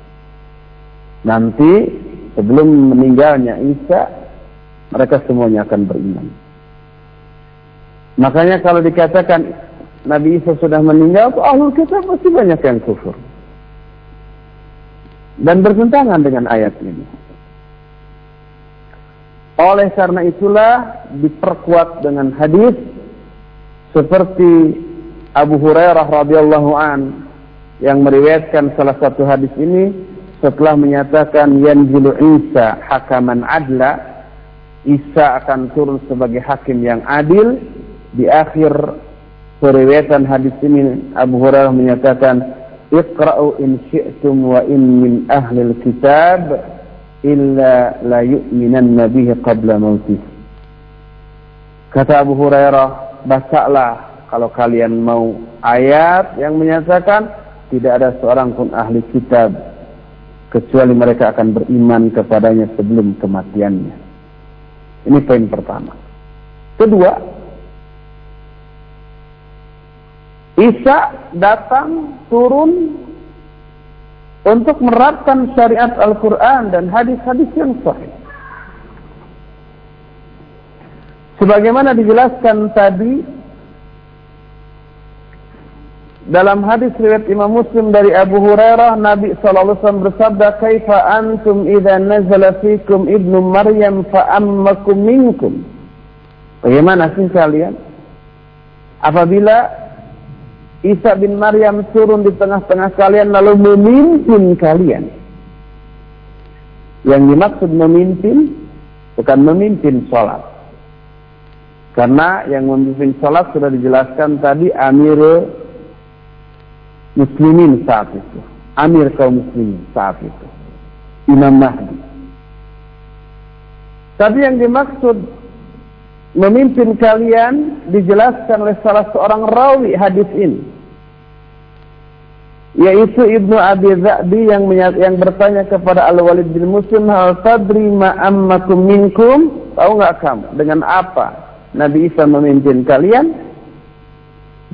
Nanti 1.27 1.91
sebelum 2.39 2.95
meninggalnya 2.95 3.59
Isa, 3.59 4.24
mereka 4.93 5.23
semuanya 5.25 5.65
akan 5.65 5.81
beriman. 5.89 6.27
Makanya 8.21 8.63
kalau 8.63 8.85
dikatakan 8.85 9.55
Nabi 10.05 10.39
Isa 10.39 10.55
sudah 10.61 10.79
meninggal, 10.85 11.33
ahlul 11.41 11.73
kita 11.73 12.05
pasti 12.05 12.29
banyak 12.29 12.61
yang 12.61 12.79
kufur. 12.85 13.17
Dan 15.41 15.67
bertentangan 15.67 16.23
dengan 16.23 16.47
ayat 16.47 16.77
ini. 16.79 17.03
Oleh 19.59 19.91
karena 19.95 20.23
itulah 20.27 20.75
diperkuat 21.15 22.03
dengan 22.03 22.35
hadis 22.35 22.75
seperti 23.95 24.79
Abu 25.35 25.59
Hurairah 25.59 26.07
radhiyallahu 26.07 26.71
an 26.75 27.27
yang 27.83 28.03
meriwayatkan 28.03 28.75
salah 28.79 28.95
satu 29.03 29.27
hadis 29.27 29.51
ini 29.59 29.91
setelah 30.39 30.79
menyatakan 30.79 31.59
yanzilu 31.63 32.15
Isa 32.39 32.79
hakaman 32.87 33.43
adla 33.47 34.14
Isa 34.85 35.41
akan 35.41 35.73
turun 35.73 35.97
sebagai 36.05 36.45
hakim 36.45 36.85
yang 36.85 37.01
adil 37.09 37.57
di 38.13 38.29
akhir 38.29 38.73
periwayatan 39.65 40.29
hadis 40.29 40.53
ini 40.61 41.09
Abu 41.17 41.41
Hurairah 41.41 41.73
menyatakan 41.73 42.45
iqra'u 42.93 43.57
in 43.65 43.81
syi'tum 43.89 44.45
wa 44.45 44.61
in 44.69 44.83
min 45.01 45.13
ahli 45.33 45.73
kitab 45.81 46.53
illa 47.25 47.97
la 48.05 48.21
yu'minan 48.21 48.93
nabihi 48.93 49.41
qabla 49.41 49.81
mautih. 49.81 50.21
Kata 51.89 52.21
Abu 52.21 52.37
Hurairah, 52.37 53.25
bacalah 53.25 54.29
kalau 54.29 54.53
kalian 54.53 55.01
mau 55.01 55.33
ayat 55.65 56.37
yang 56.37 56.61
menyatakan 56.61 57.33
tidak 57.73 58.05
ada 58.05 58.09
seorang 58.21 58.53
pun 58.53 58.69
ahli 58.77 59.01
kitab 59.17 59.49
kecuali 60.53 60.93
mereka 60.93 61.33
akan 61.33 61.57
beriman 61.57 62.13
kepadanya 62.13 62.69
sebelum 62.77 63.17
kematiannya. 63.17 64.04
Ini 65.05 65.21
poin 65.25 65.45
pertama. 65.49 65.93
Kedua, 66.81 67.13
Isa 70.55 70.99
datang 71.35 72.15
turun 72.31 72.95
untuk 74.47 74.79
menerapkan 74.79 75.51
syariat 75.59 75.93
Al-Quran 75.99 76.71
dan 76.71 76.87
hadis-hadis 76.87 77.51
yang 77.59 77.75
sahih. 77.83 78.13
Sebagaimana 81.43 81.93
dijelaskan 81.99 82.71
tadi 82.73 83.21
dalam 86.25 86.65
hadis 86.65 86.89
riwayat 86.97 87.29
Imam 87.29 87.53
Muslim 87.53 87.93
dari 87.93 88.17
Abu 88.17 88.41
Hurairah 88.41 88.97
Nabi 88.97 89.37
sallallahu 89.45 89.77
alaihi 89.77 89.81
wasallam 89.85 90.05
bersabda 90.09 90.49
kaifa 90.57 90.97
antum 91.21 91.69
idza 91.69 92.01
nazala 92.01 92.57
fikum 92.65 93.05
ibnu 93.13 93.45
Maryam 93.45 94.09
fa 94.09 94.25
ammakum 94.33 94.97
minkum 95.05 95.75
Bagaimana 96.65 97.13
sih 97.13 97.29
kalian 97.29 97.77
apabila 99.05 99.69
Isa 100.81 101.17
bin 101.17 101.37
Maryam 101.37 101.85
turun 101.93 102.25
di 102.25 102.33
tengah-tengah 102.37 102.93
kalian 102.97 103.33
lalu 103.33 103.57
memimpin 103.57 104.57
kalian. 104.61 105.09
Yang 107.09 107.23
dimaksud 107.37 107.71
memimpin 107.73 108.53
bukan 109.17 109.39
memimpin 109.45 110.05
sholat. 110.13 110.45
Karena 111.97 112.49
yang 112.49 112.69
memimpin 112.69 113.17
sholat 113.21 113.49
sudah 113.57 113.73
dijelaskan 113.73 114.41
tadi 114.45 114.73
Amir 114.77 115.21
Muslimin 117.15 117.87
saat 117.87 118.11
itu. 118.11 118.39
Amir 118.75 119.11
kaum 119.15 119.39
muslimin 119.39 119.83
saat 119.95 120.19
itu. 120.19 120.47
Imam 121.31 121.57
Mahdi. 121.63 121.97
Tapi 124.19 124.39
yang 124.43 124.59
dimaksud 124.59 125.17
memimpin 126.35 126.99
kalian 126.99 127.87
dijelaskan 127.95 128.67
oleh 128.67 128.77
salah 128.83 129.07
seorang 129.15 129.47
rawi 129.47 129.95
hadis 129.95 130.27
ini 130.35 130.75
yaitu 132.75 133.23
Ibnu 133.23 133.55
Abi 133.55 133.95
Za'di 134.03 134.51
yang 134.51 134.67
yang 134.99 135.15
bertanya 135.23 135.63
kepada 135.71 136.11
Al-Walid 136.11 136.51
bin 136.51 136.75
Muslim 136.75 137.07
hal 137.07 137.39
tadri 137.47 137.87
ma 137.87 138.19
minkum 138.75 139.71
tahu 139.79 139.91
nggak 140.03 140.19
kamu 140.19 140.47
dengan 140.59 140.83
apa 140.83 141.39
Nabi 141.71 142.11
Isa 142.11 142.27
memimpin 142.27 142.83
kalian 142.83 143.31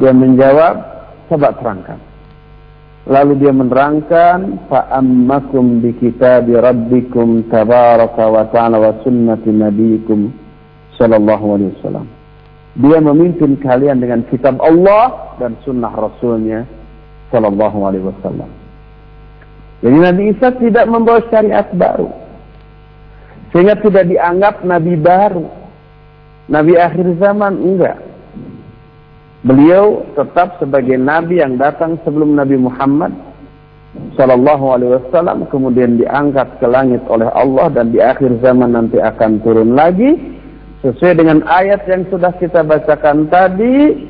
dia 0.00 0.16
menjawab 0.16 0.80
coba 1.28 1.52
terangkan 1.60 2.00
lalu 3.10 3.42
dia 3.42 3.50
menerangkan 3.50 4.70
fa 4.70 4.86
ammakum 4.94 5.82
bi 5.82 5.90
kitabi 5.98 6.54
rabbikum 6.54 7.50
tabaraka 7.50 8.22
wa 8.30 8.46
ta'ala 8.54 8.78
wa 8.78 8.94
sunnati 9.02 9.50
nabiyikum 9.50 10.30
sallallahu 10.94 11.58
alaihi 11.58 11.74
wasallam 11.82 12.06
dia 12.78 13.02
memimpin 13.02 13.58
kalian 13.58 13.98
dengan 13.98 14.22
kitab 14.30 14.62
Allah 14.62 15.34
dan 15.42 15.58
sunnah 15.66 15.90
rasulnya 15.90 16.62
Sallallahu 17.30 17.78
Alaihi 17.86 18.06
Wasallam. 18.10 18.50
Jadi 19.80 19.96
Nabi 19.96 20.22
Isa 20.34 20.50
tidak 20.58 20.84
membawa 20.90 21.22
syariat 21.30 21.66
baru. 21.72 22.10
Sehingga 23.54 23.78
tidak 23.80 24.06
dianggap 24.06 24.62
Nabi 24.66 24.94
baru. 24.98 25.46
Nabi 26.50 26.74
akhir 26.76 27.06
zaman 27.22 27.58
enggak. 27.58 27.98
Beliau 29.40 30.04
tetap 30.12 30.60
sebagai 30.60 31.00
Nabi 31.00 31.40
yang 31.40 31.56
datang 31.56 31.96
sebelum 32.04 32.36
Nabi 32.36 32.60
Muhammad 32.60 33.16
Sallallahu 34.14 34.64
Alaihi 34.76 34.92
Wasallam 35.00 35.48
kemudian 35.48 35.96
diangkat 35.96 36.60
ke 36.60 36.66
langit 36.68 37.00
oleh 37.08 37.26
Allah 37.32 37.72
dan 37.72 37.90
di 37.90 37.98
akhir 37.98 38.38
zaman 38.44 38.76
nanti 38.76 39.00
akan 39.00 39.40
turun 39.42 39.74
lagi 39.74 40.14
sesuai 40.84 41.18
dengan 41.18 41.42
ayat 41.48 41.88
yang 41.90 42.06
sudah 42.12 42.30
kita 42.38 42.62
bacakan 42.62 43.26
tadi 43.32 44.06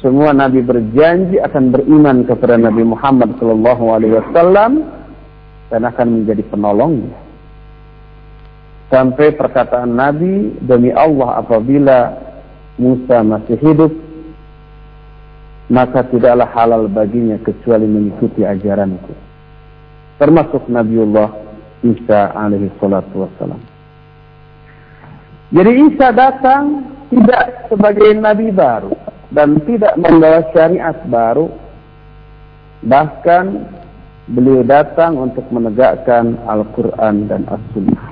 semua 0.00 0.32
nabi 0.32 0.64
berjanji 0.64 1.36
akan 1.38 1.76
beriman 1.76 2.24
kepada 2.24 2.56
Nabi 2.56 2.82
Muhammad 2.88 3.36
sallallahu 3.36 3.84
alaihi 3.92 4.16
wasallam 4.16 4.88
dan 5.68 5.84
akan 5.86 6.06
menjadi 6.24 6.42
penolongnya. 6.50 7.20
Sampai 8.90 9.30
perkataan 9.36 9.94
Nabi 9.94 10.58
demi 10.66 10.90
Allah 10.90 11.44
apabila 11.44 12.18
Musa 12.80 13.22
masih 13.22 13.54
hidup 13.62 13.92
maka 15.70 16.02
tidaklah 16.10 16.50
halal 16.50 16.90
baginya 16.90 17.38
kecuali 17.40 17.86
mengikuti 17.86 18.42
ajaranku. 18.42 19.14
Termasuk 20.18 20.66
Nabiullah 20.68 21.30
Isa 21.80 22.34
alaihi 22.36 22.68
salatu 22.76 23.24
wassalam. 23.24 23.62
Jadi 25.54 25.72
Isa 25.88 26.12
datang 26.12 26.84
tidak 27.08 27.70
sebagai 27.72 28.12
nabi 28.18 28.52
baru, 28.52 28.92
dan 29.30 29.62
tidak 29.66 29.94
membawa 29.98 30.42
syariat 30.50 30.98
baru 31.06 31.50
bahkan 32.82 33.66
beliau 34.30 34.66
datang 34.66 35.18
untuk 35.18 35.46
menegakkan 35.54 36.38
Al-Quran 36.46 37.30
dan 37.30 37.46
As-Sunnah 37.46 38.04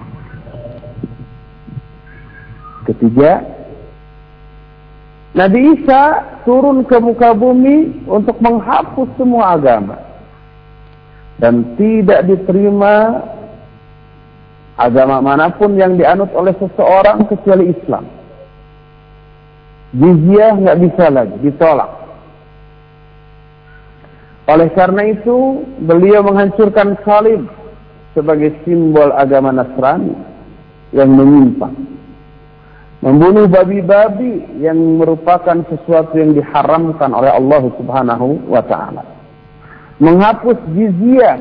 ketiga 2.86 3.42
Nabi 5.36 5.76
Isa 5.76 6.24
turun 6.48 6.86
ke 6.88 6.96
muka 7.02 7.36
bumi 7.36 8.04
untuk 8.08 8.40
menghapus 8.40 9.08
semua 9.20 9.60
agama 9.60 10.00
dan 11.36 11.76
tidak 11.76 12.24
diterima 12.24 13.22
agama 14.80 15.20
mana 15.20 15.52
pun 15.52 15.76
yang 15.76 16.00
dianut 16.00 16.32
oleh 16.32 16.56
seseorang 16.56 17.28
kecuali 17.28 17.70
Islam 17.70 18.18
Jizyah 19.96 20.52
nggak 20.60 20.78
bisa 20.84 21.04
lagi, 21.08 21.36
ditolak. 21.40 21.88
Oleh 24.48 24.68
karena 24.76 25.02
itu, 25.08 25.64
beliau 25.84 26.20
menghancurkan 26.24 26.96
salib 27.04 27.48
sebagai 28.12 28.52
simbol 28.64 29.12
agama 29.16 29.52
Nasrani 29.52 30.12
yang 30.92 31.08
menyimpang. 31.12 31.72
Membunuh 32.98 33.46
babi-babi 33.46 34.58
yang 34.58 34.98
merupakan 34.98 35.62
sesuatu 35.70 36.18
yang 36.18 36.34
diharamkan 36.34 37.14
oleh 37.14 37.30
Allah 37.30 37.62
Subhanahu 37.78 38.50
wa 38.50 38.62
taala. 38.66 39.06
Menghapus 40.02 40.58
jizyah. 40.74 41.38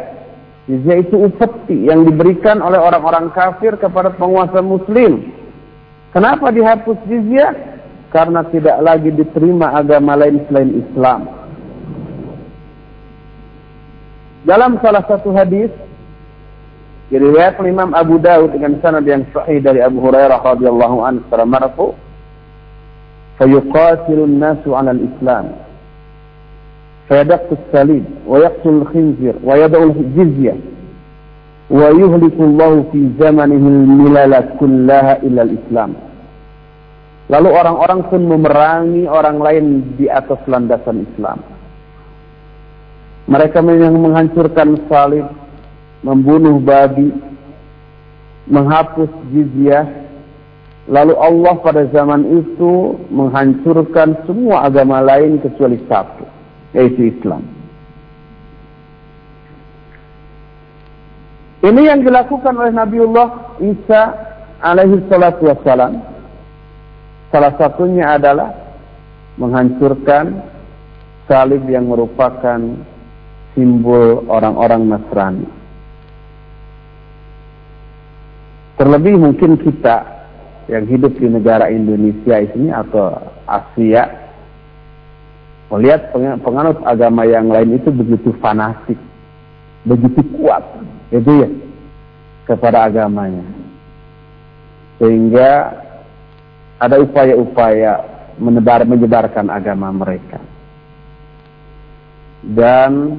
Jizyah 0.70 0.97
itu 1.01 1.18
upeti 1.18 1.89
yang 1.89 2.05
diberikan 2.05 2.62
oleh 2.62 2.78
orang-orang 2.78 3.34
kafir 3.34 3.74
kepada 3.80 4.14
penguasa 4.14 4.62
muslim. 4.62 5.34
Kenapa 6.14 6.53
dihapus 6.53 6.97
jizyah? 7.10 7.78
karena 8.12 8.43
tidak 8.49 8.78
lagi 8.80 9.12
diterima 9.12 9.76
agama 9.76 10.16
lain 10.16 10.39
selain 10.47 10.72
Islam. 10.80 11.28
Dalam 14.47 14.80
salah 14.80 15.03
satu 15.03 15.36
hadis 15.36 15.68
Diriwayatkan 17.08 17.64
Imam 17.72 17.95
Abu 17.95 18.20
Dawud 18.20 18.51
dengan 18.51 18.76
sanad 18.84 19.08
yang 19.08 19.24
sahih 19.32 19.64
dari 19.64 19.80
Abu 19.80 20.03
Hurairah 20.03 20.43
radhiyallahu 20.43 20.97
anhu 21.08 21.24
secara 21.28 21.47
marfu. 21.47 21.95
Fayuqatilu 23.39 24.28
nasu 24.28 24.76
'ala 24.76 24.91
al-Islam. 24.91 25.68
fayadqu 27.08 27.55
as-salib 27.55 28.03
wa 28.28 28.38
yaqtulu 28.43 28.84
al-khinzir 28.84 29.36
wa 29.39 29.55
yad'u 29.55 29.95
al-jizya 29.95 30.60
wa 31.72 31.88
yuhliku 31.95 32.41
Allah 32.43 32.84
fi 32.91 32.99
zamanihi 33.16 33.64
al-milala 33.64 34.39
kullaha 34.60 35.24
ila 35.24 35.41
al-Islam. 35.47 35.91
Lalu 37.28 37.49
orang-orang 37.51 38.08
pun 38.08 38.22
memerangi 38.24 39.03
orang 39.08 39.39
lain 39.43 39.66
di 39.99 40.08
atas 40.08 40.39
landasan 40.47 41.03
Islam. 41.03 41.43
Mereka 43.28 43.60
yang 43.60 43.99
menghancurkan 43.99 44.88
salib, 44.88 45.28
membunuh 46.02 46.60
babi, 46.62 47.14
menghapus 48.50 49.10
jizyah. 49.34 49.86
Lalu 50.88 51.20
Allah 51.20 51.56
pada 51.60 51.84
zaman 51.91 52.24
itu 52.32 52.95
menghancurkan 53.12 54.24
semua 54.24 54.72
agama 54.72 55.04
lain 55.04 55.36
kecuali 55.43 55.76
satu, 55.84 56.24
yaitu 56.72 57.12
Islam. 57.12 57.43
Ini 61.60 61.82
yang 61.91 62.00
dilakukan 62.08 62.56
oleh 62.56 62.72
Nabiullah 62.72 63.60
Isa 63.60 64.02
alaihi 64.64 65.04
salatu 65.12 65.52
wassalam 65.52 66.00
Salah 67.28 67.52
satunya 67.60 68.16
adalah 68.16 68.56
menghancurkan 69.36 70.39
salib 71.28 71.68
yang 71.68 71.91
merupakan 71.91 72.56
simbol 73.52 74.24
orang-orang 74.32 74.88
Nasrani. 74.88 75.48
Terlebih 78.78 79.17
mungkin 79.17 79.57
kita 79.57 80.05
yang 80.69 80.86
hidup 80.86 81.17
di 81.17 81.25
negara 81.25 81.73
Indonesia 81.73 82.38
ini 82.38 82.69
atau 82.69 83.17
Asia 83.49 84.05
melihat 85.73 86.13
penganut 86.45 86.80
agama 86.86 87.25
yang 87.25 87.49
lain 87.49 87.75
itu 87.75 87.89
begitu 87.89 88.32
fanatik, 88.38 88.99
begitu 89.84 90.21
kuat, 90.38 90.63
itu 91.09 91.32
ya 91.43 91.49
kepada 92.45 92.88
agamanya. 92.88 93.43
Sehingga 95.01 95.73
ada 96.78 97.01
upaya-upaya 97.01 97.97
menebar 98.38 98.86
menyebarkan 98.86 99.49
agama 99.49 99.89
mereka 99.89 100.38
dan 102.53 103.17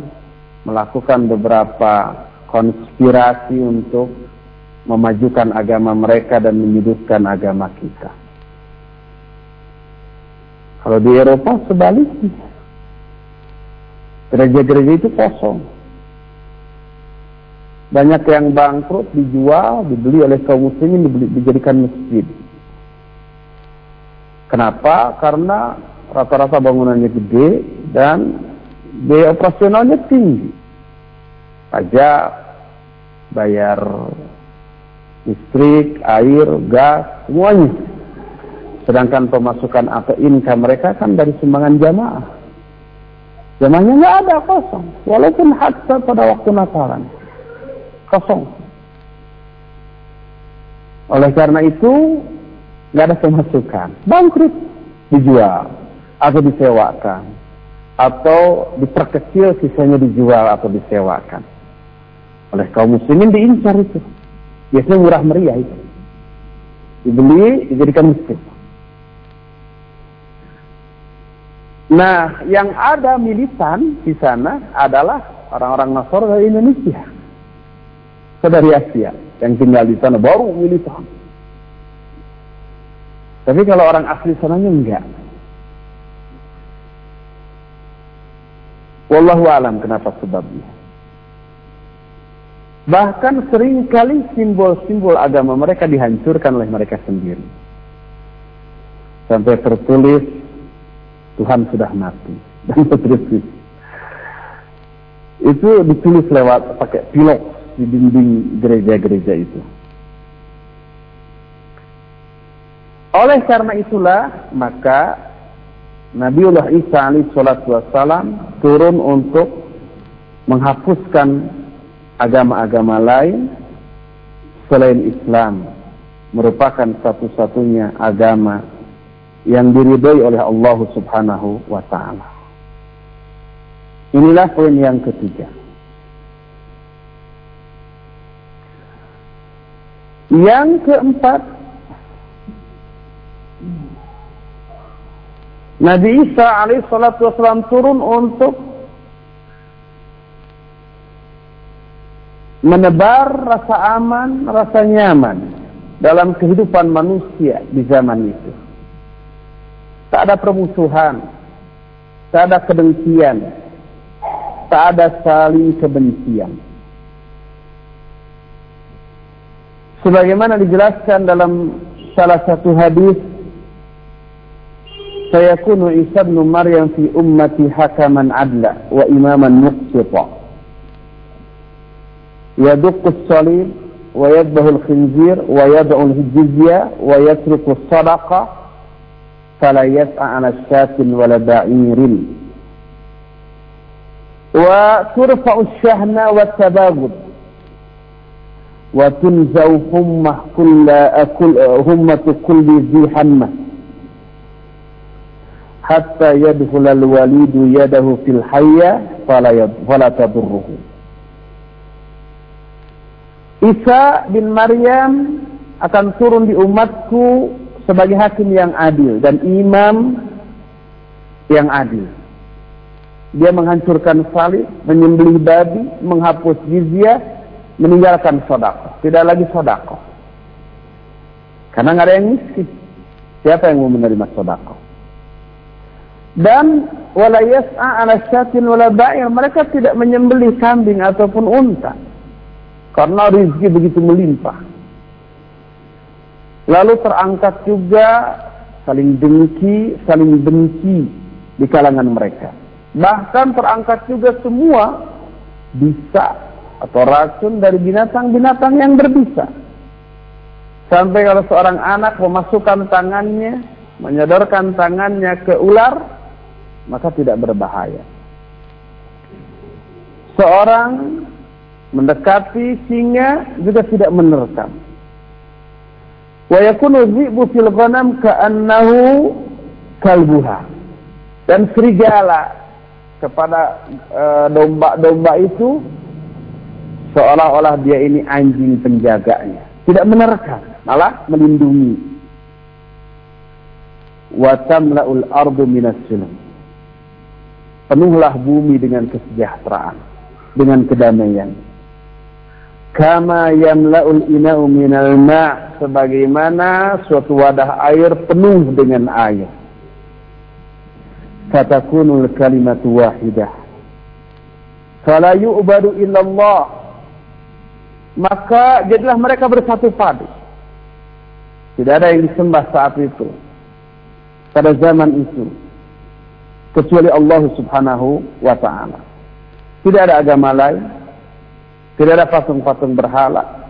melakukan 0.63 1.27
beberapa 1.27 2.15
konspirasi 2.47 3.59
untuk 3.59 4.28
memajukan 4.89 5.53
agama 5.53 5.93
mereka 5.93 6.41
dan 6.41 6.57
menyudutkan 6.57 7.29
agama 7.29 7.69
kita. 7.77 8.09
Kalau 10.81 10.99
di 11.05 11.13
Eropa 11.13 11.61
sebaliknya, 11.69 12.33
gereja-gereja 14.33 14.93
itu 14.97 15.09
kosong. 15.13 15.61
Banyak 17.89 18.25
yang 18.29 18.53
bangkrut, 18.57 19.09
dijual, 19.13 19.85
dibeli 19.89 20.25
oleh 20.25 20.41
kaum 20.45 20.73
muslimin, 20.73 21.09
dibeli, 21.09 21.27
dijadikan 21.37 21.89
masjid. 21.89 22.25
Kenapa? 24.49 25.17
Karena 25.21 25.77
rata-rata 26.13 26.57
bangunannya 26.61 27.09
gede 27.13 27.49
dan 27.93 28.41
biaya 29.05 29.37
operasionalnya 29.37 30.09
tinggi. 30.09 30.53
Pajak, 31.69 32.33
bayar 33.37 33.81
listrik, 35.29 36.01
air, 36.09 36.49
gas, 36.73 37.05
semuanya. 37.29 37.69
Sedangkan 38.89 39.29
pemasukan 39.29 39.85
atau 39.93 40.17
income 40.17 40.65
mereka 40.65 40.97
kan 40.97 41.13
dari 41.13 41.37
sumbangan 41.37 41.77
jamaah. 41.77 42.25
Jamaahnya 43.61 43.93
nggak 44.01 44.17
ada 44.25 44.37
kosong, 44.49 44.87
walaupun 45.05 45.53
hatta 45.53 46.01
pada 46.01 46.23
waktu 46.33 46.49
Natalan 46.55 47.03
kosong. 48.09 48.49
Oleh 51.13 51.31
karena 51.37 51.61
itu 51.67 52.25
nggak 52.97 53.07
ada 53.13 53.17
pemasukan, 53.21 53.89
bangkrut, 54.09 54.55
dijual 55.13 55.69
atau 56.17 56.41
disewakan. 56.41 57.37
atau 57.99 58.71
diperkecil 58.79 59.59
sisanya 59.59 59.99
dijual 59.99 60.47
atau 60.55 60.71
disewakan. 60.71 61.43
Oleh 62.55 62.71
kaum 62.71 62.95
muslimin 62.95 63.35
diincar 63.35 63.75
itu. 63.75 63.99
Biasanya 64.69 64.99
murah 65.01 65.23
meriah 65.25 65.57
itu. 65.57 65.77
Dibeli, 67.09 67.73
dijadikan 67.73 68.13
masjid. 68.13 68.39
Nah, 71.89 72.45
yang 72.45 72.69
ada 72.77 73.17
militan 73.17 73.97
di 74.05 74.13
sana 74.21 74.61
adalah 74.77 75.25
orang-orang 75.57 75.97
Nasr 75.97 76.23
dari 76.29 76.45
Indonesia. 76.53 77.01
Dari 78.45 78.71
Asia 78.71 79.11
yang 79.41 79.53
tinggal 79.57 79.89
di 79.89 79.97
sana 79.99 80.21
baru 80.21 80.53
militan. 80.53 81.03
Tapi 83.49 83.65
kalau 83.65 83.89
orang 83.89 84.05
asli 84.05 84.37
sananya 84.37 84.69
enggak. 84.69 85.05
Wallahu 89.09 89.49
alam 89.49 89.81
kenapa 89.81 90.13
sebabnya. 90.21 90.78
Bahkan 92.89 93.53
sering 93.53 93.85
kali 93.93 94.25
simbol-simbol 94.33 95.13
agama 95.21 95.53
mereka 95.61 95.85
dihancurkan 95.85 96.57
oleh 96.57 96.73
mereka 96.73 96.97
sendiri. 97.05 97.45
Sampai 99.29 99.61
tertulis 99.61 100.25
Tuhan 101.37 101.69
sudah 101.69 101.93
mati 101.93 102.33
dan 102.73 102.89
seterusnya. 102.89 103.45
Itu 105.45 105.85
ditulis 105.85 106.27
lewat 106.33 106.81
pakai 106.81 107.13
pilok 107.13 107.41
di 107.77 107.85
dinding 107.85 108.59
gereja-gereja 108.65 109.37
itu. 109.37 109.61
Oleh 113.13 113.45
karena 113.45 113.77
itulah 113.77 114.23
maka 114.57 115.29
Nabiullah 116.17 116.73
Isa 116.73 117.13
alaihissalatu 117.13 117.69
wassalam 117.69 118.57
turun 118.65 118.97
untuk 118.97 119.69
menghapuskan 120.49 121.58
agama-agama 122.19 122.99
lain 122.99 123.49
selain 124.67 125.01
Islam 125.07 125.65
merupakan 126.37 126.93
satu-satunya 127.01 127.97
agama 127.97 128.61
yang 129.49 129.73
diridhoi 129.73 130.21
oleh 130.21 130.43
Allah 130.43 130.79
Subhanahu 130.93 131.65
wa 131.71 131.81
taala. 131.89 132.27
Inilah 134.13 134.49
poin 134.53 134.77
yang 134.77 135.01
ketiga. 135.01 135.49
Yang 140.29 140.85
keempat, 140.85 141.41
Nabi 145.81 146.11
Isa 146.29 146.45
alaihissalatu 146.45 147.33
turun 147.73 148.05
untuk 148.05 148.68
menebar 152.63 153.31
rasa 153.47 153.99
aman, 153.99 154.47
rasa 154.51 154.83
nyaman 154.83 155.39
dalam 156.03 156.35
kehidupan 156.39 156.91
manusia 156.91 157.63
di 157.71 157.83
zaman 157.87 158.31
itu. 158.31 158.53
Tak 160.09 160.27
ada 160.27 160.35
permusuhan, 160.41 161.21
tak 162.33 162.49
ada 162.49 162.59
kedengkian, 162.65 163.53
tak 164.73 164.97
ada 164.97 165.21
saling 165.23 165.77
kebencian. 165.79 166.57
Sebagaimana 170.01 170.57
dijelaskan 170.63 171.27
dalam 171.27 171.83
salah 172.15 172.41
satu 172.47 172.73
hadis, 172.79 173.19
sayakunu 175.35 175.93
Isa 175.93 176.25
bin 176.25 176.39
Maryam 176.47 176.89
fi 176.95 177.11
ummati 177.13 177.67
hakaman 177.69 178.31
adla 178.33 178.79
wa 178.89 179.05
imaman 179.11 179.67
muqsita. 179.67 180.38
Yadbahu 182.59 184.69
al-khinzir 184.69 185.39
wa 185.49 185.63
yad'u 185.77 185.95
al-jizya 185.95 186.89
wa 187.01 187.17
yatruku 187.17 187.77
sadaqah 187.91 188.47
فلا 189.59 189.83
يسعى 189.83 190.29
على 190.35 190.53
شاة 190.71 190.95
ولا 190.99 191.37
بعير. 191.37 191.99
وترفع 194.55 195.61
الشهنة 195.61 196.31
والتباغض 196.31 197.11
وتنزع 198.95 199.67
همة 199.93 200.37
كل 200.57 200.91
همة 201.89 202.35
كل 202.47 202.69
ذي 202.93 203.17
حمة 203.17 203.49
حتى 205.83 206.35
يدخل 206.35 206.89
الوليد 206.89 207.55
يده 207.55 208.17
في 208.25 208.31
الحية 208.31 209.03
فلا 209.29 209.69
فلا 209.89 210.09
تضره. 210.09 210.63
Isa 213.59 214.31
bin 214.31 214.55
Maryam 214.55 215.43
akan 215.83 216.15
turun 216.19 216.47
di 216.47 216.55
umatku 216.55 217.55
sebagai 217.91 218.15
hakim 218.15 218.55
yang 218.55 218.71
adil 218.79 219.19
dan 219.19 219.43
imam 219.43 220.21
yang 221.51 221.67
adil. 221.73 222.07
Dia 223.35 223.53
menghancurkan 223.53 224.25
salib, 224.33 224.65
menyembelih 224.89 225.37
babi, 225.43 225.85
menghapus 226.01 226.57
jizyah, 226.71 227.21
meninggalkan 227.77 228.41
sodako. 228.49 228.97
Tidak 229.05 229.23
lagi 229.27 229.45
sodako. 229.53 230.01
Karena 231.77 231.93
nggak 231.95 232.07
ada 232.09 232.17
yang 232.17 232.27
miskin. 232.35 232.67
Siapa 233.45 233.71
yang 233.71 233.85
mau 233.85 233.93
menerima 233.93 234.27
sodako? 234.33 234.75
Dan 236.39 236.89
wala 237.19 237.43
yas'a 237.43 238.07
ala 238.07 238.23
syatin 238.31 238.65
wala 238.65 238.89
ba'ir. 238.89 239.29
Mereka 239.29 239.75
tidak 239.75 239.93
menyembelih 239.99 240.57
kambing 240.63 241.03
ataupun 241.03 241.45
unta. 241.45 241.93
Karena 242.99 243.31
rezeki 243.31 243.67
begitu 243.71 244.03
melimpah. 244.03 244.59
Lalu 246.67 246.99
terangkat 246.99 247.63
juga 247.63 248.09
saling 248.83 249.23
dengki, 249.23 250.03
saling 250.03 250.43
benci 250.43 251.07
di 251.63 251.67
kalangan 251.71 252.11
mereka. 252.11 252.51
Bahkan 252.99 253.55
terangkat 253.55 254.03
juga 254.11 254.35
semua 254.43 255.15
bisa 255.79 256.27
atau 256.83 257.07
racun 257.07 257.63
dari 257.63 257.79
binatang-binatang 257.79 258.75
yang 258.83 258.99
berbisa. 258.99 259.47
Sampai 260.91 261.23
kalau 261.23 261.47
seorang 261.47 261.79
anak 261.79 262.19
memasukkan 262.19 262.91
tangannya, 262.91 263.63
menyodorkan 264.03 264.75
tangannya 264.75 265.39
ke 265.47 265.55
ular, 265.55 266.03
maka 266.91 267.15
tidak 267.15 267.39
berbahaya. 267.39 268.03
Seorang 270.35 270.91
mendekati 271.93 272.77
singa 272.89 273.59
juga 273.65 273.81
tidak 273.89 274.11
menerkam. 274.13 274.71
Wa 276.49 276.59
yakunu 276.61 277.05
dhi'bu 277.09 277.43
fil 277.53 277.71
ghanam 277.73 278.21
ka'annahu 278.21 279.33
kalbuha. 280.05 280.65
Dan 281.49 281.73
serigala 281.73 282.53
kepada 283.25 283.81
domba-domba 284.53 285.33
uh, 285.33 285.41
itu 285.41 285.81
seolah-olah 287.17 287.81
dia 287.81 288.05
ini 288.05 288.21
anjing 288.29 288.77
penjaganya. 288.85 289.65
Tidak 289.89 290.05
menerkam 290.05 290.61
malah 290.85 291.25
melindungi. 291.33 291.97
Wa 294.37 294.61
tamla'ul 294.69 295.25
ardu 295.33 295.65
minas 295.65 295.97
penuhlah 297.89 298.37
bumi 298.37 298.77
dengan 298.77 299.09
kesejahteraan 299.09 299.97
dengan 300.53 300.85
kedamaian 300.85 301.51
kama 302.99 303.55
yamla'ul 303.55 304.27
ina'u 304.27 304.67
minal 304.67 305.15
ma' 305.15 305.79
sebagaimana 305.79 306.99
suatu 307.07 307.39
wadah 307.39 307.79
air 307.95 308.11
penuh 308.27 308.75
dengan 308.75 309.07
air. 309.15 309.47
Fatakunul 311.55 312.35
kalimatu 312.35 312.99
wahidah. 312.99 313.55
Fala 315.07 315.39
yu'badu 315.39 315.95
illallah. 315.95 316.75
Maka 318.19 318.83
jadilah 318.91 319.15
mereka 319.15 319.47
bersatu 319.47 319.95
padu. 319.95 320.27
Tidak 321.79 321.95
ada 321.95 322.11
yang 322.11 322.27
disembah 322.27 322.67
saat 322.75 322.99
itu. 322.99 323.31
Pada 324.51 324.75
zaman 324.75 325.23
itu. 325.23 325.47
Kecuali 326.75 327.07
Allah 327.07 327.47
Subhanahu 327.55 328.27
wa 328.43 328.59
taala. 328.59 328.99
Tidak 329.87 330.03
ada 330.03 330.19
agama 330.19 330.51
lain 330.51 330.98
tidak 331.99 332.13
ada 332.15 332.27
patung-patung 332.31 332.95
berhala. 332.95 333.67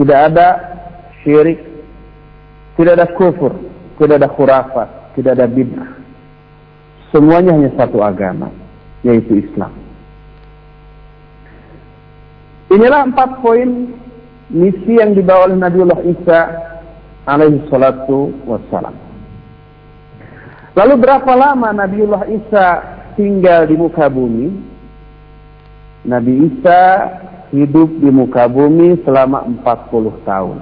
Tidak 0.00 0.18
ada 0.32 0.48
syirik. 1.20 1.60
Tidak 2.80 2.96
ada 2.96 3.12
kufur. 3.12 3.52
Tidak 4.00 4.16
ada 4.16 4.32
khurafat. 4.32 5.12
Tidak 5.12 5.36
ada 5.36 5.44
bid'ah. 5.44 5.92
Semuanya 7.12 7.52
hanya 7.52 7.68
satu 7.76 8.00
agama. 8.00 8.48
Yaitu 9.04 9.44
Islam. 9.44 9.76
Inilah 12.72 13.12
empat 13.12 13.44
poin 13.44 13.92
misi 14.48 14.96
yang 14.96 15.12
dibawa 15.12 15.52
oleh 15.52 15.60
Nabiullah 15.60 16.00
Isa 16.06 16.40
alaihi 17.28 17.60
salatu 17.68 18.32
wassalam. 18.48 18.96
Lalu 20.78 20.94
berapa 20.96 21.32
lama 21.34 21.76
Nabiullah 21.76 22.24
Isa 22.30 22.66
tinggal 23.18 23.66
di 23.66 23.74
muka 23.74 24.06
bumi, 24.06 24.54
Nabi 26.06 26.46
Isa 26.46 26.80
hidup 27.50 27.90
di 27.98 28.10
muka 28.10 28.46
bumi 28.46 28.98
selama 29.02 29.46
40 29.62 30.26
tahun. 30.26 30.58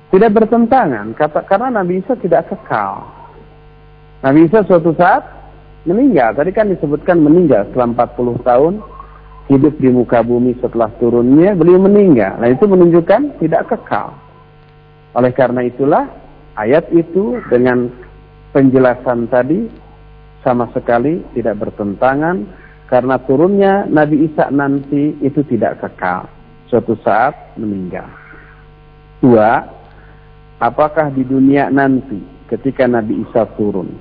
Tidak 0.08 0.30
bertentangan 0.32 1.12
kata 1.12 1.44
karena 1.44 1.82
Nabi 1.82 2.00
Isa 2.00 2.16
tidak 2.16 2.48
kekal. 2.48 3.04
Nabi 4.24 4.48
Isa 4.48 4.64
suatu 4.64 4.96
saat 4.96 5.26
meninggal. 5.84 6.32
Tadi 6.32 6.50
kan 6.54 6.72
disebutkan 6.72 7.20
meninggal 7.20 7.68
setelah 7.68 8.08
40 8.08 8.40
tahun 8.46 8.74
hidup 9.48 9.74
di 9.80 9.88
muka 9.92 10.20
bumi 10.24 10.56
setelah 10.60 10.88
turunnya 10.96 11.56
beliau 11.56 11.80
meninggal. 11.80 12.40
Nah 12.40 12.48
itu 12.48 12.64
menunjukkan 12.64 13.40
tidak 13.40 13.68
kekal. 13.68 14.14
Oleh 15.16 15.32
karena 15.34 15.64
itulah 15.64 16.04
ayat 16.54 16.88
itu 16.92 17.40
dengan 17.48 17.88
penjelasan 18.52 19.28
tadi 19.28 19.87
sama 20.42 20.70
sekali 20.70 21.22
tidak 21.34 21.58
bertentangan 21.58 22.46
karena 22.88 23.20
turunnya 23.28 23.84
Nabi 23.84 24.30
Isa 24.30 24.48
nanti 24.48 25.12
itu 25.20 25.44
tidak 25.44 25.84
kekal. 25.84 26.24
Suatu 26.72 26.96
saat 27.04 27.56
meninggal. 27.56 28.08
Dua, 29.20 29.64
apakah 30.60 31.12
di 31.12 31.24
dunia 31.24 31.68
nanti 31.68 32.20
ketika 32.48 32.88
Nabi 32.88 33.24
Isa 33.28 33.44
turun? 33.56 33.92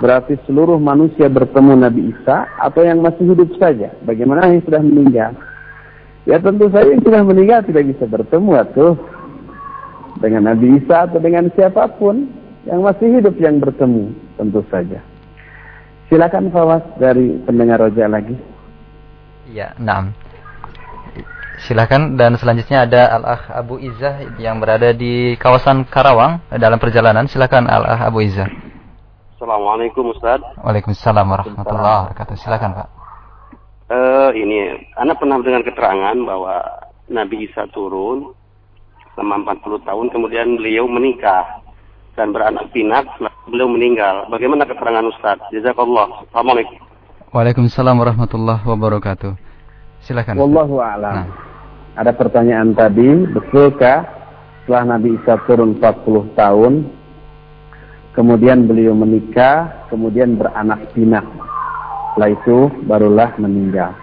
Berarti 0.00 0.38
seluruh 0.48 0.80
manusia 0.80 1.28
bertemu 1.28 1.76
Nabi 1.76 2.14
Isa 2.14 2.48
atau 2.56 2.80
yang 2.86 3.04
masih 3.04 3.36
hidup 3.36 3.52
saja? 3.60 3.92
Bagaimana 4.06 4.48
yang 4.48 4.64
sudah 4.64 4.80
meninggal? 4.80 5.36
Ya 6.24 6.40
tentu 6.40 6.72
saja 6.72 6.88
yang 6.88 7.04
sudah 7.04 7.22
meninggal 7.26 7.60
tidak 7.68 7.84
bisa 7.90 8.04
bertemu 8.08 8.52
atau 8.60 8.96
dengan 10.20 10.52
Nabi 10.52 10.78
Isa 10.80 11.10
atau 11.10 11.18
dengan 11.20 11.48
siapa 11.52 11.90
pun 11.96 12.28
yang 12.68 12.84
masih 12.84 13.18
hidup 13.18 13.34
yang 13.40 13.60
bertemu 13.60 14.14
tentu 14.36 14.60
saja. 14.68 15.09
Silakan 16.10 16.50
Fawas 16.50 16.82
dari 16.98 17.38
pendengar 17.46 17.78
Roja 17.86 18.10
lagi. 18.10 18.34
Iya, 19.46 19.78
enam. 19.78 20.10
Silakan 21.62 22.18
dan 22.18 22.34
selanjutnya 22.34 22.82
ada 22.82 23.14
Al-Akh 23.14 23.46
Abu 23.54 23.78
Izzah 23.78 24.34
yang 24.42 24.58
berada 24.58 24.90
di 24.90 25.38
kawasan 25.38 25.86
Karawang 25.86 26.42
dalam 26.50 26.82
perjalanan. 26.82 27.30
Silakan 27.30 27.70
Al-Akh 27.70 28.10
Abu 28.10 28.26
Izzah. 28.26 28.50
Assalamualaikum 29.38 30.10
Ustaz. 30.10 30.42
Waalaikumsalam 30.58 31.30
warahmatullahi 31.30 32.10
wabarakatuh. 32.10 32.34
Silakan 32.42 32.70
Pak. 32.74 32.88
Uh, 33.94 34.34
ini, 34.34 34.82
Anda 34.98 35.14
pernah 35.14 35.38
dengan 35.46 35.62
keterangan 35.62 36.18
bahwa 36.26 36.58
Nabi 37.06 37.46
Isa 37.46 37.70
turun 37.70 38.34
selama 39.14 39.54
40 39.62 39.86
tahun, 39.86 40.06
kemudian 40.10 40.58
beliau 40.58 40.90
menikah 40.90 41.62
dan 42.18 42.34
beranak 42.34 42.66
pinak 42.74 43.06
beliau 43.48 43.68
meninggal. 43.70 44.28
Bagaimana 44.28 44.68
keterangan 44.68 45.04
Ustaz? 45.08 45.38
Jazakallah. 45.54 46.26
Assalamualaikum. 46.28 46.76
Waalaikumsalam 47.30 47.96
warahmatullahi 47.96 48.62
wabarakatuh. 48.66 49.32
Silakan. 50.04 50.34
Wallahu 50.36 50.82
a'lam. 50.82 51.14
Nah. 51.24 51.28
Ada 51.94 52.12
pertanyaan 52.16 52.72
tadi, 52.72 53.28
betulkah 53.30 54.06
setelah 54.62 54.96
Nabi 54.96 55.18
Isa 55.18 55.36
turun 55.44 55.78
40 55.78 56.38
tahun 56.38 56.72
kemudian 58.14 58.66
beliau 58.66 58.94
menikah, 58.94 59.86
kemudian 59.90 60.38
beranak 60.38 60.90
pinak. 60.94 61.26
Setelah 62.14 62.30
itu 62.30 62.56
barulah 62.86 63.30
meninggal. 63.38 63.94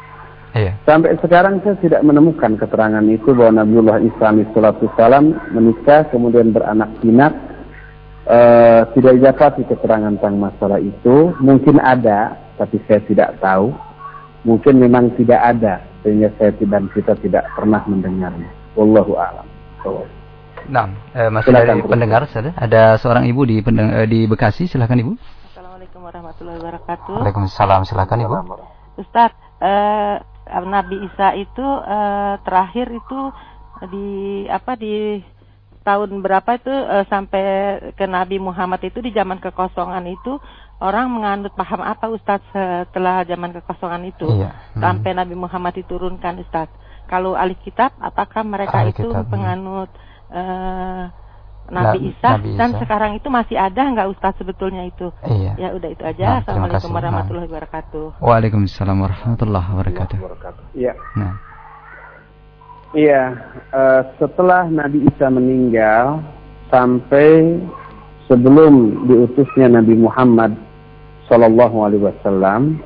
Iya. 0.56 0.74
Sampai 0.88 1.14
sekarang 1.20 1.60
saya 1.62 1.76
tidak 1.78 2.02
menemukan 2.02 2.56
keterangan 2.58 3.04
itu 3.06 3.36
bahwa 3.36 3.62
Nabiullah 3.62 4.00
Isa 4.02 4.32
alaihi 4.32 5.28
menikah 5.54 6.08
kemudian 6.10 6.56
beranak 6.56 6.90
pinak 7.04 7.36
uh, 8.28 8.82
tidak 8.94 9.12
didapati 9.18 9.64
keterangan 9.66 10.14
tentang 10.20 10.38
masalah 10.38 10.80
itu. 10.84 11.34
Mungkin 11.40 11.80
ada, 11.80 12.36
tapi 12.60 12.78
saya 12.86 13.02
tidak 13.08 13.40
tahu. 13.40 13.74
Mungkin 14.46 14.80
memang 14.80 15.12
tidak 15.18 15.42
ada, 15.42 15.84
sehingga 16.06 16.32
saya 16.40 16.56
dan 16.56 16.88
kita 16.94 17.16
tidak 17.20 17.44
pernah 17.58 17.84
mendengarnya. 17.84 18.48
Wallahu 18.78 19.18
a'lam. 19.18 19.48
Nah, 20.68 20.92
eh, 21.16 21.32
masih 21.32 21.52
dari 21.56 21.80
pendengar, 21.84 22.28
saja. 22.28 22.52
ada 22.60 23.00
seorang 23.00 23.24
ibu 23.28 23.48
di 23.48 23.64
pendeng 23.64 23.88
eh, 23.92 24.08
di 24.08 24.28
Bekasi, 24.28 24.68
silakan 24.68 25.00
ibu. 25.00 25.12
Assalamualaikum 25.52 26.00
warahmatullahi 26.04 26.60
wabarakatuh. 26.60 27.14
Waalaikumsalam, 27.24 27.82
silakan 27.88 28.20
ibu. 28.28 28.36
Ustaz, 29.00 29.32
eh, 29.64 30.16
Nabi 30.48 31.08
Isa 31.08 31.36
itu 31.40 31.68
eh, 31.88 32.34
terakhir 32.44 32.88
itu 32.92 33.20
di 33.88 34.08
apa 34.52 34.74
di 34.76 35.22
tahun 35.88 36.20
berapa 36.20 36.60
itu 36.60 36.68
uh, 36.68 37.08
sampai 37.08 37.44
ke 37.96 38.04
Nabi 38.04 38.44
Muhammad 38.44 38.84
itu 38.84 39.00
di 39.00 39.16
zaman 39.16 39.40
kekosongan 39.40 40.04
itu 40.12 40.36
orang 40.84 41.08
menganut 41.08 41.56
paham 41.56 41.80
apa 41.80 42.12
Ustaz 42.12 42.44
setelah 42.52 43.24
zaman 43.24 43.56
kekosongan 43.56 44.04
itu 44.04 44.28
iya. 44.36 44.52
hmm. 44.76 44.84
sampai 44.84 45.16
Nabi 45.16 45.36
Muhammad 45.40 45.80
diturunkan 45.80 46.44
Ustaz. 46.44 46.68
Kalau 47.08 47.40
ahli 47.40 47.56
kitab 47.64 47.96
apakah 48.04 48.44
mereka 48.44 48.84
ahli 48.84 48.92
itu 48.92 49.08
kitab, 49.08 49.32
penganut 49.32 49.88
uh, 50.28 51.08
Nabi 51.72 52.12
Isa 52.12 52.36
Nabi 52.36 52.52
Isa. 52.52 52.60
dan 52.60 52.70
sekarang 52.84 53.12
itu 53.16 53.28
masih 53.32 53.56
ada 53.56 53.80
nggak 53.80 54.08
Ustaz 54.12 54.36
sebetulnya 54.36 54.84
itu? 54.84 55.08
Iya. 55.24 55.56
Ya 55.56 55.70
udah 55.72 55.90
itu 55.90 56.04
aja. 56.04 56.24
Nah, 56.28 56.38
Assalamualaikum 56.44 56.92
warahmatullahi 56.92 57.48
wabarakatuh. 57.48 58.06
Waalaikumsalam 58.20 58.98
warahmatullahi 59.00 59.68
wabarakatuh. 59.72 60.18
Iya. 60.76 61.00
Nah. 61.16 61.57
Iya, 62.96 63.36
uh, 63.76 64.02
setelah 64.16 64.72
Nabi 64.72 65.04
Isa 65.04 65.28
meninggal 65.28 66.24
sampai 66.72 67.60
sebelum 68.32 69.04
diutusnya 69.12 69.68
Nabi 69.68 69.96
Muhammad 70.00 70.56
Shallallahu 71.28 71.78
Alaihi 71.84 72.08
Wasallam 72.08 72.80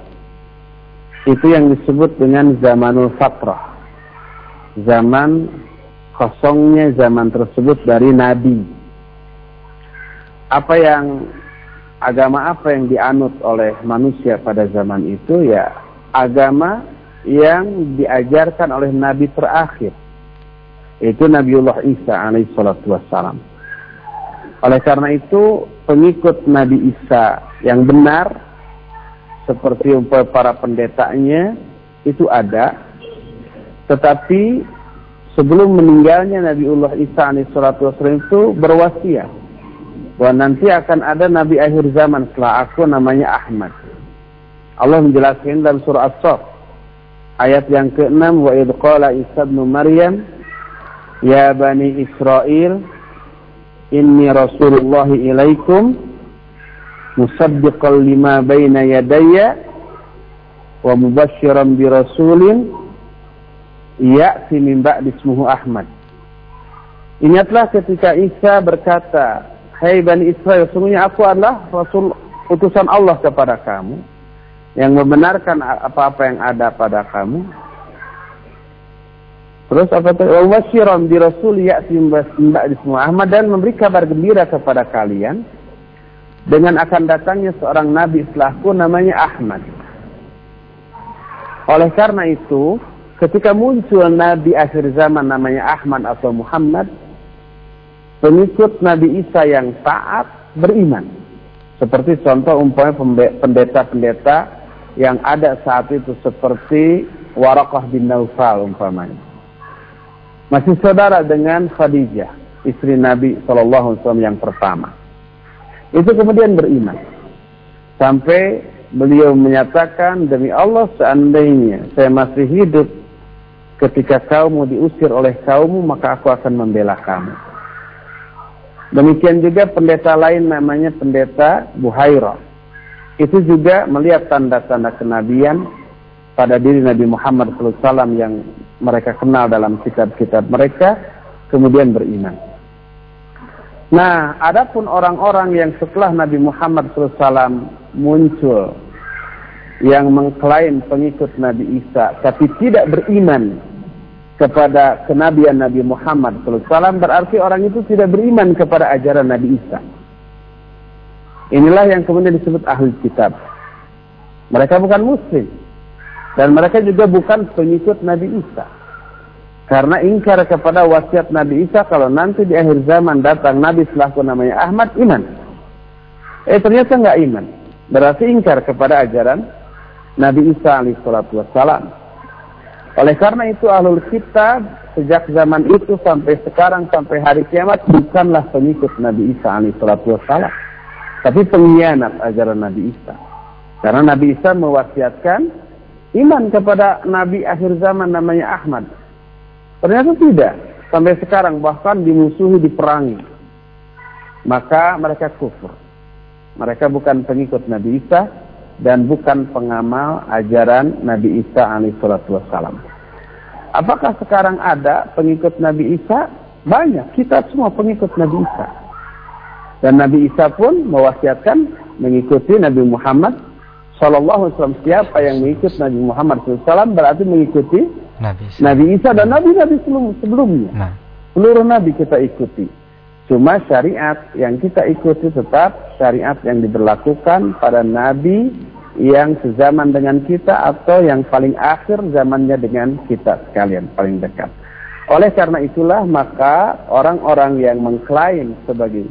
itu 1.30 1.54
yang 1.54 1.70
disebut 1.70 2.18
dengan 2.18 2.58
zamanul 2.66 3.14
fatrah, 3.22 3.78
zaman 4.90 5.46
kosongnya 6.18 6.98
zaman 6.98 7.30
tersebut 7.30 7.78
dari 7.86 8.10
Nabi. 8.10 8.82
apa 10.52 10.76
yang 10.76 11.32
agama 12.04 12.52
apa 12.52 12.76
yang 12.76 12.92
dianut 12.92 13.32
oleh 13.40 13.72
manusia 13.88 14.36
pada 14.36 14.68
zaman 14.76 15.08
itu 15.08 15.48
ya 15.48 15.72
agama 16.12 16.84
yang 17.26 17.98
diajarkan 18.02 18.74
oleh 18.74 18.90
nabi 18.90 19.30
terakhir 19.34 19.94
itu 21.02 21.26
Nabiullah 21.26 21.82
Isa 21.82 22.14
alaihissalatu 22.14 22.86
wassalam. 22.94 23.42
Oleh 24.62 24.80
karena 24.86 25.18
itu 25.18 25.66
pengikut 25.90 26.46
Nabi 26.46 26.94
Isa 26.94 27.42
yang 27.66 27.90
benar 27.90 28.30
seperti 29.50 29.98
para 30.30 30.54
pendetanya 30.62 31.58
itu 32.06 32.30
ada 32.30 32.78
tetapi 33.90 34.62
sebelum 35.34 35.82
meninggalnya 35.82 36.54
Nabiullah 36.54 36.94
Isa 37.02 37.34
alaihissalatu 37.34 37.90
wassalam 37.90 38.22
itu 38.22 38.54
berwasiat 38.54 39.30
bahwa 40.22 40.34
nanti 40.38 40.70
akan 40.70 41.02
ada 41.02 41.26
nabi 41.26 41.58
akhir 41.58 41.98
zaman 41.98 42.30
setelah 42.30 42.70
aku 42.70 42.86
namanya 42.86 43.42
Ahmad. 43.42 43.74
Allah 44.78 45.02
menjelaskan 45.02 45.66
dalam 45.66 45.82
surah 45.82 46.14
As-Saff 46.14 46.51
ayat 47.42 47.66
yang 47.74 47.90
ke-6 47.98 48.22
wa 48.38 48.54
idh 48.54 48.72
qala 48.78 49.10
Isa 49.18 49.50
bin 49.50 49.66
Maryam 49.74 50.22
Ya 51.26 51.54
Bani 51.58 52.06
Israel 52.06 52.82
Inni 53.90 54.30
Rasulullah 54.30 55.10
ilaikum 55.10 55.98
Musaddiqal 57.18 57.98
lima 58.02 58.46
baina 58.46 58.86
yadaya 58.86 59.58
Wa 60.86 60.94
mubashiran 60.94 61.78
bi 61.78 61.90
rasulin 61.90 62.70
Ya'ti 64.02 64.58
min 64.58 64.82
ba'di 64.82 65.14
ismuhu 65.14 65.46
Ahmad. 65.46 65.86
Ingatlah 67.22 67.70
ketika 67.70 68.18
Isa 68.18 68.58
berkata 68.66 69.46
Hai 69.78 70.02
hey 70.02 70.06
Bani 70.06 70.30
Israel 70.30 70.66
Sungguhnya 70.74 71.06
aku 71.06 71.22
adalah 71.22 71.70
Rasul 71.70 72.14
utusan 72.50 72.90
Allah 72.90 73.18
kepada 73.22 73.62
kamu 73.62 74.02
Yang 74.76 74.92
membenarkan 75.04 75.60
apa-apa 75.60 76.22
yang 76.32 76.40
ada 76.40 76.72
pada 76.72 77.04
kamu 77.12 77.44
Terus 79.72 79.88
apa 79.88 80.12
itu? 80.12 80.28
Wasyiran 80.28 81.08
di 81.08 81.16
Rasul 81.16 81.64
ya'ti 81.64 81.96
di 81.96 82.76
semua 82.84 83.08
Ahmad 83.08 83.32
dan 83.32 83.48
memberi 83.48 83.72
kabar 83.72 84.04
gembira 84.04 84.44
kepada 84.44 84.84
kalian 84.84 85.48
dengan 86.44 86.76
akan 86.76 87.08
datangnya 87.08 87.56
seorang 87.56 87.88
nabi 87.88 88.28
setelahku 88.28 88.76
namanya 88.76 89.32
Ahmad. 89.32 89.64
Oleh 91.72 91.88
karena 91.96 92.28
itu, 92.28 92.84
ketika 93.16 93.56
muncul 93.56 94.12
nabi 94.12 94.52
akhir 94.60 94.92
zaman 94.92 95.32
namanya 95.32 95.80
Ahmad 95.80 96.04
atau 96.04 96.36
Muhammad, 96.36 96.92
pengikut 98.20 98.84
Nabi 98.84 99.24
Isa 99.24 99.48
yang 99.48 99.72
taat 99.88 100.28
beriman. 100.60 101.08
Seperti 101.80 102.20
contoh 102.28 102.60
umpamanya 102.60 103.00
pendeta-pendeta 103.40 104.61
yang 105.00 105.20
ada 105.24 105.60
saat 105.64 105.92
itu 105.92 106.16
seperti 106.24 107.08
Warakah 107.36 107.88
bin 107.88 108.12
Naufal 108.12 108.68
umpamanya 108.68 109.32
masih 110.52 110.76
saudara 110.84 111.24
dengan 111.24 111.72
Khadijah, 111.72 112.28
istri 112.68 113.00
Nabi 113.00 113.40
Shallallahu 113.48 113.96
Alaihi 113.96 114.00
Wasallam 114.04 114.20
yang 114.20 114.36
pertama. 114.36 114.92
Itu 115.96 116.12
kemudian 116.12 116.60
beriman. 116.60 117.00
Sampai 117.96 118.60
beliau 118.92 119.32
menyatakan 119.32 120.28
demi 120.28 120.52
Allah 120.52 120.92
seandainya 121.00 121.88
saya 121.96 122.12
masih 122.12 122.44
hidup 122.52 122.84
ketika 123.80 124.20
kaummu 124.28 124.68
diusir 124.68 125.08
oleh 125.08 125.40
kaummu 125.48 125.88
maka 125.88 126.20
aku 126.20 126.28
akan 126.28 126.60
membela 126.60 127.00
kamu. 127.00 127.32
Demikian 128.92 129.40
juga 129.40 129.72
pendeta 129.72 130.20
lain 130.20 130.52
namanya 130.52 130.92
pendeta 130.92 131.72
Buhairah. 131.80 132.36
Itu 133.22 133.38
juga 133.46 133.86
melihat 133.86 134.34
tanda-tanda 134.34 134.98
kenabian 134.98 135.70
pada 136.34 136.58
diri 136.58 136.82
Nabi 136.82 137.06
Muhammad 137.06 137.54
SAW 137.54 138.18
yang 138.18 138.42
mereka 138.82 139.14
kenal 139.22 139.46
dalam 139.46 139.78
kitab-kitab 139.86 140.50
mereka, 140.50 140.98
kemudian 141.54 141.94
beriman. 141.94 142.34
Nah, 143.94 144.42
adapun 144.42 144.90
orang-orang 144.90 145.54
yang 145.54 145.70
setelah 145.78 146.10
Nabi 146.10 146.42
Muhammad 146.42 146.90
SAW 146.98 147.62
muncul, 147.94 148.74
yang 149.86 150.10
mengklaim 150.10 150.82
pengikut 150.90 151.30
Nabi 151.38 151.78
Isa, 151.78 152.18
tapi 152.26 152.50
tidak 152.58 152.90
beriman 152.90 153.62
kepada 154.42 155.06
kenabian 155.06 155.62
Nabi 155.62 155.86
Muhammad 155.86 156.42
SAW, 156.42 156.98
berarti 156.98 157.38
orang 157.38 157.70
itu 157.70 157.86
tidak 157.86 158.10
beriman 158.10 158.58
kepada 158.58 158.90
ajaran 158.98 159.30
Nabi 159.30 159.62
Isa. 159.62 160.01
Inilah 161.52 161.84
yang 161.92 162.08
kemudian 162.08 162.40
disebut 162.40 162.64
ahli 162.64 162.96
kitab. 163.04 163.36
Mereka 164.56 164.80
bukan 164.80 165.04
muslim. 165.04 165.46
Dan 166.40 166.56
mereka 166.56 166.80
juga 166.80 167.12
bukan 167.12 167.44
pengikut 167.52 168.00
Nabi 168.00 168.40
Isa. 168.40 168.64
Karena 169.68 170.04
ingkar 170.04 170.40
kepada 170.48 170.84
wasiat 170.84 171.32
Nabi 171.32 171.68
Isa 171.68 171.88
kalau 171.88 172.12
nanti 172.12 172.44
di 172.44 172.56
akhir 172.56 172.84
zaman 172.88 173.24
datang 173.24 173.60
Nabi 173.60 173.88
selaku 173.92 174.24
namanya 174.24 174.64
Ahmad 174.64 174.92
iman. 175.00 175.24
Eh 176.48 176.60
ternyata 176.60 176.96
nggak 176.96 177.20
iman. 177.28 177.46
Berarti 177.92 178.28
ingkar 178.28 178.64
kepada 178.64 179.04
ajaran 179.04 179.48
Nabi 180.20 180.56
Isa 180.56 180.84
alaihissalatu 180.84 181.40
wassalam. 181.40 181.88
Oleh 183.00 183.16
karena 183.16 183.48
itu 183.48 183.72
ahlul 183.72 184.04
kitab 184.12 184.68
sejak 184.96 185.28
zaman 185.32 185.64
itu 185.72 185.96
sampai 186.04 186.36
sekarang 186.44 186.92
sampai 186.92 187.24
hari 187.24 187.48
kiamat 187.48 187.80
bukanlah 187.88 188.44
pengikut 188.52 188.92
Nabi 189.00 189.36
Isa 189.36 189.60
alaihissalatu 189.60 190.20
wassalam. 190.20 190.52
Tapi 191.22 191.46
pengkhianat 191.46 192.18
ajaran 192.18 192.66
Nabi 192.66 192.90
Isa. 192.90 193.14
Karena 193.86 194.14
Nabi 194.14 194.34
Isa 194.34 194.58
mewasiatkan 194.58 195.42
iman 196.18 196.44
kepada 196.50 197.06
nabi 197.06 197.46
akhir 197.46 197.78
zaman 197.78 198.14
namanya 198.14 198.62
Ahmad. 198.62 198.86
Ternyata 199.82 200.18
tidak. 200.18 200.54
Sampai 200.92 201.16
sekarang 201.24 201.64
bahkan 201.64 202.04
dimusuhi, 202.04 202.60
diperangi. 202.60 203.22
Maka 204.44 205.00
mereka 205.00 205.32
kufur. 205.38 205.72
Mereka 206.60 206.92
bukan 206.92 207.24
pengikut 207.24 207.64
Nabi 207.72 208.04
Isa 208.04 208.28
dan 208.84 209.08
bukan 209.08 209.48
pengamal 209.56 210.26
ajaran 210.28 211.00
Nabi 211.06 211.46
Isa 211.46 211.64
alaihissalatu 211.64 212.38
wassalam. 212.38 212.76
Apakah 213.72 214.20
sekarang 214.20 214.60
ada 214.60 215.08
pengikut 215.16 215.56
Nabi 215.64 215.96
Isa? 215.96 216.28
Banyak. 216.68 217.16
Kita 217.16 217.48
semua 217.50 217.72
pengikut 217.72 218.12
Nabi 218.20 218.44
Isa. 218.44 218.68
Dan 219.82 219.98
Nabi 219.98 220.30
Isa 220.30 220.54
pun 220.54 220.86
mewasiatkan 220.86 221.70
mengikuti 221.98 222.58
Nabi 222.58 222.86
Muhammad 222.86 223.34
Sallallahu 224.02 224.50
Alaihi 224.50 224.54
Wasallam 224.58 224.80
siapa 224.82 225.18
yang 225.22 225.46
mengikut 225.46 225.78
Nabi 225.78 226.00
Muhammad 226.02 226.38
SAW 226.42 226.90
berarti 226.98 227.22
mengikuti 227.22 227.86
Nabi 228.18 228.50
Isa, 228.50 228.58
Nabi 228.62 228.84
Isa 228.98 229.10
dan 229.14 229.30
Nabi-Nabi 229.30 229.76
sebelum, 229.86 230.04
sebelumnya. 230.18 230.72
Nah. 230.74 230.94
Seluruh 231.38 231.62
Nabi 231.62 231.94
kita 231.94 232.18
ikuti. 232.18 232.66
Cuma 233.30 233.62
syariat 233.70 234.18
yang 234.34 234.58
kita 234.58 234.90
ikuti 234.90 235.30
tetap 235.30 235.96
syariat 236.02 236.36
yang 236.42 236.66
diberlakukan 236.66 237.56
pada 237.62 237.86
Nabi 237.86 238.50
yang 239.00 239.38
sezaman 239.46 239.94
dengan 239.94 240.20
kita 240.26 240.52
atau 240.52 241.06
yang 241.06 241.24
paling 241.30 241.56
akhir 241.62 242.02
zamannya 242.12 242.58
dengan 242.60 243.00
kita 243.06 243.40
sekalian, 243.50 243.86
paling 243.96 244.20
dekat. 244.20 244.50
Oleh 245.08 245.32
karena 245.32 245.62
itulah 245.64 246.04
maka 246.04 246.76
orang-orang 246.90 247.62
yang 247.62 247.80
mengklaim 247.80 248.58
sebagai 248.68 249.08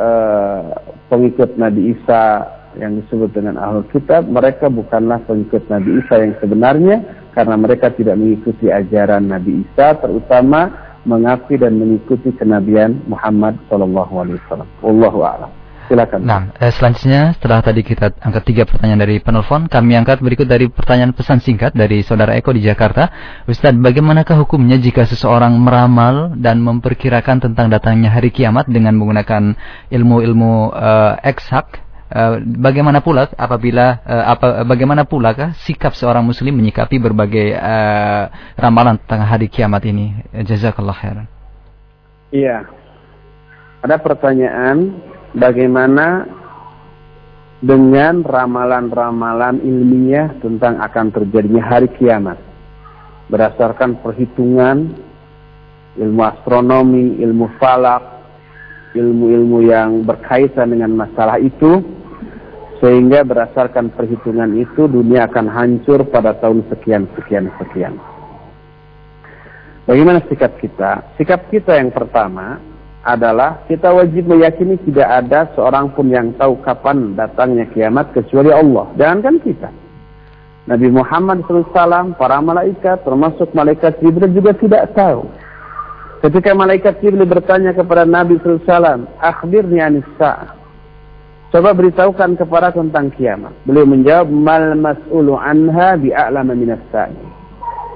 uh, 0.00 0.72
pengikut 1.12 1.60
Nabi 1.60 1.92
Isa 1.92 2.48
yang 2.78 3.02
disebut 3.02 3.34
dengan 3.34 3.60
ahlul 3.60 3.84
kitab 3.92 4.24
mereka 4.30 4.72
bukanlah 4.72 5.20
pengikut 5.28 5.66
Nabi 5.68 6.00
Isa 6.00 6.24
yang 6.24 6.34
sebenarnya 6.40 6.96
karena 7.36 7.54
mereka 7.60 7.92
tidak 7.92 8.16
mengikuti 8.16 8.72
ajaran 8.72 9.28
Nabi 9.28 9.66
Isa 9.68 9.98
terutama 10.00 10.72
mengakui 11.04 11.56
dan 11.56 11.80
mengikuti 11.80 12.32
kenabian 12.36 13.00
Muhammad 13.08 13.56
sallallahu 13.72 14.12
alaihi 14.20 14.40
wasallam. 14.46 14.68
Wallahu 14.84 15.20
a'lam. 15.24 15.59
Silakan. 15.90 16.22
Nah, 16.22 16.54
eh, 16.54 16.70
selanjutnya 16.70 17.34
setelah 17.34 17.66
tadi 17.66 17.82
kita 17.82 18.14
angkat 18.22 18.46
tiga 18.46 18.62
pertanyaan 18.62 19.02
dari 19.02 19.18
penelpon, 19.18 19.66
kami 19.66 19.98
angkat 19.98 20.22
berikut 20.22 20.46
dari 20.46 20.70
pertanyaan 20.70 21.10
pesan 21.10 21.42
singkat 21.42 21.74
dari 21.74 22.06
saudara 22.06 22.38
Eko 22.38 22.54
di 22.54 22.62
Jakarta. 22.62 23.10
Ustaz, 23.50 23.74
bagaimanakah 23.74 24.38
hukumnya 24.38 24.78
jika 24.78 25.02
seseorang 25.02 25.58
meramal 25.58 26.38
dan 26.38 26.62
memperkirakan 26.62 27.42
tentang 27.42 27.74
datangnya 27.74 28.14
hari 28.14 28.30
kiamat 28.30 28.70
dengan 28.70 28.94
menggunakan 28.94 29.58
ilmu-ilmu 29.90 30.70
uh, 30.70 31.18
eksak 31.26 31.90
Eh, 32.10 32.42
bagaimana 32.42 32.98
pula 33.06 33.30
apabila 33.38 34.02
uh, 34.02 34.34
apa 34.34 34.66
bagaimana 34.66 35.06
pula 35.06 35.30
kah 35.30 35.54
sikap 35.62 35.94
seorang 35.94 36.26
muslim 36.26 36.58
menyikapi 36.58 36.98
berbagai 36.98 37.54
uh, 37.54 38.26
ramalan 38.58 38.98
tentang 38.98 39.30
hari 39.30 39.46
kiamat 39.46 39.78
ini 39.86 40.18
jazakallah 40.42 40.90
khairan 40.90 41.30
iya 42.34 42.66
ada 43.78 43.94
pertanyaan 43.94 44.98
bagaimana 45.36 46.26
dengan 47.60 48.24
ramalan-ramalan 48.24 49.60
ilmiah 49.60 50.32
tentang 50.40 50.80
akan 50.80 51.06
terjadinya 51.12 51.60
hari 51.60 51.88
kiamat 52.00 52.40
berdasarkan 53.28 54.00
perhitungan 54.00 54.96
ilmu 56.00 56.22
astronomi 56.24 57.20
ilmu 57.20 57.46
falak 57.60 58.00
ilmu-ilmu 58.96 59.58
yang 59.70 60.02
berkaitan 60.02 60.74
dengan 60.74 60.96
masalah 60.98 61.38
itu 61.38 61.84
sehingga 62.80 63.22
berdasarkan 63.22 63.92
perhitungan 63.92 64.56
itu 64.56 64.88
dunia 64.88 65.28
akan 65.28 65.46
hancur 65.52 66.00
pada 66.08 66.32
tahun 66.40 66.64
sekian 66.72 67.04
sekian 67.12 67.52
sekian. 67.60 67.94
Bagaimana 69.84 70.24
sikap 70.32 70.56
kita? 70.58 71.12
Sikap 71.20 71.52
kita 71.52 71.76
yang 71.76 71.92
pertama 71.92 72.56
adalah 73.00 73.64
kita 73.64 73.88
wajib 73.88 74.28
meyakini 74.28 74.76
tidak 74.84 75.08
ada 75.08 75.48
seorang 75.56 75.88
pun 75.96 76.12
yang 76.12 76.36
tahu 76.36 76.60
kapan 76.60 77.16
datangnya 77.16 77.64
kiamat 77.72 78.12
kecuali 78.12 78.52
Allah. 78.52 78.92
Jangankan 79.00 79.40
kita. 79.40 79.70
Nabi 80.68 80.92
Muhammad 80.92 81.40
SAW, 81.48 82.14
para 82.20 82.38
malaikat, 82.44 83.00
termasuk 83.02 83.50
malaikat 83.56 83.96
Jibril 84.04 84.30
juga 84.30 84.52
tidak 84.54 84.92
tahu. 84.92 85.24
Ketika 86.20 86.52
malaikat 86.52 87.00
Jibril 87.00 87.24
bertanya 87.24 87.72
kepada 87.72 88.04
Nabi 88.04 88.36
SAW, 88.44 89.08
akhbirni 89.18 89.80
anis 89.80 90.06
Coba 91.50 91.74
beritahukan 91.74 92.38
kepada 92.38 92.70
tentang 92.70 93.10
kiamat. 93.16 93.50
Beliau 93.66 93.82
menjawab, 93.82 94.30
mal 94.30 94.78
mas'ulu 94.78 95.34
anha 95.34 95.98
bi'a'lama 95.98 96.54
minas 96.54 96.78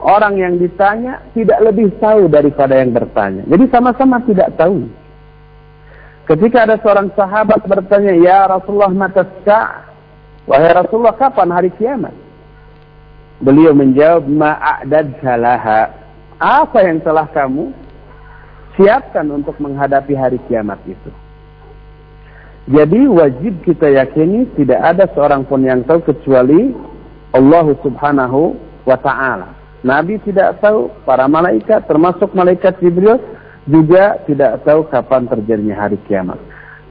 Orang 0.05 0.37
yang 0.37 0.61
ditanya 0.61 1.25
tidak 1.33 1.65
lebih 1.65 1.89
tahu 1.97 2.29
daripada 2.29 2.77
yang 2.77 2.93
bertanya. 2.93 3.41
Jadi 3.49 3.65
sama-sama 3.73 4.21
tidak 4.29 4.53
tahu. 4.61 4.85
Ketika 6.29 6.69
ada 6.69 6.77
seorang 6.85 7.09
sahabat 7.17 7.65
bertanya, 7.65 8.13
Ya 8.13 8.45
Rasulullah 8.45 8.93
mata 8.93 9.25
Wahai 10.45 10.77
Rasulullah, 10.77 11.17
kapan 11.17 11.49
hari 11.49 11.73
kiamat? 11.81 12.13
Beliau 13.41 13.73
menjawab, 13.73 14.29
Ma'adad 14.29 15.09
salaha. 15.25 15.89
Apa 16.37 16.85
yang 16.85 17.01
telah 17.01 17.25
kamu 17.33 17.73
siapkan 18.77 19.25
untuk 19.33 19.57
menghadapi 19.57 20.13
hari 20.13 20.37
kiamat 20.45 20.85
itu? 20.85 21.11
Jadi 22.69 23.09
wajib 23.09 23.65
kita 23.65 23.89
yakini 23.89 24.49
tidak 24.57 24.81
ada 24.85 25.05
seorang 25.17 25.49
pun 25.49 25.65
yang 25.65 25.81
tahu 25.85 26.01
kecuali 26.05 26.77
Allah 27.33 27.67
Subhanahu 27.81 28.57
wa 28.85 28.97
taala. 29.01 29.64
Nabi 29.85 30.17
tidak 30.25 30.65
tahu, 30.65 30.89
para 31.05 31.29
malaikat 31.29 31.85
termasuk 31.85 32.33
malaikat 32.33 32.81
Jibril 32.81 33.21
juga 33.69 34.17
tidak 34.25 34.65
tahu 34.65 34.89
kapan 34.89 35.29
terjadinya 35.29 35.77
hari 35.77 36.01
kiamat. 36.09 36.41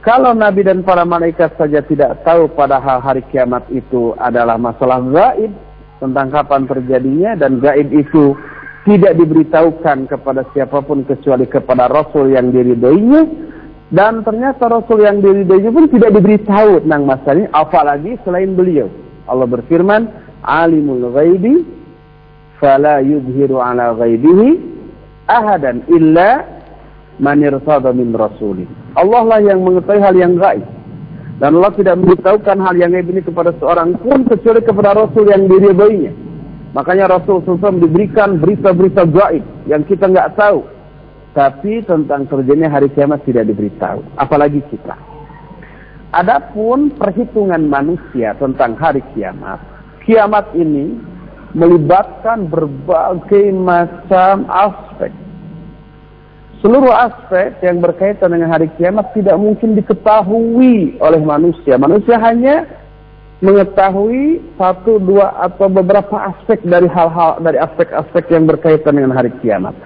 Kalau 0.06 0.30
Nabi 0.30 0.62
dan 0.62 0.86
para 0.86 1.02
malaikat 1.02 1.58
saja 1.58 1.82
tidak 1.82 2.22
tahu 2.22 2.46
padahal 2.54 3.02
hari 3.02 3.26
kiamat 3.34 3.66
itu 3.74 4.14
adalah 4.22 4.54
masalah 4.54 5.02
gaib 5.10 5.50
tentang 5.98 6.30
kapan 6.30 6.70
terjadinya 6.70 7.34
dan 7.34 7.58
gaib 7.58 7.90
itu 7.90 8.38
tidak 8.84 9.16
diberitahukan 9.16 10.06
kepada 10.06 10.44
siapa 10.52 10.78
pun 10.84 11.02
kecuali 11.08 11.48
kepada 11.48 11.88
Rasul 11.88 12.36
yang 12.36 12.52
diridhoinya, 12.52 13.22
dan 13.90 14.20
ternyata 14.22 14.68
Rasul 14.68 15.08
yang 15.08 15.24
diridhoinya 15.24 15.72
pun 15.72 15.88
tidak 15.88 16.12
diberitahu 16.14 16.84
tentang 16.84 17.08
masalah 17.08 17.36
ini, 17.40 17.46
apalagi 17.50 18.12
selain 18.22 18.52
beliau. 18.52 18.92
Allah 19.24 19.48
berfirman, 19.48 20.04
Alimul 20.44 21.08
ghaibi 21.16 21.64
fala 22.64 23.04
yudhiru 23.04 23.60
ala 23.60 23.92
ghaibihi 23.92 24.48
ahadan 25.28 25.84
illa 25.92 26.48
man 27.20 27.44
irtada 27.44 27.92
min 27.92 28.16
rasulih. 28.16 28.64
Allah 28.96 29.22
lah 29.28 29.40
yang 29.44 29.60
mengetahui 29.60 30.00
hal 30.00 30.16
yang 30.16 30.40
gaib. 30.40 30.64
Dan 31.36 31.60
Allah 31.60 31.74
tidak 31.76 32.00
memberitahukan 32.00 32.56
hal 32.56 32.74
yang 32.80 32.96
gaib 32.96 33.12
ini 33.12 33.20
kepada 33.20 33.52
seorang 33.60 34.00
pun 34.00 34.24
kecuali 34.24 34.64
kepada 34.64 34.96
Rasul 34.96 35.28
yang 35.28 35.44
diridhoinya. 35.44 36.12
Makanya 36.72 37.20
Rasul 37.20 37.44
SAW 37.44 37.84
diberikan 37.84 38.40
berita-berita 38.40 39.04
gaib 39.12 39.44
yang 39.68 39.84
kita 39.84 40.08
nggak 40.08 40.32
tahu 40.40 40.64
tapi 41.34 41.82
tentang 41.82 42.30
terjadinya 42.30 42.70
hari 42.70 42.86
kiamat 42.94 43.26
tidak 43.26 43.50
diberitahu, 43.50 44.06
apalagi 44.14 44.62
kita. 44.70 44.94
Adapun 46.14 46.94
perhitungan 46.94 47.66
manusia 47.66 48.38
tentang 48.38 48.78
hari 48.78 49.02
kiamat, 49.12 49.58
kiamat 50.06 50.46
ini 50.54 50.94
melibatkan 51.54 52.50
berbagai 52.50 53.54
macam 53.54 54.44
aspek. 54.50 55.14
Seluruh 56.58 56.90
aspek 56.90 57.60
yang 57.62 57.78
berkaitan 57.78 58.34
dengan 58.34 58.50
hari 58.50 58.72
kiamat 58.74 59.12
tidak 59.14 59.36
mungkin 59.36 59.78
diketahui 59.78 60.98
oleh 60.98 61.20
manusia. 61.22 61.76
Manusia 61.76 62.16
hanya 62.18 62.64
mengetahui 63.44 64.40
satu, 64.56 64.96
dua 64.96 65.44
atau 65.44 65.68
beberapa 65.68 66.16
aspek 66.32 66.64
dari 66.64 66.88
hal-hal 66.88 67.36
dari 67.44 67.60
aspek-aspek 67.60 68.32
yang 68.32 68.48
berkaitan 68.48 68.96
dengan 68.96 69.12
hari 69.12 69.28
kiamat. 69.44 69.76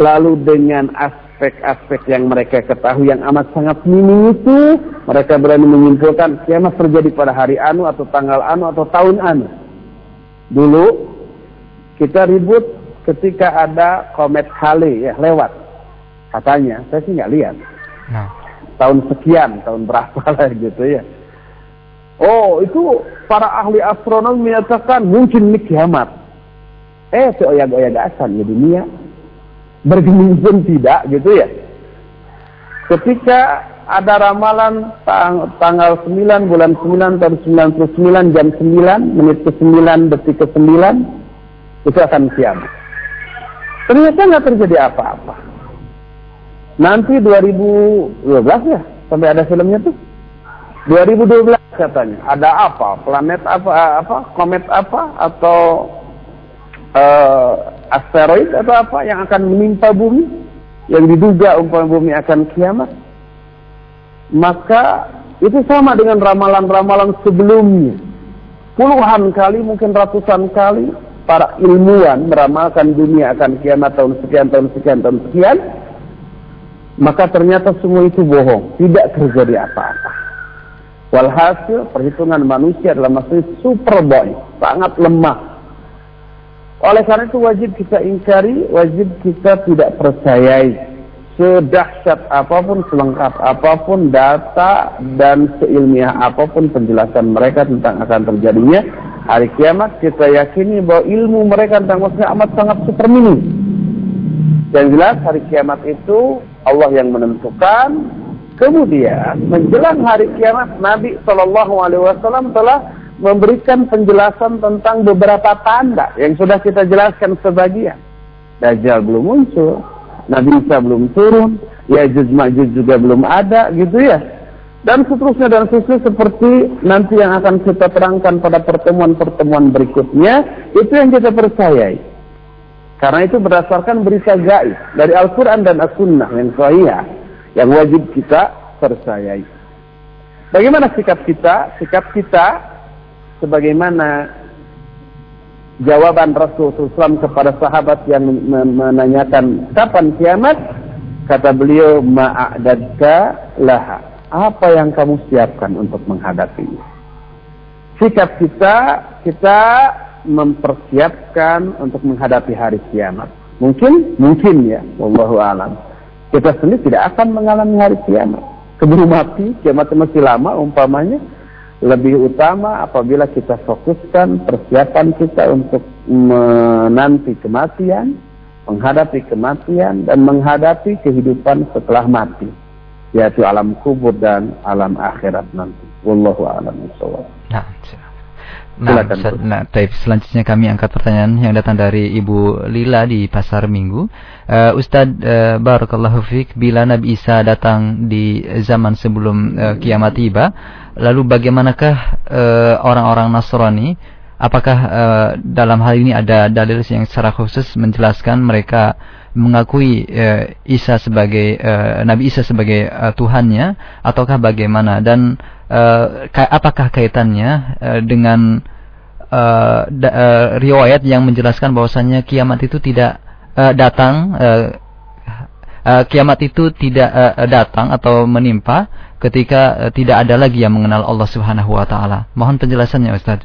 Lalu 0.00 0.40
dengan 0.40 0.88
aspek-aspek 0.96 2.08
yang 2.08 2.32
mereka 2.32 2.64
ketahui 2.64 3.12
yang 3.12 3.20
amat 3.28 3.52
sangat 3.52 3.84
minim 3.84 4.32
itu, 4.32 4.80
mereka 5.04 5.36
berani 5.36 5.68
menyimpulkan 5.68 6.48
kiamat 6.48 6.80
terjadi 6.80 7.12
pada 7.12 7.36
hari 7.36 7.60
anu 7.60 7.84
atau 7.84 8.08
tanggal 8.08 8.40
anu 8.40 8.72
atau 8.72 8.88
tahun 8.88 9.20
anu. 9.20 9.46
Dulu 10.48 11.11
kita 12.02 12.26
ribut 12.26 12.66
ketika 13.06 13.62
ada 13.62 14.10
komet 14.18 14.50
Halley 14.50 15.06
ya 15.06 15.14
lewat. 15.22 15.54
Katanya, 16.34 16.82
saya 16.90 17.06
sih 17.06 17.14
nggak 17.14 17.30
lihat. 17.30 17.54
Nah. 18.10 18.26
Tahun 18.82 18.98
sekian, 19.06 19.62
tahun 19.62 19.86
berapa 19.86 20.18
lah 20.34 20.50
gitu 20.50 20.82
ya. 20.82 21.06
Oh, 22.18 22.58
itu 22.58 23.06
para 23.30 23.46
ahli 23.62 23.78
astronomi 23.78 24.50
menyatakan 24.50 25.06
mungkin 25.06 25.54
ini 25.54 25.62
kiamat. 25.62 26.10
Eh, 27.14 27.30
seoyag-oyag 27.38 27.94
asan 27.94 28.40
ya 28.40 28.44
dunia 28.46 28.82
bergeming 29.86 30.38
pun 30.42 30.62
tidak 30.66 31.06
gitu 31.10 31.30
ya. 31.38 31.46
Ketika 32.90 33.68
ada 33.86 34.30
ramalan 34.30 34.94
tang 35.02 35.50
tanggal 35.58 35.98
9 36.06 36.50
bulan 36.50 36.72
9 36.78 37.18
tahun 37.18 37.34
99 37.44 38.34
jam 38.34 38.46
9 38.56 39.18
menit 39.18 39.38
ke 39.42 39.50
9 39.58 40.10
detik 40.12 40.36
ke 40.38 40.46
9 40.54 41.21
itu 41.82 41.98
akan 41.98 42.30
kiamat. 42.38 42.70
Ternyata 43.90 44.20
nggak 44.22 44.44
terjadi 44.46 44.76
apa-apa. 44.90 45.34
Nanti 46.78 47.18
2012 47.20 48.72
ya 48.72 48.80
sampai 49.10 49.28
ada 49.28 49.42
filmnya 49.44 49.78
tuh. 49.82 49.94
2012 50.88 51.54
katanya. 51.78 52.18
Ada 52.26 52.48
apa? 52.70 52.98
Planet 53.06 53.42
apa 53.46 54.02
apa? 54.02 54.16
Komet 54.34 54.64
apa? 54.66 55.14
Atau 55.18 55.90
uh, 56.94 57.52
asteroid 57.92 58.50
atau 58.50 58.74
apa 58.74 58.98
yang 59.06 59.22
akan 59.26 59.42
menimpa 59.46 59.94
bumi? 59.94 60.26
Yang 60.90 61.14
diduga 61.14 61.60
umpama 61.60 61.86
bumi 61.86 62.10
akan 62.18 62.50
kiamat. 62.54 62.90
Maka 64.32 65.06
itu 65.44 65.58
sama 65.68 65.94
dengan 65.94 66.18
ramalan-ramalan 66.18 67.14
sebelumnya. 67.22 67.94
Puluhan 68.74 69.30
kali 69.36 69.60
mungkin 69.60 69.92
ratusan 69.92 70.48
kali 70.56 70.88
para 71.24 71.56
ilmuwan 71.62 72.26
meramalkan 72.26 72.94
dunia 72.96 73.32
akan 73.36 73.60
kiamat 73.62 73.94
tahun 73.94 74.18
sekian 74.24 74.48
tahun 74.50 74.66
sekian 74.74 74.98
tahun 75.00 75.18
sekian 75.30 75.56
maka 77.00 77.24
ternyata 77.30 77.72
semua 77.80 78.04
itu 78.06 78.20
bohong 78.26 78.76
tidak 78.76 79.14
terjadi 79.16 79.66
apa-apa 79.70 80.12
walhasil 81.14 81.88
perhitungan 81.94 82.42
manusia 82.44 82.92
adalah 82.92 83.22
masih 83.22 83.40
super 83.64 84.02
boy 84.04 84.34
sangat 84.58 84.92
lemah 84.98 85.52
oleh 86.82 87.06
karena 87.06 87.30
itu 87.30 87.38
wajib 87.38 87.70
kita 87.78 88.02
ingkari, 88.02 88.66
wajib 88.66 89.06
kita 89.22 89.62
tidak 89.70 89.94
percayai. 90.02 90.74
Sedahsyat 91.38 92.26
apa 92.26 92.58
pun, 92.58 92.82
selengkap 92.90 93.38
apa 93.38 93.72
pun 93.86 94.10
data 94.10 94.98
dan 95.16 95.46
seilmiah 95.62 96.12
apa 96.18 96.44
pun 96.50 96.68
penjelasan 96.68 97.32
mereka 97.32 97.64
tentang 97.64 98.02
akan 98.02 98.20
terjadinya 98.34 98.82
hari 99.26 99.48
kiamat, 99.58 99.98
kita 100.02 100.26
yakini 100.30 100.82
bahwa 100.82 101.06
ilmu 101.06 101.40
mereka 101.46 101.78
tentang 101.82 102.02
maksudnya 102.02 102.32
amat 102.34 102.50
sangat 102.58 102.78
super 102.86 103.06
minim. 103.06 103.38
Yang 104.72 104.86
jelas 104.96 105.16
hari 105.20 105.40
kiamat 105.52 105.80
itu 105.84 106.40
Allah 106.64 106.90
yang 106.96 107.12
menentukan. 107.12 107.88
Kemudian 108.56 109.48
menjelang 109.48 110.04
hari 110.06 110.28
kiamat 110.38 110.78
Nabi 110.78 111.18
Shallallahu 111.26 111.74
Alaihi 111.82 112.04
Wasallam 112.04 112.54
telah 112.54 112.94
memberikan 113.18 113.88
penjelasan 113.90 114.62
tentang 114.62 115.02
beberapa 115.02 115.56
tanda 115.66 116.14
yang 116.20 116.36
sudah 116.38 116.62
kita 116.62 116.86
jelaskan 116.86 117.34
sebagian. 117.42 117.98
Dajjal 118.62 119.02
belum 119.02 119.24
muncul, 119.24 119.82
Nabi 120.30 120.62
Isa 120.62 120.78
belum 120.78 121.10
turun, 121.10 121.58
Ya'juj 121.90 122.28
Ma'juj 122.30 122.68
juga 122.78 122.94
belum 122.98 123.26
ada 123.26 123.74
gitu 123.74 123.98
ya. 123.98 124.22
Dan 124.82 125.06
seterusnya 125.06 125.46
dan 125.46 125.70
seterusnya 125.70 126.10
seperti 126.10 126.50
nanti 126.82 127.14
yang 127.14 127.38
akan 127.38 127.62
kita 127.62 127.86
terangkan 127.86 128.42
pada 128.42 128.58
pertemuan-pertemuan 128.66 129.70
berikutnya, 129.70 130.42
itu 130.74 130.90
yang 130.90 131.14
kita 131.14 131.30
percayai. 131.30 132.02
Karena 132.98 133.20
itu 133.26 133.38
berdasarkan 133.38 134.02
berita 134.02 134.34
gaib 134.38 134.78
dari 134.98 135.14
Al-Quran 135.14 135.66
dan 135.66 135.82
As-Sunnah 135.82 136.30
yang 136.34 136.50
sahih 136.54 136.86
yang 137.58 137.68
wajib 137.70 138.02
kita 138.14 138.50
percayai. 138.78 139.42
Bagaimana 140.50 140.90
sikap 140.94 141.18
kita? 141.26 141.78
Sikap 141.82 142.10
kita 142.14 142.62
sebagaimana 143.42 144.30
jawaban 145.82 146.34
Rasulullah 146.34 146.94
SAW 146.94 147.22
kepada 147.22 147.50
sahabat 147.58 148.06
yang 148.06 148.22
menanyakan 148.50 149.70
kapan 149.74 150.14
kiamat 150.18 150.58
Kata 151.22 151.54
beliau, 151.54 152.02
ma'adadka 152.02 153.16
laha. 153.62 154.11
Apa 154.32 154.72
yang 154.72 154.96
kamu 154.96 155.20
siapkan 155.28 155.76
untuk 155.76 156.00
menghadapinya? 156.08 156.80
Sikap 158.00 158.40
kita, 158.40 158.76
kita 159.28 159.60
mempersiapkan 160.24 161.76
untuk 161.76 162.00
menghadapi 162.00 162.56
hari 162.56 162.80
kiamat. 162.88 163.28
Mungkin, 163.60 164.16
mungkin 164.16 164.72
ya, 164.72 164.80
wallahu 164.96 165.36
alam. 165.36 165.76
Kita 166.32 166.56
sendiri 166.56 166.80
tidak 166.88 167.12
akan 167.12 167.36
mengalami 167.36 167.76
hari 167.76 168.00
kiamat. 168.08 168.40
Keburu 168.80 169.04
mati, 169.04 169.52
kiamat 169.60 169.92
masih 169.92 170.24
lama 170.24 170.56
umpamanya. 170.56 171.20
Lebih 171.84 172.32
utama 172.32 172.80
apabila 172.80 173.28
kita 173.28 173.60
fokuskan 173.68 174.48
persiapan 174.48 175.12
kita 175.20 175.52
untuk 175.52 175.84
menanti 176.08 177.36
kematian, 177.44 178.16
menghadapi 178.64 179.28
kematian 179.28 180.08
dan 180.08 180.24
menghadapi 180.24 180.96
kehidupan 181.04 181.68
setelah 181.76 182.08
mati 182.08 182.61
yaitu 183.12 183.44
alam 183.44 183.76
kubur 183.80 184.12
dan 184.16 184.56
alam 184.64 184.96
akhirat 184.96 185.44
nanti. 185.52 185.92
Wallahu 186.02 186.42
a'lam 186.50 186.74
bishawab 186.90 187.24
nah, 187.52 187.66
Nah, 188.72 189.04
nah, 189.38 189.62
taib. 189.68 189.92
selanjutnya 189.94 190.42
kami 190.42 190.66
angkat 190.66 190.90
pertanyaan 190.90 191.36
yang 191.38 191.52
datang 191.52 191.76
dari 191.76 192.16
Ibu 192.18 192.66
Lila 192.72 193.04
di 193.04 193.28
Pasar 193.28 193.68
Minggu. 193.68 194.08
Uh, 194.48 194.72
Ustadz 194.74 195.20
uh, 195.22 195.56
Barakallahu 195.60 196.24
Fik, 196.24 196.56
bila 196.56 196.82
Nabi 196.88 197.14
Isa 197.14 197.44
datang 197.44 198.08
di 198.08 198.42
zaman 198.64 198.96
sebelum 198.96 199.36
uh, 199.54 199.74
kiamat 199.76 200.16
tiba, 200.16 200.50
lalu 200.96 201.20
bagaimanakah 201.28 202.26
orang-orang 202.82 203.28
uh, 203.28 203.32
Nasrani? 203.38 203.88
Apakah 204.40 204.78
uh, 204.88 205.28
dalam 205.38 205.78
hal 205.84 206.02
ini 206.02 206.10
ada 206.16 206.50
dalil 206.50 206.82
yang 206.82 207.06
secara 207.06 207.30
khusus 207.30 207.76
menjelaskan 207.78 208.42
mereka 208.42 208.98
mengakui 209.32 210.04
uh, 210.08 210.52
Isa 210.68 211.00
sebagai 211.00 211.56
uh, 211.56 212.04
Nabi 212.04 212.28
Isa 212.28 212.44
sebagai 212.44 212.88
uh, 212.88 213.16
Tuhannya 213.16 213.76
ataukah 214.04 214.36
bagaimana 214.36 215.00
dan 215.00 215.40
uh, 215.72 216.28
ka 216.28 216.44
apakah 216.44 216.92
kaitannya 216.92 217.50
uh, 217.80 218.00
dengan 218.04 218.60
uh, 219.32 219.88
da, 219.88 220.08
uh, 220.12 220.48
riwayat 220.60 221.00
yang 221.02 221.24
menjelaskan 221.24 221.72
bahwasannya 221.72 222.20
kiamat 222.28 222.60
itu 222.60 222.76
tidak 222.76 223.24
uh, 223.56 223.72
datang 223.72 224.36
uh, 224.36 224.64
uh, 225.86 226.02
kiamat 226.04 226.38
itu 226.44 226.68
tidak 226.76 227.08
uh, 227.08 227.48
datang 227.48 227.88
atau 227.88 228.28
menimpa 228.28 228.86
ketika 229.16 229.88
uh, 229.88 229.90
tidak 229.90 230.28
ada 230.28 230.36
lagi 230.36 230.60
yang 230.60 230.76
mengenal 230.76 231.08
Allah 231.08 231.28
Subhanahu 231.28 231.72
wa 231.72 231.88
taala. 231.88 232.28
Mohon 232.36 232.68
penjelasannya 232.68 233.16
Ustaz. 233.16 233.40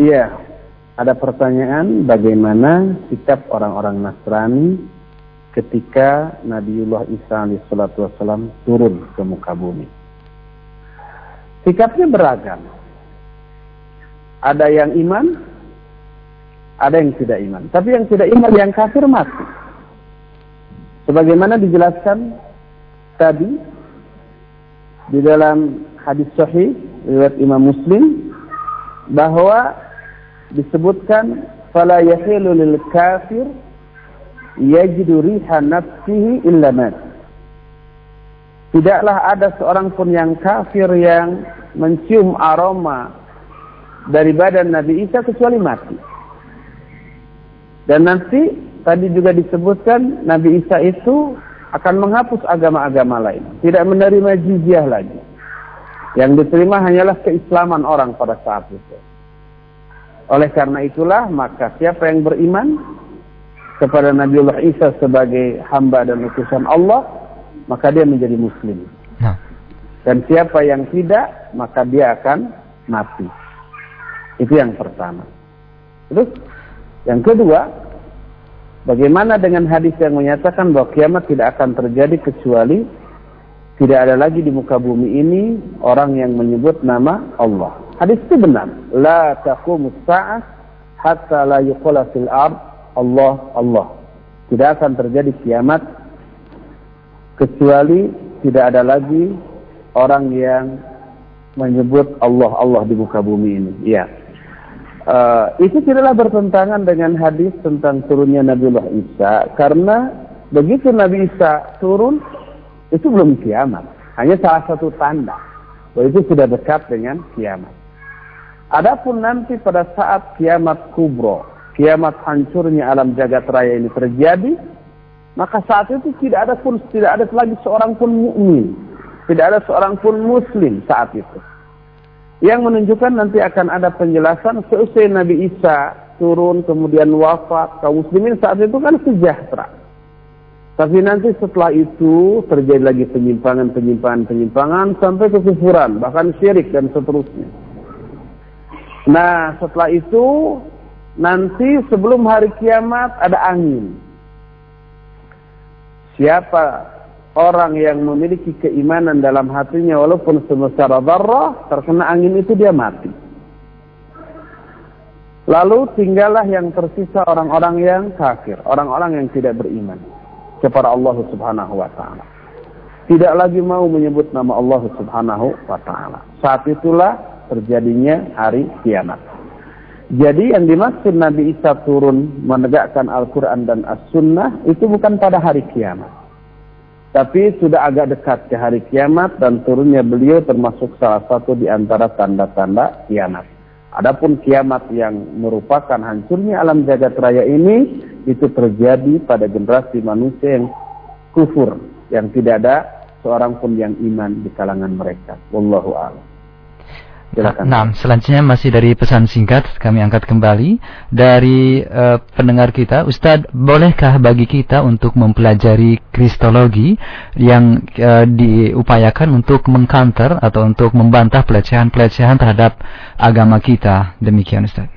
Iya, 0.00 0.49
ada 1.00 1.16
pertanyaan 1.16 2.04
bagaimana 2.04 3.00
sikap 3.08 3.48
orang-orang 3.48 4.04
Nasrani 4.04 4.76
ketika 5.56 6.36
Nabiullah 6.44 7.08
Isa 7.08 7.48
alaihissalam 7.48 8.52
turun 8.68 9.08
ke 9.16 9.24
muka 9.24 9.56
bumi. 9.56 9.88
Sikapnya 11.64 12.04
beragam. 12.04 12.60
Ada 14.44 14.68
yang 14.68 14.92
iman, 15.00 15.40
ada 16.76 16.96
yang 17.00 17.16
tidak 17.16 17.40
iman. 17.48 17.64
Tapi 17.72 17.88
yang 17.96 18.04
tidak 18.04 18.28
iman, 18.36 18.52
yang 18.52 18.72
kafir 18.72 19.04
mati. 19.08 19.44
Sebagaimana 21.08 21.56
dijelaskan 21.56 22.36
tadi 23.16 23.56
di 25.16 25.20
dalam 25.24 25.80
hadis 26.04 26.28
sahih 26.36 26.76
riwayat 27.08 27.40
Imam 27.40 27.72
Muslim 27.72 28.32
bahwa 29.12 29.89
disebutkan 30.54 31.46
fala 31.70 32.02
yahilu 32.02 32.54
lil 32.54 32.76
kafir 32.90 33.46
yajidu 34.58 35.22
riha 35.22 35.58
nafsihi 35.62 36.42
illa 36.46 36.70
mat. 36.74 36.94
Tidaklah 38.70 39.34
ada 39.34 39.50
seorang 39.58 39.90
pun 39.98 40.14
yang 40.14 40.38
kafir 40.38 40.86
yang 40.94 41.42
mencium 41.74 42.38
aroma 42.38 43.10
dari 44.10 44.30
badan 44.30 44.70
Nabi 44.70 45.06
Isa 45.06 45.26
kecuali 45.26 45.58
mati. 45.58 45.98
Dan 47.90 48.06
nanti 48.06 48.54
tadi 48.86 49.10
juga 49.10 49.34
disebutkan 49.34 50.22
Nabi 50.22 50.62
Isa 50.62 50.78
itu 50.78 51.34
akan 51.74 51.94
menghapus 52.02 52.42
agama-agama 52.46 53.18
lain, 53.22 53.42
tidak 53.62 53.86
menerima 53.86 54.38
jizyah 54.42 54.86
lagi. 54.86 55.18
Yang 56.18 56.42
diterima 56.46 56.82
hanyalah 56.82 57.18
keislaman 57.22 57.86
orang 57.86 58.14
pada 58.18 58.34
saat 58.42 58.66
itu. 58.70 59.09
Oleh 60.30 60.48
karena 60.54 60.86
itulah 60.86 61.26
maka 61.26 61.74
siapa 61.82 62.06
yang 62.06 62.22
beriman 62.22 62.78
kepada 63.82 64.14
Nabiullah 64.14 64.62
Isa 64.62 64.94
sebagai 65.02 65.58
hamba 65.66 66.06
dan 66.06 66.22
utusan 66.22 66.68
Allah, 66.70 67.02
maka 67.66 67.90
dia 67.90 68.06
menjadi 68.06 68.38
muslim. 68.38 68.86
Nah. 69.18 69.34
Dan 70.06 70.22
siapa 70.30 70.62
yang 70.62 70.86
tidak, 70.94 71.50
maka 71.52 71.82
dia 71.88 72.14
akan 72.14 72.52
mati. 72.86 73.26
Itu 74.38 74.54
yang 74.54 74.78
pertama. 74.78 75.26
Terus 76.08 76.30
yang 77.08 77.24
kedua, 77.26 77.66
bagaimana 78.86 79.40
dengan 79.40 79.66
hadis 79.66 79.96
yang 79.98 80.14
menyatakan 80.14 80.70
bahwa 80.70 80.92
kiamat 80.94 81.26
tidak 81.26 81.56
akan 81.56 81.74
terjadi 81.74 82.16
kecuali 82.20 82.84
tidak 83.80 83.98
ada 84.04 84.14
lagi 84.20 84.44
di 84.44 84.52
muka 84.52 84.76
bumi 84.76 85.08
ini 85.24 85.42
orang 85.80 86.20
yang 86.20 86.36
menyebut 86.36 86.84
nama 86.84 87.24
Allah. 87.40 87.72
Hadis 88.00 88.16
itu 88.24 88.40
benar. 88.40 88.64
La 88.96 89.36
taqumus 89.44 89.92
sa'ah 90.08 90.40
hatta 91.04 91.44
la 91.44 91.60
yuqala 91.60 92.08
fil 92.16 92.32
ard 92.32 92.56
Allah 92.96 93.36
Allah. 93.52 93.86
Tidak 94.48 94.68
akan 94.80 94.96
terjadi 94.96 95.36
kiamat 95.44 95.84
kecuali 97.36 98.08
tidak 98.40 98.72
ada 98.72 98.82
lagi 98.82 99.36
orang 99.92 100.32
yang 100.32 100.64
menyebut 101.60 102.16
Allah 102.24 102.50
Allah 102.56 102.82
di 102.88 102.96
muka 102.96 103.20
bumi 103.20 103.50
ini. 103.60 103.72
Ya. 103.84 104.08
Uh, 105.04 105.52
itu 105.60 105.80
tidaklah 105.80 106.12
bertentangan 106.12 106.84
dengan 106.84 107.16
hadis 107.16 107.52
tentang 107.64 108.04
turunnya 108.04 108.44
Nabiullah 108.44 108.84
Isa 108.92 109.48
karena 109.56 110.12
begitu 110.52 110.92
Nabi 110.92 111.24
Isa 111.24 111.80
turun 111.80 112.20
itu 112.92 113.08
belum 113.08 113.40
kiamat, 113.40 113.86
hanya 114.20 114.36
salah 114.44 114.62
satu 114.68 114.92
tanda 115.00 115.40
bahwa 115.96 116.04
itu 116.10 116.20
sudah 116.28 116.44
dekat 116.44 116.84
dengan 116.92 117.24
kiamat. 117.32 117.79
Adapun 118.70 119.18
nanti 119.18 119.58
pada 119.58 119.82
saat 119.98 120.38
kiamat 120.38 120.94
kubro, 120.94 121.42
kiamat 121.74 122.14
hancurnya 122.22 122.86
alam 122.86 123.18
jagat 123.18 123.42
raya 123.50 123.74
ini 123.74 123.90
terjadi, 123.90 124.54
maka 125.34 125.58
saat 125.66 125.90
itu 125.90 126.14
tidak 126.22 126.46
ada 126.46 126.54
pun 126.54 126.78
tidak 126.94 127.18
ada 127.18 127.26
lagi 127.34 127.58
seorang 127.66 127.98
pun 127.98 128.14
mukmin, 128.14 128.78
tidak 129.26 129.50
ada 129.50 129.58
seorang 129.66 129.98
pun 129.98 130.22
muslim 130.22 130.86
saat 130.86 131.10
itu. 131.18 131.38
Yang 132.46 132.60
menunjukkan 132.62 133.12
nanti 133.18 133.42
akan 133.42 133.74
ada 133.74 133.90
penjelasan 133.90 134.62
seusai 134.70 135.10
Nabi 135.10 135.50
Isa 135.50 135.92
turun 136.22 136.62
kemudian 136.62 137.10
wafat 137.10 137.82
kaum 137.82 138.06
muslimin 138.06 138.38
saat 138.38 138.62
itu 138.62 138.78
kan 138.78 139.02
sejahtera. 139.02 139.66
Tapi 140.78 141.04
nanti 141.04 141.34
setelah 141.42 141.74
itu 141.74 142.46
terjadi 142.46 142.80
lagi 142.80 143.04
penyimpangan, 143.10 143.74
penyimpangan, 143.74 144.30
penyimpangan 144.30 144.96
sampai 144.96 145.28
kekufuran, 145.28 146.00
bahkan 146.00 146.32
syirik 146.40 146.72
dan 146.72 146.88
seterusnya. 146.96 147.59
Nah, 149.08 149.56
setelah 149.56 149.88
itu 149.88 150.60
nanti 151.16 151.80
sebelum 151.88 152.24
hari 152.28 152.52
kiamat 152.60 153.16
ada 153.16 153.38
angin. 153.48 153.96
Siapa 156.20 156.84
orang 157.32 157.80
yang 157.80 158.04
memiliki 158.04 158.52
keimanan 158.60 159.24
dalam 159.24 159.48
hatinya 159.48 159.96
walaupun 160.04 160.44
sebesar 160.44 160.92
darah 161.00 161.64
terkena 161.72 162.12
angin 162.12 162.36
itu 162.36 162.52
dia 162.52 162.74
mati. 162.74 163.08
Lalu 165.48 165.88
tinggallah 165.96 166.44
yang 166.46 166.70
tersisa 166.70 167.24
orang-orang 167.26 167.82
yang 167.82 168.04
kafir, 168.14 168.60
orang-orang 168.68 169.18
yang 169.18 169.26
tidak 169.32 169.58
beriman 169.58 169.98
kepada 170.60 170.92
Allah 170.92 171.16
Subhanahu 171.32 171.74
wa 171.74 171.90
taala. 171.96 172.24
Tidak 173.10 173.32
lagi 173.34 173.58
mau 173.58 173.88
menyebut 173.90 174.30
nama 174.30 174.54
Allah 174.54 174.86
Subhanahu 174.94 175.46
wa 175.66 175.78
taala. 175.82 176.22
Saat 176.38 176.68
itulah 176.70 177.18
terjadinya 177.50 178.30
hari 178.38 178.70
kiamat. 178.86 179.18
Jadi 180.10 180.50
yang 180.54 180.66
dimaksud 180.66 181.14
Nabi 181.14 181.54
Isa 181.54 181.78
turun 181.86 182.42
menegakkan 182.42 183.06
Al-Quran 183.06 183.62
dan 183.62 183.86
As-Sunnah 183.86 184.66
itu 184.66 184.86
bukan 184.90 185.18
pada 185.22 185.38
hari 185.38 185.62
kiamat. 185.70 186.10
Tapi 187.10 187.58
sudah 187.58 187.90
agak 187.90 188.14
dekat 188.14 188.38
ke 188.46 188.54
hari 188.54 188.82
kiamat 188.90 189.38
dan 189.42 189.62
turunnya 189.66 190.02
beliau 190.02 190.42
termasuk 190.42 190.94
salah 191.02 191.26
satu 191.26 191.58
di 191.58 191.66
antara 191.66 192.10
tanda-tanda 192.14 193.06
kiamat. 193.10 193.46
Adapun 193.90 194.38
kiamat 194.46 194.86
yang 194.94 195.18
merupakan 195.42 195.98
hancurnya 195.98 196.62
alam 196.62 196.86
jagat 196.86 197.18
raya 197.18 197.42
ini 197.42 198.02
itu 198.30 198.46
terjadi 198.54 199.18
pada 199.26 199.50
generasi 199.50 199.98
manusia 200.02 200.62
yang 200.62 200.70
kufur, 201.34 201.74
yang 202.14 202.30
tidak 202.30 202.62
ada 202.62 202.76
seorang 203.26 203.58
pun 203.58 203.74
yang 203.74 203.94
iman 203.98 204.46
di 204.46 204.50
kalangan 204.54 204.94
mereka. 204.94 205.34
Wallahu 205.50 205.98
a'lam. 205.98 206.29
Silakan. 207.30 207.62
Nah, 207.62 207.94
selanjutnya 207.94 208.42
masih 208.42 208.74
dari 208.74 208.90
pesan 208.98 209.30
singkat 209.30 209.62
kami 209.78 210.02
angkat 210.02 210.26
kembali 210.26 210.82
dari 211.14 211.78
uh, 211.86 212.18
pendengar 212.34 212.74
kita, 212.74 213.06
Ustadz, 213.06 213.46
bolehkah 213.54 214.18
bagi 214.18 214.50
kita 214.50 214.82
untuk 214.82 215.14
mempelajari 215.14 216.02
kristologi 216.10 216.98
yang 217.38 217.86
uh, 218.02 218.26
diupayakan 218.26 219.30
untuk 219.38 219.62
mengkanter 219.70 220.42
atau 220.42 220.66
untuk 220.66 220.90
membantah 220.90 221.46
pelecehan-pelecehan 221.46 222.34
terhadap 222.34 222.82
agama 223.14 223.62
kita? 223.62 224.18
Demikian, 224.18 224.66
Ustadz. 224.66 224.90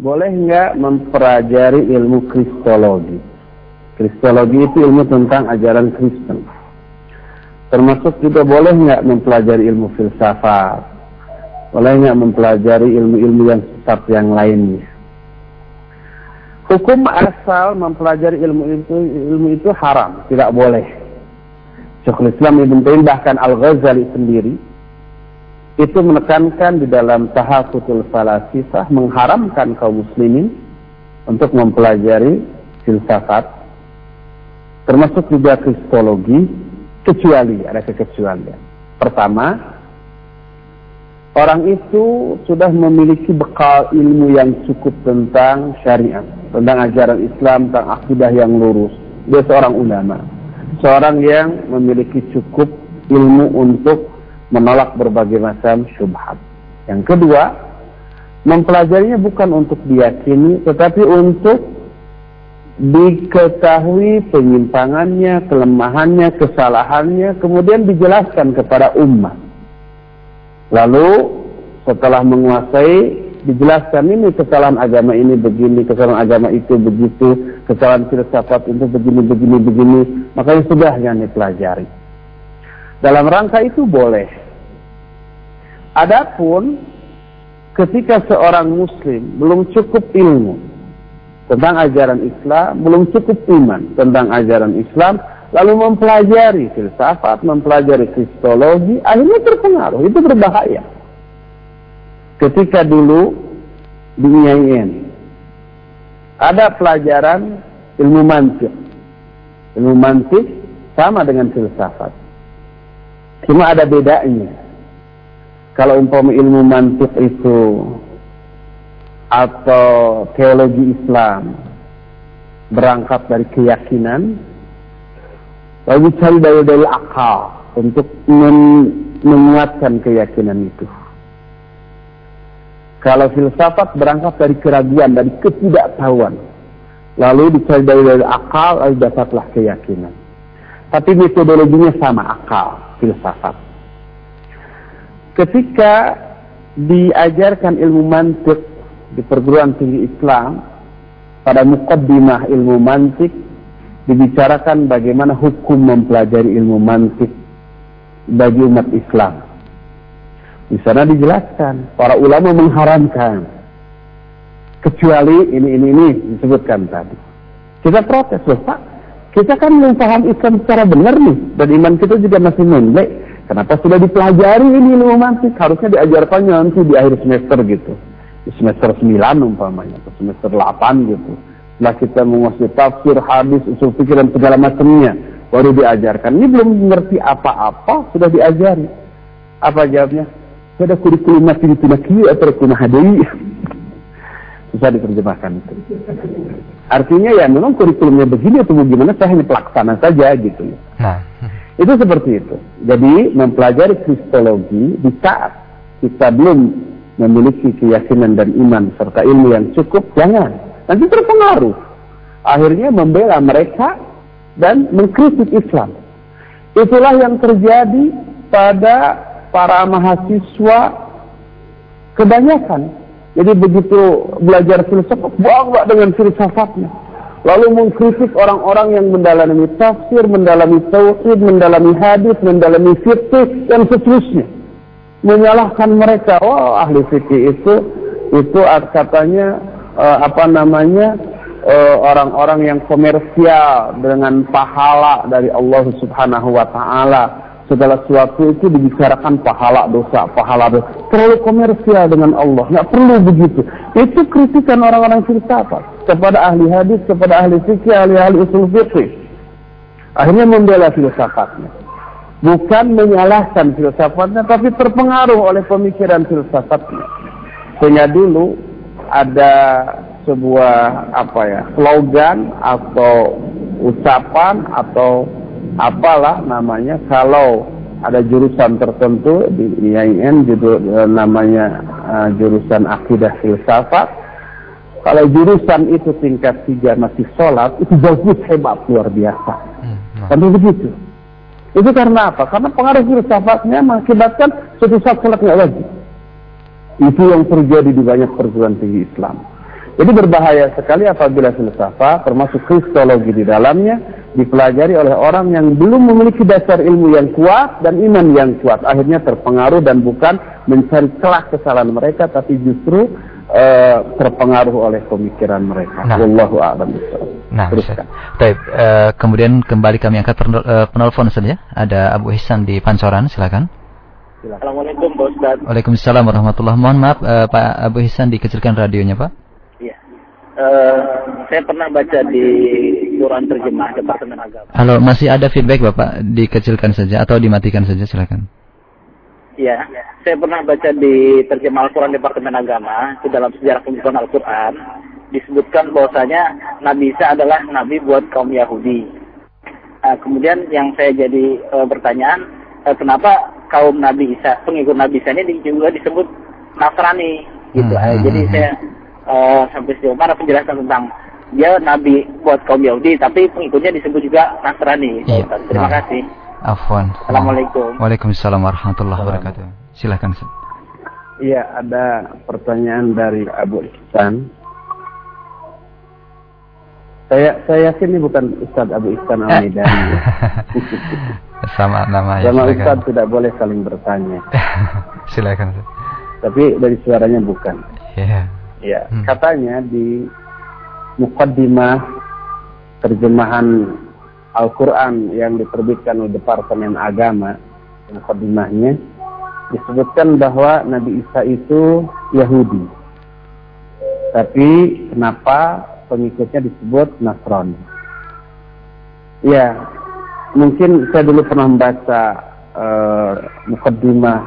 Boleh 0.00 0.32
nggak 0.32 0.80
mempelajari 0.80 1.84
ilmu 1.84 2.32
kristologi? 2.32 3.20
Kristologi 4.00 4.64
itu 4.64 4.88
ilmu 4.88 5.04
tentang 5.04 5.52
ajaran 5.52 5.92
Kristen. 5.92 6.48
Termasuk 7.68 8.16
juga 8.24 8.40
boleh 8.40 8.72
nggak 8.72 9.04
mempelajari 9.04 9.68
ilmu 9.68 9.92
filsafat, 10.00 10.99
boleh 11.70 11.92
nggak 12.02 12.18
mempelajari 12.18 12.88
ilmu-ilmu 12.98 13.42
yang 13.46 13.62
sesat 13.62 14.00
yang 14.10 14.34
lainnya. 14.34 14.82
Hukum 16.70 17.02
asal 17.10 17.74
mempelajari 17.74 18.38
ilmu 18.38 18.62
itu 18.78 18.96
ilmu 19.34 19.48
itu 19.58 19.70
haram, 19.74 20.22
tidak 20.30 20.54
boleh. 20.54 20.86
Syekhul 22.06 22.30
Islam 22.30 22.62
Ibn 22.62 22.78
Taimiyah 22.82 23.06
bahkan 23.06 23.36
Al 23.38 23.54
Ghazali 23.58 24.06
sendiri 24.14 24.54
itu 25.78 25.98
menekankan 25.98 26.82
di 26.82 26.86
dalam 26.86 27.30
tahafutul 27.34 28.06
falasifah 28.10 28.90
mengharamkan 28.90 29.74
kaum 29.78 30.02
muslimin 30.02 30.50
untuk 31.26 31.54
mempelajari 31.54 32.42
filsafat 32.82 33.60
termasuk 34.90 35.22
juga 35.30 35.54
kristologi 35.54 36.50
kecuali 37.06 37.62
ada 37.62 37.78
kekecualian. 37.78 38.58
Pertama, 38.98 39.69
orang 41.34 41.66
itu 41.70 42.36
sudah 42.46 42.70
memiliki 42.72 43.30
bekal 43.30 43.90
ilmu 43.94 44.34
yang 44.34 44.54
cukup 44.66 44.94
tentang 45.06 45.78
syariat, 45.86 46.26
tentang 46.50 46.76
ajaran 46.90 47.18
Islam, 47.22 47.70
tentang 47.70 47.86
akidah 48.00 48.30
yang 48.34 48.50
lurus. 48.58 48.94
Dia 49.30 49.46
seorang 49.46 49.74
ulama, 49.76 50.18
seorang 50.82 51.22
yang 51.22 51.70
memiliki 51.70 52.24
cukup 52.34 52.66
ilmu 53.10 53.52
untuk 53.54 54.10
menolak 54.50 54.98
berbagai 54.98 55.38
macam 55.38 55.86
syubhat. 55.94 56.34
Yang 56.90 57.14
kedua, 57.14 57.54
mempelajarinya 58.42 59.18
bukan 59.20 59.54
untuk 59.54 59.78
diyakini, 59.86 60.66
tetapi 60.66 61.02
untuk 61.06 61.62
diketahui 62.80 64.24
penyimpangannya, 64.32 65.46
kelemahannya, 65.46 66.32
kesalahannya, 66.40 67.36
kemudian 67.38 67.84
dijelaskan 67.84 68.56
kepada 68.56 68.96
umat. 68.96 69.49
Lalu 70.70 71.08
setelah 71.82 72.22
menguasai, 72.22 73.18
dijelaskan 73.46 74.04
ini 74.06 74.28
kesalahan 74.34 74.78
agama 74.78 75.18
ini 75.18 75.34
begini, 75.34 75.82
kesalahan 75.82 76.22
agama 76.22 76.48
itu 76.54 76.78
begitu, 76.78 77.58
kesalahan 77.66 78.06
filsafat 78.06 78.70
itu 78.70 78.84
begini, 78.86 79.20
begini, 79.26 79.56
begini, 79.58 80.00
makanya 80.38 80.62
sudah 80.70 80.94
yang 81.02 81.18
dipelajari. 81.18 81.86
Dalam 83.02 83.26
rangka 83.26 83.64
itu 83.64 83.82
boleh. 83.88 84.28
Adapun 85.96 86.78
ketika 87.74 88.22
seorang 88.30 88.70
muslim 88.70 89.40
belum 89.42 89.74
cukup 89.74 90.04
ilmu, 90.14 90.70
tentang 91.50 91.74
ajaran 91.82 92.22
Islam, 92.22 92.86
belum 92.86 93.02
cukup 93.10 93.42
iman 93.50 93.82
tentang 93.98 94.30
ajaran 94.30 94.70
Islam, 94.78 95.18
lalu 95.50 95.72
mempelajari 95.74 96.70
filsafat, 96.74 97.42
mempelajari 97.42 98.06
kristologi, 98.14 99.02
akhirnya 99.02 99.38
terpengaruh. 99.42 100.00
Itu 100.06 100.18
berbahaya. 100.22 100.82
Ketika 102.38 102.86
dulu 102.86 103.34
di 104.16 104.28
IAIN, 104.30 104.88
ada 106.40 106.72
pelajaran 106.72 107.60
ilmu 107.98 108.22
mantik. 108.24 108.72
Ilmu 109.76 109.94
mantik 109.98 110.46
sama 110.94 111.26
dengan 111.26 111.52
filsafat. 111.52 112.14
Cuma 113.44 113.74
ada 113.74 113.84
bedanya. 113.84 114.52
Kalau 115.74 116.00
umpama 116.00 116.34
ilmu 116.34 116.60
mantik 116.66 117.12
itu 117.16 117.88
atau 119.30 120.26
teologi 120.34 120.92
Islam 120.98 121.54
berangkat 122.74 123.30
dari 123.30 123.46
keyakinan 123.54 124.49
lalu 125.88 126.12
cari 126.20 126.38
dalil-dalil 126.42 126.88
akal 126.88 127.54
untuk 127.78 128.08
men 128.28 128.88
menguatkan 129.20 130.00
keyakinan 130.00 130.68
itu. 130.68 130.88
Kalau 133.00 133.32
filsafat 133.32 133.96
berangkat 133.96 134.36
dari 134.36 134.56
keraguan, 134.60 135.16
dari 135.16 135.32
ketidaktahuan. 135.40 136.36
Lalu 137.16 137.60
dicari 137.60 137.84
dalil-dalil 137.84 138.24
akal, 138.24 138.80
lalu 138.80 138.96
dapatlah 139.00 139.44
keyakinan. 139.56 140.12
Tapi 140.92 141.16
metodologinya 141.16 141.92
sama, 141.96 142.36
akal, 142.36 142.76
filsafat. 143.00 143.56
Ketika 145.36 146.16
diajarkan 146.76 147.80
ilmu 147.80 148.02
mantik 148.04 148.60
di 149.16 149.22
perguruan 149.24 149.74
tinggi 149.80 150.06
Islam 150.06 150.60
pada 151.42 151.64
mukaddimah 151.64 152.46
ilmu 152.52 152.76
mantik 152.78 153.32
dibicarakan 154.10 154.90
bagaimana 154.90 155.38
hukum 155.38 155.86
mempelajari 155.86 156.58
ilmu 156.58 156.82
mantik 156.82 157.30
bagi 158.26 158.58
umat 158.66 158.90
Islam. 158.90 159.46
Di 160.66 160.78
sana 160.82 161.06
dijelaskan 161.06 161.94
para 161.94 162.18
ulama 162.18 162.50
mengharamkan 162.50 163.46
kecuali 164.82 165.54
ini 165.54 165.78
ini 165.78 165.86
ini 165.94 166.08
disebutkan 166.34 166.90
tadi. 166.90 167.14
Kita 167.86 168.02
protes 168.02 168.42
loh 168.50 168.58
Pak. 168.66 168.78
Kita 169.30 169.54
kan 169.54 169.70
belum 169.78 169.94
Islam 170.26 170.58
secara 170.66 170.82
benar 170.82 171.14
nih 171.14 171.38
dan 171.54 171.70
iman 171.70 171.94
kita 172.02 172.18
juga 172.18 172.42
masih 172.42 172.66
mendek. 172.66 173.08
Kenapa 173.46 173.78
sudah 173.82 173.98
dipelajari 173.98 174.66
ini 174.66 174.94
ilmu 174.98 175.18
mantik? 175.18 175.54
Harusnya 175.58 175.98
diajarkannya 175.98 176.54
nanti 176.54 176.82
di 176.82 176.94
akhir 176.98 177.18
semester 177.22 177.58
gitu 177.66 177.94
semester 178.58 178.90
9 178.96 179.06
umpamanya 179.44 180.00
atau 180.00 180.12
semester 180.16 180.48
8 180.48 181.12
gitu. 181.12 181.32
Setelah 181.80 181.96
kita 181.96 182.20
menguasai 182.28 182.68
tafsir, 182.76 183.16
hadis, 183.24 183.64
usul 183.64 183.96
fikir 183.96 184.20
dan 184.20 184.28
segala 184.36 184.60
macamnya 184.60 185.16
baru 185.48 185.72
diajarkan. 185.72 186.36
Ini 186.36 186.46
belum 186.52 186.68
mengerti 186.76 187.16
apa-apa 187.16 188.12
sudah 188.12 188.28
diajari. 188.28 188.84
Apa 189.64 189.88
jawabnya? 189.88 190.28
Ada 190.76 191.00
kurikulum 191.00 191.48
masih 191.48 191.72
ditunaki 191.72 192.28
atau 192.28 192.52
hadai. 192.76 193.24
Susah 194.76 194.92
diterjemahkan 194.92 195.56
itu. 195.56 195.72
Artinya 196.92 197.30
ya 197.32 197.48
memang 197.48 197.72
kurikulumnya 197.72 198.28
begini 198.28 198.60
atau 198.60 198.76
bagaimana 198.76 199.16
saya 199.16 199.32
hanya 199.32 199.44
pelaksana 199.48 199.94
saja 200.04 200.36
gitu. 200.36 200.76
Nah. 201.00 201.24
Itu 201.80 201.96
seperti 201.96 202.44
itu. 202.44 202.60
Jadi 202.84 203.32
mempelajari 203.32 204.04
kristologi 204.04 205.00
di 205.00 205.10
saat 205.24 205.56
kita 206.04 206.28
belum 206.28 206.76
memiliki 207.16 207.72
keyakinan 207.80 208.36
dan 208.36 208.52
iman 208.52 208.92
serta 209.00 209.24
ilmu 209.24 209.56
yang 209.56 209.72
cukup, 209.72 210.04
jangan. 210.12 210.69
Nanti 210.90 211.06
terpengaruh. 211.06 211.76
Akhirnya 212.42 212.90
membela 212.90 213.38
mereka 213.38 213.94
dan 214.58 214.90
mengkritik 214.90 215.46
Islam. 215.54 215.94
Itulah 216.74 217.14
yang 217.14 217.38
terjadi 217.38 218.10
pada 218.50 219.14
para 219.54 219.86
mahasiswa 219.86 220.80
kebanyakan. 222.18 222.90
Jadi 223.38 223.52
begitu 223.54 224.26
belajar 224.42 224.82
filsafat, 224.90 225.30
bawa 225.38 225.86
dengan 225.86 226.10
filsafatnya. 226.18 226.90
Lalu 227.46 227.70
mengkritik 227.70 228.34
orang-orang 228.34 228.98
yang 228.98 229.06
mendalami 229.14 229.70
tafsir, 229.78 230.26
mendalami 230.26 230.82
tauhid, 230.90 231.38
mendalami 231.38 231.94
hadis, 231.94 232.34
mendalami 232.42 232.98
fikih, 233.06 233.70
dan 233.70 233.86
seterusnya 233.86 234.44
menyalahkan 235.22 235.90
mereka. 235.92 236.40
Oh, 236.40 236.76
ahli 236.76 237.04
fikih 237.12 237.56
itu 237.56 237.74
itu 238.30 238.60
katanya 238.94 239.58
uh, 239.96 240.18
apa 240.26 240.44
namanya 240.46 241.16
eh, 241.60 241.96
orang-orang 241.96 242.60
uh, 242.64 242.68
yang 242.72 242.78
komersial 242.88 243.94
dengan 244.00 244.48
pahala 244.48 245.28
dari 245.28 245.48
Allah 245.52 245.84
Subhanahu 245.98 246.48
wa 246.54 246.66
taala. 246.70 247.24
Segala 247.70 248.02
sesuatu 248.02 248.50
itu 248.50 248.66
dibicarakan 248.66 249.46
pahala 249.46 249.86
dosa, 249.94 250.26
pahala 250.34 250.66
dosa. 250.74 250.90
Terlalu 251.14 251.38
komersial 251.46 252.10
dengan 252.10 252.34
Allah. 252.34 252.66
Nggak 252.66 252.88
perlu 252.90 253.14
begitu. 253.22 253.62
Itu 253.94 254.26
kritikan 254.26 254.82
orang-orang 254.82 255.22
filsafat 255.22 255.78
kepada 256.02 256.50
ahli 256.50 256.66
hadis, 256.66 256.98
kepada 257.06 257.46
ahli 257.46 257.62
fikih, 257.62 257.94
ahli-ahli 257.94 258.42
usul 258.42 258.66
fikih. 258.74 259.14
Akhirnya 260.18 260.50
membela 260.50 260.90
filsafatnya 260.90 261.70
bukan 262.40 262.96
menyalahkan 262.96 263.76
filsafatnya 263.76 264.42
tapi 264.48 264.72
terpengaruh 264.72 265.36
oleh 265.36 265.62
pemikiran 265.68 266.24
filsafatnya 266.24 267.04
sehingga 267.80 268.08
dulu 268.08 268.56
ada 269.10 269.54
sebuah 270.24 271.10
apa 271.10 271.42
ya 271.46 271.62
slogan 271.74 272.54
atau 272.62 273.36
ucapan 273.82 274.62
atau 274.70 275.26
apalah 275.80 276.44
namanya 276.46 277.00
kalau 277.10 277.66
ada 278.00 278.24
jurusan 278.24 278.80
tertentu 278.80 279.44
di 279.52 279.92
IAIN 279.92 280.48
judul 280.48 280.80
eh, 280.80 281.08
namanya 281.08 281.84
uh, 282.08 282.28
jurusan 282.40 282.88
akidah 282.88 283.36
filsafat. 283.44 284.08
Kalau 285.00 285.24
jurusan 285.32 285.88
itu 285.88 286.12
tingkat 286.20 286.60
tiga 286.68 286.92
masih 286.92 287.24
sholat, 287.32 287.72
itu 287.80 287.92
bagus 287.96 288.36
hebat 288.52 288.76
luar 288.84 289.08
biasa. 289.08 289.54
Hmm, 289.80 289.96
nah. 290.28 290.48
begitu. 290.52 290.92
Itu 291.72 291.88
karena 291.96 292.28
apa? 292.28 292.44
Karena 292.44 292.68
pengaruh 292.68 293.04
filsafatnya 293.08 293.80
mengakibatkan 293.80 294.76
suatu 294.76 295.00
saat 295.00 295.24
sholat 295.24 295.40
nggak 295.40 295.56
wajib. 295.56 295.86
Itu 297.00 297.32
yang 297.32 297.48
terjadi 297.48 297.90
di 297.90 298.02
banyak 298.04 298.30
perguruan 298.36 298.76
tinggi 298.76 299.08
Islam. 299.08 299.40
Jadi 300.00 300.16
berbahaya 300.16 300.72
sekali 300.72 301.04
apabila 301.04 301.52
filsafat, 301.52 302.24
termasuk 302.24 302.64
kristologi 302.64 303.36
di 303.36 303.44
dalamnya, 303.44 304.00
dipelajari 304.32 304.94
oleh 304.96 305.12
orang 305.12 305.52
yang 305.52 305.76
belum 305.76 306.08
memiliki 306.08 306.46
dasar 306.46 306.80
ilmu 306.80 307.18
yang 307.18 307.28
kuat 307.36 307.84
dan 307.84 308.00
iman 308.00 308.32
yang 308.32 308.50
kuat. 308.62 308.80
Akhirnya 308.86 309.20
terpengaruh 309.20 309.84
dan 309.84 310.00
bukan 310.00 310.38
mencari 310.70 311.10
celah 311.20 311.52
kesalahan 311.52 311.92
mereka, 311.92 312.32
tapi 312.32 312.56
justru 312.62 313.12
uh, 313.50 313.98
terpengaruh 314.16 314.72
oleh 314.72 315.02
pemikiran 315.04 315.60
mereka. 315.68 316.06
Nah. 316.06 316.16
Wallahu 316.16 316.56
a'lam 316.62 316.88
Nah, 317.50 317.66
Teruskan. 317.66 318.06
Baik, 318.38 318.56
uh, 318.70 319.10
kemudian 319.18 319.58
kembali 319.66 319.98
kami 319.98 320.22
angkat 320.22 320.38
uh, 320.46 320.86
penelpon 320.86 321.34
saja. 321.34 321.58
Ada 321.74 322.14
Abu 322.14 322.30
Hisan 322.30 322.62
di 322.62 322.78
Pancoran, 322.78 323.26
silakan. 323.26 323.66
Assalamualaikum 324.40 325.12
Pak 325.20 325.26
Ustaz. 325.36 325.56
Waalaikumsalam 325.68 326.24
warahmatullahi 326.24 326.80
Mohon 326.80 326.98
maaf 327.04 327.18
uh, 327.20 327.44
Pak 327.44 327.68
Abu 327.76 328.00
Hisan 328.00 328.32
dikecilkan 328.32 328.72
radionya 328.72 329.12
Pak. 329.12 329.28
Iya. 329.84 329.96
Uh, 330.56 330.96
saya 331.52 331.60
pernah 331.60 331.92
baca 331.92 332.18
di 332.24 332.44
Quran 333.20 333.44
terjemah 333.44 333.92
Departemen 333.92 334.40
Agama. 334.40 334.68
Halo, 334.72 334.96
masih 334.96 335.28
ada 335.28 335.52
feedback 335.52 335.84
Bapak? 335.84 336.24
Dikecilkan 336.24 336.96
saja 336.96 337.20
atau 337.20 337.36
dimatikan 337.36 337.84
saja 337.84 338.00
silakan. 338.08 338.48
Iya, 339.60 339.84
saya 340.24 340.40
pernah 340.40 340.64
baca 340.64 340.88
di 340.88 341.44
terjemah 341.44 341.92
Al-Quran 341.92 342.16
Departemen 342.16 342.56
Agama 342.56 343.20
di 343.20 343.28
dalam 343.28 343.52
sejarah 343.60 343.84
pembukaan 343.84 344.24
Al-Quran 344.24 344.72
disebutkan 345.36 345.92
bahwasanya 345.92 346.56
Nabi 346.80 347.12
Isa 347.12 347.36
adalah 347.36 347.60
Nabi 347.68 348.00
buat 348.00 348.24
kaum 348.32 348.48
Yahudi. 348.48 349.04
Uh, 350.00 350.16
kemudian 350.24 350.64
yang 350.72 350.96
saya 350.96 351.12
jadi 351.12 351.60
uh, 351.76 351.84
pertanyaan, 351.84 352.48
uh, 352.88 352.96
kenapa 352.96 353.59
kaum 353.70 354.02
Nabi 354.02 354.34
Isa, 354.34 354.58
pengikut 354.66 354.98
Nabi 354.98 355.22
Isa 355.22 355.32
ini 355.32 355.62
juga 355.62 355.94
disebut 355.94 356.26
Nasrani 356.76 357.46
gitu. 357.72 357.94
Hmm. 357.94 358.18
Uh, 358.18 358.18
jadi 358.26 358.40
saya 358.50 358.70
uh, 359.30 359.62
sampai 359.70 359.94
sejauh 359.98 360.18
mana 360.18 360.34
penjelasan 360.34 360.82
tentang 360.84 361.08
dia 361.50 361.82
nabi 361.82 362.22
buat 362.46 362.62
kaum 362.62 362.78
Yahudi 362.78 363.18
tapi 363.18 363.50
pengikutnya 363.50 363.94
disebut 363.94 364.20
juga 364.26 364.58
Nasrani. 364.62 365.22
Iya. 365.26 365.46
Terima 365.70 365.86
nah. 365.86 366.02
kasih. 366.02 366.22
Afwan. 366.60 367.08
Assalamualaikum. 367.24 367.96
Waalaikumsalam 367.96 368.60
warahmatullahi 368.60 369.20
wabarakatuh. 369.24 369.64
Silakan. 369.96 370.36
Iya, 371.40 371.64
ada 371.72 372.36
pertanyaan 372.44 373.16
dari 373.16 373.48
Abu 373.48 373.80
Ihsan. 373.80 374.52
Saya 377.32 377.56
saya 377.64 377.94
yakin 377.94 378.12
ini 378.12 378.20
bukan 378.20 378.44
Ustaz 378.60 378.92
Abu 378.92 379.16
Ihsan 379.16 379.40
Al-Midani. 379.40 380.20
Sama 381.76 382.08
namanya. 382.08 382.48
Sama 382.48 382.72
Ustaz 382.72 382.98
tidak 383.04 383.26
boleh 383.28 383.50
saling 383.60 383.84
bertanya. 383.84 384.40
silakan. 385.32 385.76
Tapi 386.40 386.80
dari 386.80 386.96
suaranya 387.04 387.40
bukan. 387.44 387.84
Iya. 388.16 388.26
Yeah. 388.26 388.44
Ya, 388.80 389.00
hmm. 389.12 389.28
katanya 389.28 389.84
di 389.84 390.24
mukaddimah 391.20 392.00
terjemahan 393.04 393.92
Al-Quran 394.56 395.36
yang 395.36 395.60
diterbitkan 395.60 396.16
oleh 396.16 396.32
Departemen 396.32 396.96
Agama 396.96 397.60
mukaddimahnya 398.10 398.98
disebutkan 399.70 400.34
bahwa 400.40 400.82
Nabi 400.82 401.22
Isa 401.22 401.46
itu 401.46 402.08
Yahudi 402.34 402.82
tapi 404.34 404.70
kenapa 405.14 405.86
pengikutnya 406.10 406.66
disebut 406.66 407.08
Nasrani 407.22 407.78
ya 409.46 409.78
mungkin 410.54 411.06
saya 411.10 411.22
dulu 411.26 411.46
pernah 411.46 411.66
membaca 411.70 412.22
uh, 412.74 413.34
mukaddimah 413.70 414.40